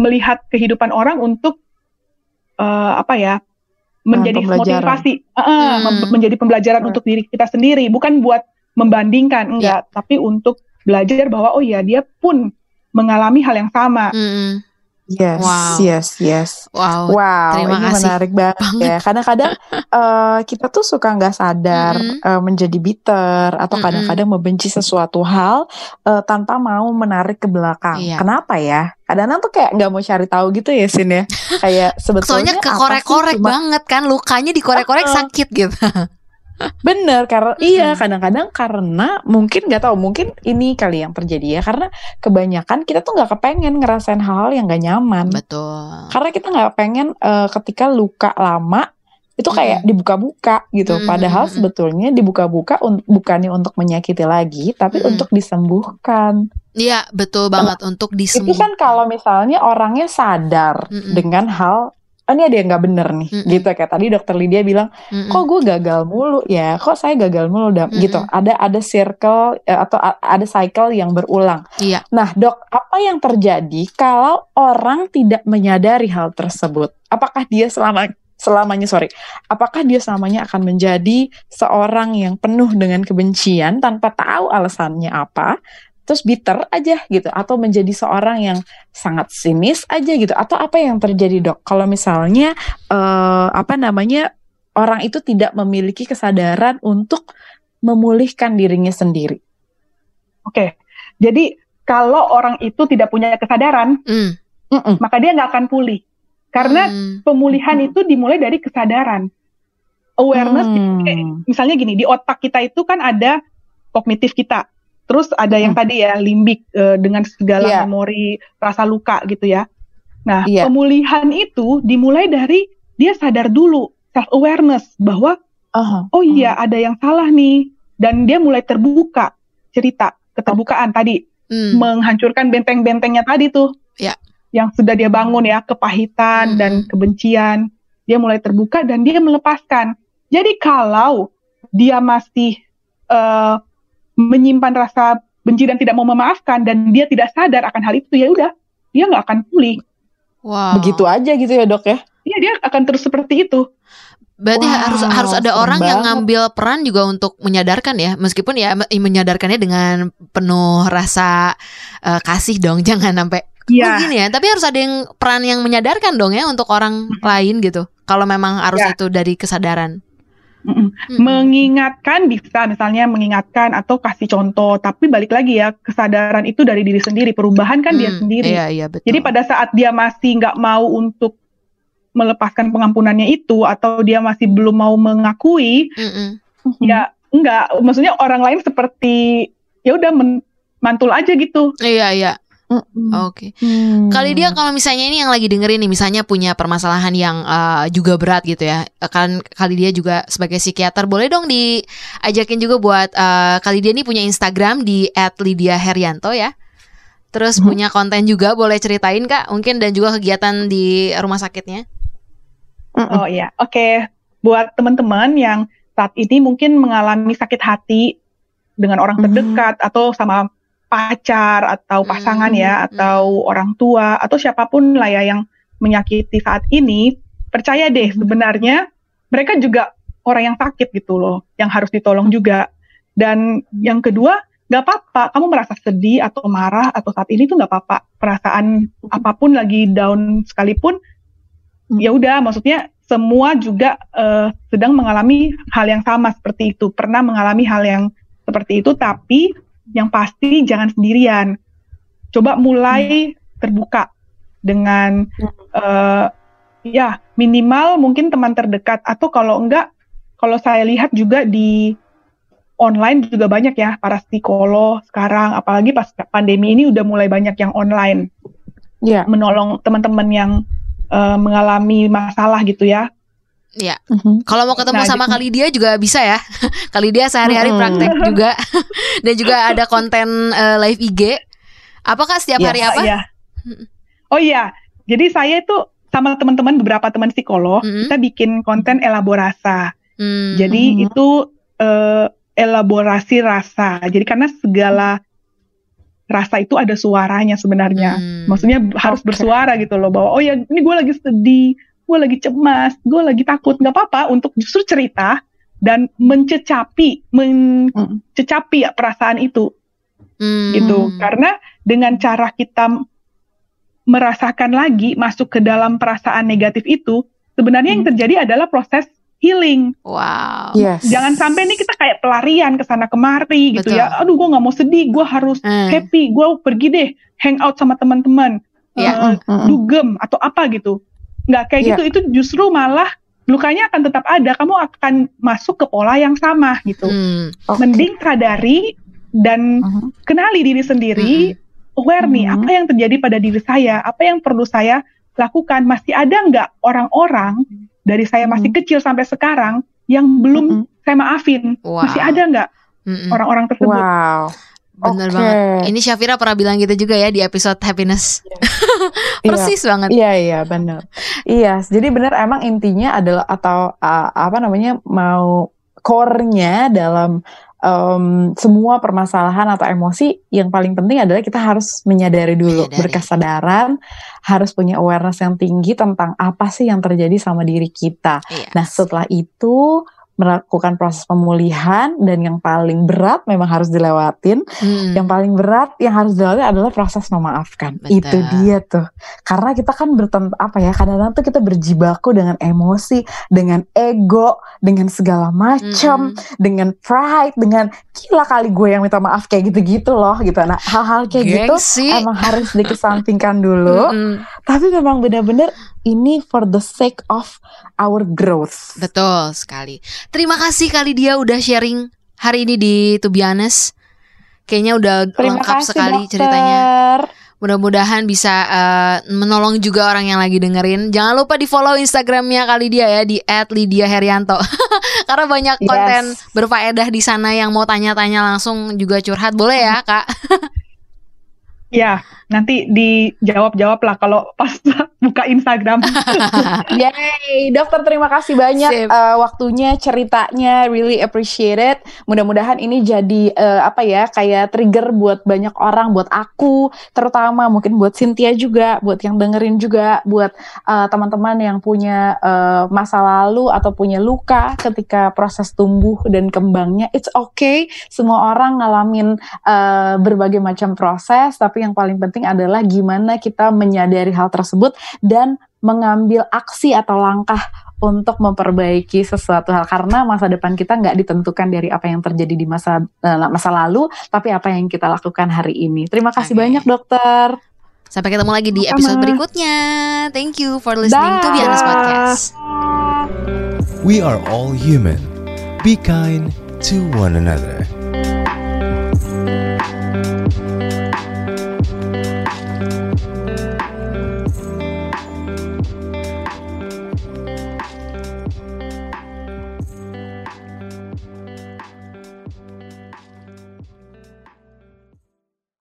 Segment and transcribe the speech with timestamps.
[0.00, 1.60] melihat kehidupan orang untuk
[2.56, 3.34] eh, apa ya
[4.08, 4.80] menjadi pembelajaran.
[4.80, 5.78] motivasi, eh, Hmm.
[5.84, 6.90] mem- menjadi pembelajaran Hmm.
[6.90, 8.42] untuk diri kita sendiri, bukan buat
[8.72, 12.48] membandingkan enggak, tapi untuk belajar bahwa oh ya dia pun
[12.96, 14.08] mengalami hal yang sama.
[14.10, 14.64] Hmm.
[15.08, 15.80] Yes, Wow.
[15.80, 16.50] yes, yes.
[16.68, 17.08] Wow.
[17.10, 18.96] Wow, terima ini kasih menarik banget ya.
[19.00, 22.20] Kadang-kadang eh, kita tuh suka nggak sadar Mm-mm.
[22.20, 25.64] eh, menjadi bitter atau kadang-kadang membenci sesuatu hal
[26.04, 27.96] eh, tanpa mau menarik ke belakang.
[27.98, 28.20] Iya.
[28.20, 28.92] Kenapa ya?
[29.02, 31.24] Kadang-kadang tuh kayak nggak mau cari tahu gitu ya, Sin ya.
[31.64, 35.72] Kayak sebetulnya Soalnya kekorek-korek cuma- banget kan lukanya dikorek-korek sakit gitu.
[36.80, 41.86] Bener, karena iya kadang-kadang karena mungkin nggak tahu mungkin ini kali yang terjadi ya karena
[42.18, 45.26] kebanyakan kita tuh nggak kepengen ngerasain hal-hal yang nggak nyaman.
[45.30, 46.10] Betul.
[46.10, 48.90] karena kita nggak pengen eh, ketika luka lama
[49.38, 50.98] itu kayak dibuka-buka gitu.
[50.98, 55.14] Mm-mm, Padahal sebetulnya dibuka-buka un- bukannya untuk menyakiti lagi, tapi Mm-mm.
[55.14, 56.50] untuk disembuhkan.
[56.74, 58.74] Iya, betul banget untuk Itu disembuhkan.
[58.74, 61.14] kan kalau misalnya orangnya sadar Mm-mm.
[61.14, 61.94] dengan hal
[62.28, 63.48] oh, ini ada yang nggak bener nih, Mm-mm.
[63.48, 64.92] gitu kayak tadi dokter Lydia bilang,
[65.32, 68.04] kok gue gagal mulu ya, kok saya gagal mulu dam, Mm-mm.
[68.04, 68.20] gitu.
[68.28, 71.64] Ada ada circle eh, atau ada cycle yang berulang.
[71.80, 72.04] Iya.
[72.12, 76.92] Nah, dok, apa yang terjadi kalau orang tidak menyadari hal tersebut?
[77.08, 79.10] Apakah dia selama selamanya sorry,
[79.50, 85.58] apakah dia selamanya akan menjadi seorang yang penuh dengan kebencian tanpa tahu alasannya apa?
[86.08, 88.58] Terus bitter aja gitu, atau menjadi seorang yang
[88.96, 91.60] sangat sinis aja gitu, atau apa yang terjadi dok?
[91.68, 92.56] Kalau misalnya
[92.88, 94.32] eh, apa namanya
[94.72, 97.36] orang itu tidak memiliki kesadaran untuk
[97.84, 99.36] memulihkan dirinya sendiri.
[100.48, 100.80] Oke,
[101.20, 104.00] jadi kalau orang itu tidak punya kesadaran,
[104.68, 105.00] Mm.
[105.00, 106.04] Maka dia nggak akan pulih.
[106.52, 107.24] Karena Mm.
[107.24, 109.32] pemulihan itu dimulai dari kesadaran.
[110.18, 111.06] Awareness, Hmm.
[111.06, 113.38] kayak misalnya gini, di otak kita itu kan ada
[113.94, 114.66] kognitif kita.
[115.08, 115.80] Terus ada yang Hmm.
[115.80, 117.78] tadi ya, limbik eh, dengan segala Iya.
[117.88, 119.64] memori rasa luka gitu ya.
[120.22, 120.68] Nah, Iya.
[120.68, 125.40] pemulihan itu dimulai dari dia sadar dulu, self awareness bahwa
[125.72, 126.12] Aha.
[126.12, 129.32] oh iya ada yang salah nih dan dia mulai terbuka
[129.72, 131.80] cerita keterbukaan tadi Mm.
[131.80, 133.72] menghancurkan benteng-bentengnya tadi tuh.
[133.96, 134.12] Ya.
[134.52, 136.58] Yang sudah dia bangun ya, kepahitan Mm.
[136.60, 137.58] dan kebencian.
[138.04, 139.96] Dia mulai terbuka dan dia melepaskan.
[140.28, 141.32] Jadi kalau
[141.72, 142.60] dia masih
[143.08, 143.54] eh,
[144.18, 148.28] menyimpan rasa benci dan tidak mau memaafkan dan dia tidak sadar akan hal itu ya
[148.28, 148.50] udah,
[148.90, 149.78] dia nggak akan pulih.
[150.42, 150.76] Wow.
[150.82, 152.02] Begitu aja gitu ya dok ya?
[152.26, 153.70] Iya dia akan terus seperti itu.
[154.38, 158.78] Berarti Wow, harus harus ada orang yang ngambil peran juga untuk menyadarkan ya, meskipun ya
[158.78, 159.94] me- menyadarkannya dengan
[160.30, 161.58] penuh rasa
[162.02, 164.08] eh, kasih dong, jangan sampai oh Iya.
[164.08, 164.26] ya.
[164.30, 167.84] Tapi harus ada yang peran yang menyadarkan dong ya untuk orang lain gitu.
[168.08, 168.94] Kalau memang harus Ya.
[168.96, 170.00] itu dari kesadaran.
[171.16, 177.00] Mengingatkan bisa misalnya mengingatkan atau kasih contoh, tapi balik lagi ya kesadaran itu dari diri
[177.00, 178.52] sendiri, perubahan kan dia Hmm, sendiri.
[178.52, 179.08] Iya iya betul.
[179.08, 181.40] Jadi pada saat dia masih nggak mau untuk
[182.12, 186.36] melepaskan pengampunannya itu atau dia masih belum mau mengakui, Mm-mm.
[186.82, 187.72] ya enggak.
[187.80, 189.48] Maksudnya orang lain seperti
[189.86, 190.10] ya udah
[190.82, 191.72] mantul aja gitu.
[191.78, 192.32] Iya iya.
[192.68, 193.08] Mm-mm.
[193.24, 193.56] Oke.
[193.64, 194.12] Hmm.
[194.12, 198.20] Kali dia kalau misalnya ini yang lagi dengerin nih, misalnya punya permasalahan yang eh, juga
[198.20, 203.56] berat gitu ya, kan kali dia juga sebagai psikiater boleh dong diajakin juga buat eh,
[203.64, 206.52] kali dia nih punya Instagram di @lydia_herianto ya.
[207.32, 207.64] Terus Mhm.
[207.64, 211.88] punya konten juga boleh ceritain kak, mungkin dan juga kegiatan di rumah sakitnya.
[212.96, 214.12] Oh iya, oke.
[214.44, 215.58] Buat teman-teman yang
[215.96, 218.20] saat ini mungkin mengalami sakit hati
[218.76, 219.24] dengan orang Mhm.
[219.24, 220.52] terdekat atau sama
[220.88, 222.84] pacar atau pasangan ya Mhm.
[222.92, 225.44] atau orang tua atau siapa pun lah ya yang
[225.78, 227.14] menyakiti saat ini,
[227.52, 228.18] percaya deh Mhm.
[228.24, 228.76] sebenarnya
[229.28, 229.92] mereka juga
[230.24, 232.72] orang yang sakit gitu loh, yang harus ditolong juga.
[233.12, 237.70] Dan yang kedua, nggak apa-apa, kamu merasa sedih atau marah atau saat ini tuh nggak
[237.72, 238.04] apa-apa.
[238.20, 241.00] Perasaan apa pun lagi down sekalipun,
[241.88, 242.00] Hmm.
[242.00, 247.64] ya udah, maksudnya semua juga eh, sedang mengalami hal yang sama seperti itu, pernah mengalami
[247.64, 248.04] hal yang
[248.44, 249.52] seperti itu, tapi
[249.94, 251.56] yang pasti jangan sendirian.
[252.34, 254.12] Coba mulai terbuka
[254.60, 255.26] dengan
[255.72, 256.26] eh,
[256.86, 259.92] ya minimal mungkin teman terdekat atau kalau enggak,
[260.36, 261.96] kalau saya lihat juga di
[262.78, 267.72] online juga banyak ya para psikolog sekarang, apalagi pas pandemi ini udah mulai banyak yang
[267.74, 268.30] online
[268.98, 269.22] Ya.
[269.30, 270.50] menolong teman-teman yang
[271.06, 273.14] eh, mengalami masalah gitu ya.
[273.70, 274.00] Iya.
[274.08, 274.42] Mhm.
[274.42, 275.32] Kalau mau ketemu Nah, sama gitu.
[275.32, 276.38] kali dia juga bisa ya.
[276.94, 278.50] kali dia sehari-hari praktek juga
[279.24, 281.22] dan juga ada konten eh, live IG.
[282.02, 282.68] Apakah setiap Yes.
[282.68, 282.92] hari apa?
[282.94, 283.18] Oh iya.
[284.28, 284.62] Oh iya.
[285.04, 285.76] Jadi saya itu
[286.08, 288.08] sama teman-teman beberapa teman psikolog Mm-mm.
[288.08, 289.92] kita bikin konten elaborasa.
[290.16, 290.56] Hmm.
[290.56, 291.28] Jadi itu
[291.76, 294.00] eh, elaborasi rasa.
[294.02, 295.20] Jadi karena segala
[296.26, 298.16] rasa itu ada suaranya sebenarnya.
[298.16, 298.44] Hmm.
[298.48, 299.32] Maksudnya harus Oke.
[299.32, 301.72] bersuara gitu loh bahwa oh ya ini gue lagi sedih,
[302.08, 305.44] gue lagi cemas, gue lagi takut, nggak apa-apa untuk justru cerita
[305.76, 309.68] dan mencecapi, mencecapi ya perasaan itu
[310.40, 310.72] Hmm.
[310.72, 311.12] gitu.
[311.20, 311.52] Karena
[311.84, 312.88] dengan cara kita
[314.08, 318.10] merasakan lagi masuk ke dalam perasaan negatif itu, sebenarnya yang Hmm.
[318.14, 319.04] terjadi adalah proses
[319.38, 319.92] healing.
[320.02, 320.72] Wow.
[320.74, 321.04] Yes.
[321.04, 324.00] Jangan sampai nih kita kayak pelarian ke sana kemari gitu Betul.
[324.00, 324.18] ya.
[324.18, 325.92] Aduh, gue nggak mau sedih, gue harus Hmm.
[325.92, 328.58] happy, gue pergi deh, hang out sama teman-teman,
[328.96, 329.12] Iya.
[329.12, 329.66] eh, Mm-mm.
[329.68, 331.04] dugem atau apa gitu.
[331.48, 331.88] Nggak kayak Iya.
[331.90, 333.08] gitu, itu justru malah
[333.48, 334.52] lukanya akan tetap ada.
[334.54, 337.08] Kamu akan masuk ke pola yang sama gitu.
[337.08, 337.48] Hmm.
[337.66, 337.80] Oke.
[337.80, 338.92] Mending sadari
[339.32, 340.28] dan Mhm.
[340.28, 341.56] kenali diri sendiri,
[341.96, 342.54] aware nih Mhm.
[342.60, 345.00] apa yang terjadi pada diri saya, apa yang perlu saya
[345.34, 345.88] lakukan.
[345.88, 347.64] Masih ada nggak orang-orang
[348.04, 348.76] dari saya masih Mhm.
[348.84, 351.04] kecil sampai sekarang yang belum Mhm.
[351.04, 351.62] saya maafin?
[351.80, 352.04] Wow.
[352.04, 352.68] Masih ada nggak
[353.32, 353.96] orang-orang tersebut?
[353.96, 354.52] Wow.
[354.98, 355.36] Bener Oke.
[355.38, 355.56] banget.
[355.94, 358.42] Ini Syafira pernah bilang gitu juga ya di episode happiness.
[358.42, 358.58] Iya.
[359.54, 360.08] Persis banget.
[360.10, 361.06] Iya iya benar.
[361.46, 365.70] Iya, jadi benar emang intinya adalah atau uh, apa namanya mau
[366.02, 367.42] core-nya dalam
[367.82, 372.98] um, semua permasalahan atau emosi yang paling penting adalah kita harus menyadari dulu, Menyadari.
[372.98, 373.90] berkesadaran,
[374.46, 378.42] harus punya awareness yang tinggi tentang apa sih yang terjadi sama diri kita.
[378.50, 378.68] Iya.
[378.74, 380.02] Nah, setelah itu
[380.38, 384.62] melakukan proses pemulihan dan yang paling berat memang harus dilewatin.
[384.78, 385.12] Hmm.
[385.12, 387.98] Yang paling berat yang harus dilalui adalah proses memaafkan.
[387.98, 388.22] Betul.
[388.22, 389.06] Itu dia tuh.
[389.42, 395.10] Karena kita kan bertent apa ya, kadang-kadang tuh kita berjibaku dengan emosi, dengan ego, dengan
[395.10, 396.56] segala macam, Mm-mm.
[396.62, 400.58] dengan pride, dengan gila kali gue yang minta maaf kayak gitu-gitu loh gitu.
[400.62, 402.14] Nah, hal-hal kayak gitu Gengsi.
[402.14, 404.02] emang harus dikesampingkan dulu.
[404.14, 404.34] Mm-mm.
[404.68, 405.72] Tapi memang benar-benar
[406.04, 407.56] ini for the sake of
[407.96, 409.00] our growth.
[409.00, 409.96] Betul sekali.
[410.28, 412.94] Terima kasih kali dia udah sharing hari ini di
[413.24, 413.96] To Be Honest.
[414.68, 416.32] Kayaknya udah Terima lengkap kasih sekali dokter.
[416.36, 416.78] ceritanya.
[417.58, 421.10] Mudah-mudahan bisa eh, menolong juga orang yang lagi dengerin.
[421.10, 424.54] Jangan lupa di follow Instagramnya kali dia ya di @lydiaherianto.
[425.28, 425.88] Karena banyak Yes.
[425.88, 430.28] konten berfaedah di sana yang mau tanya-tanya langsung juga curhat boleh ya kak.
[431.88, 434.72] Ya, nanti dijawab-jawab lah kalau pas
[435.24, 436.00] buka Instagram.
[437.00, 439.08] Yay, dokter terima kasih banyak Sip.
[439.10, 441.98] eh, waktunya, ceritanya, really appreciate it.
[442.24, 448.00] Mudah-mudahan ini jadi eh, apa ya, kayak trigger buat banyak orang, buat aku, terutama mungkin
[448.00, 450.54] buat Cynthia juga, buat yang dengerin juga, buat
[450.88, 457.12] eh, teman-teman yang punya eh, masa lalu atau punya luka ketika proses tumbuh dan kembangnya.
[457.12, 459.36] It's okay, semua orang ngalamin
[459.66, 465.56] eh, berbagai macam proses, tapi yang paling penting adalah gimana kita menyadari hal tersebut dan
[465.78, 467.58] mengambil aksi atau langkah
[467.98, 472.66] untuk memperbaiki sesuatu hal karena masa depan kita nggak ditentukan dari apa yang terjadi di
[472.66, 476.06] masa eh, masa lalu tapi apa yang kita lakukan hari ini.
[476.06, 476.62] Terima kasih Oke.
[476.62, 477.58] banyak dokter.
[478.08, 478.96] Sampai ketemu lagi di Sama-sama.
[478.96, 479.76] episode berikutnya.
[480.32, 481.90] Thank you for listening to Be Honest Dah.
[481.92, 482.42] Podcast.
[484.00, 485.20] We are all human.
[485.84, 486.54] Be kind
[486.88, 487.97] to one another.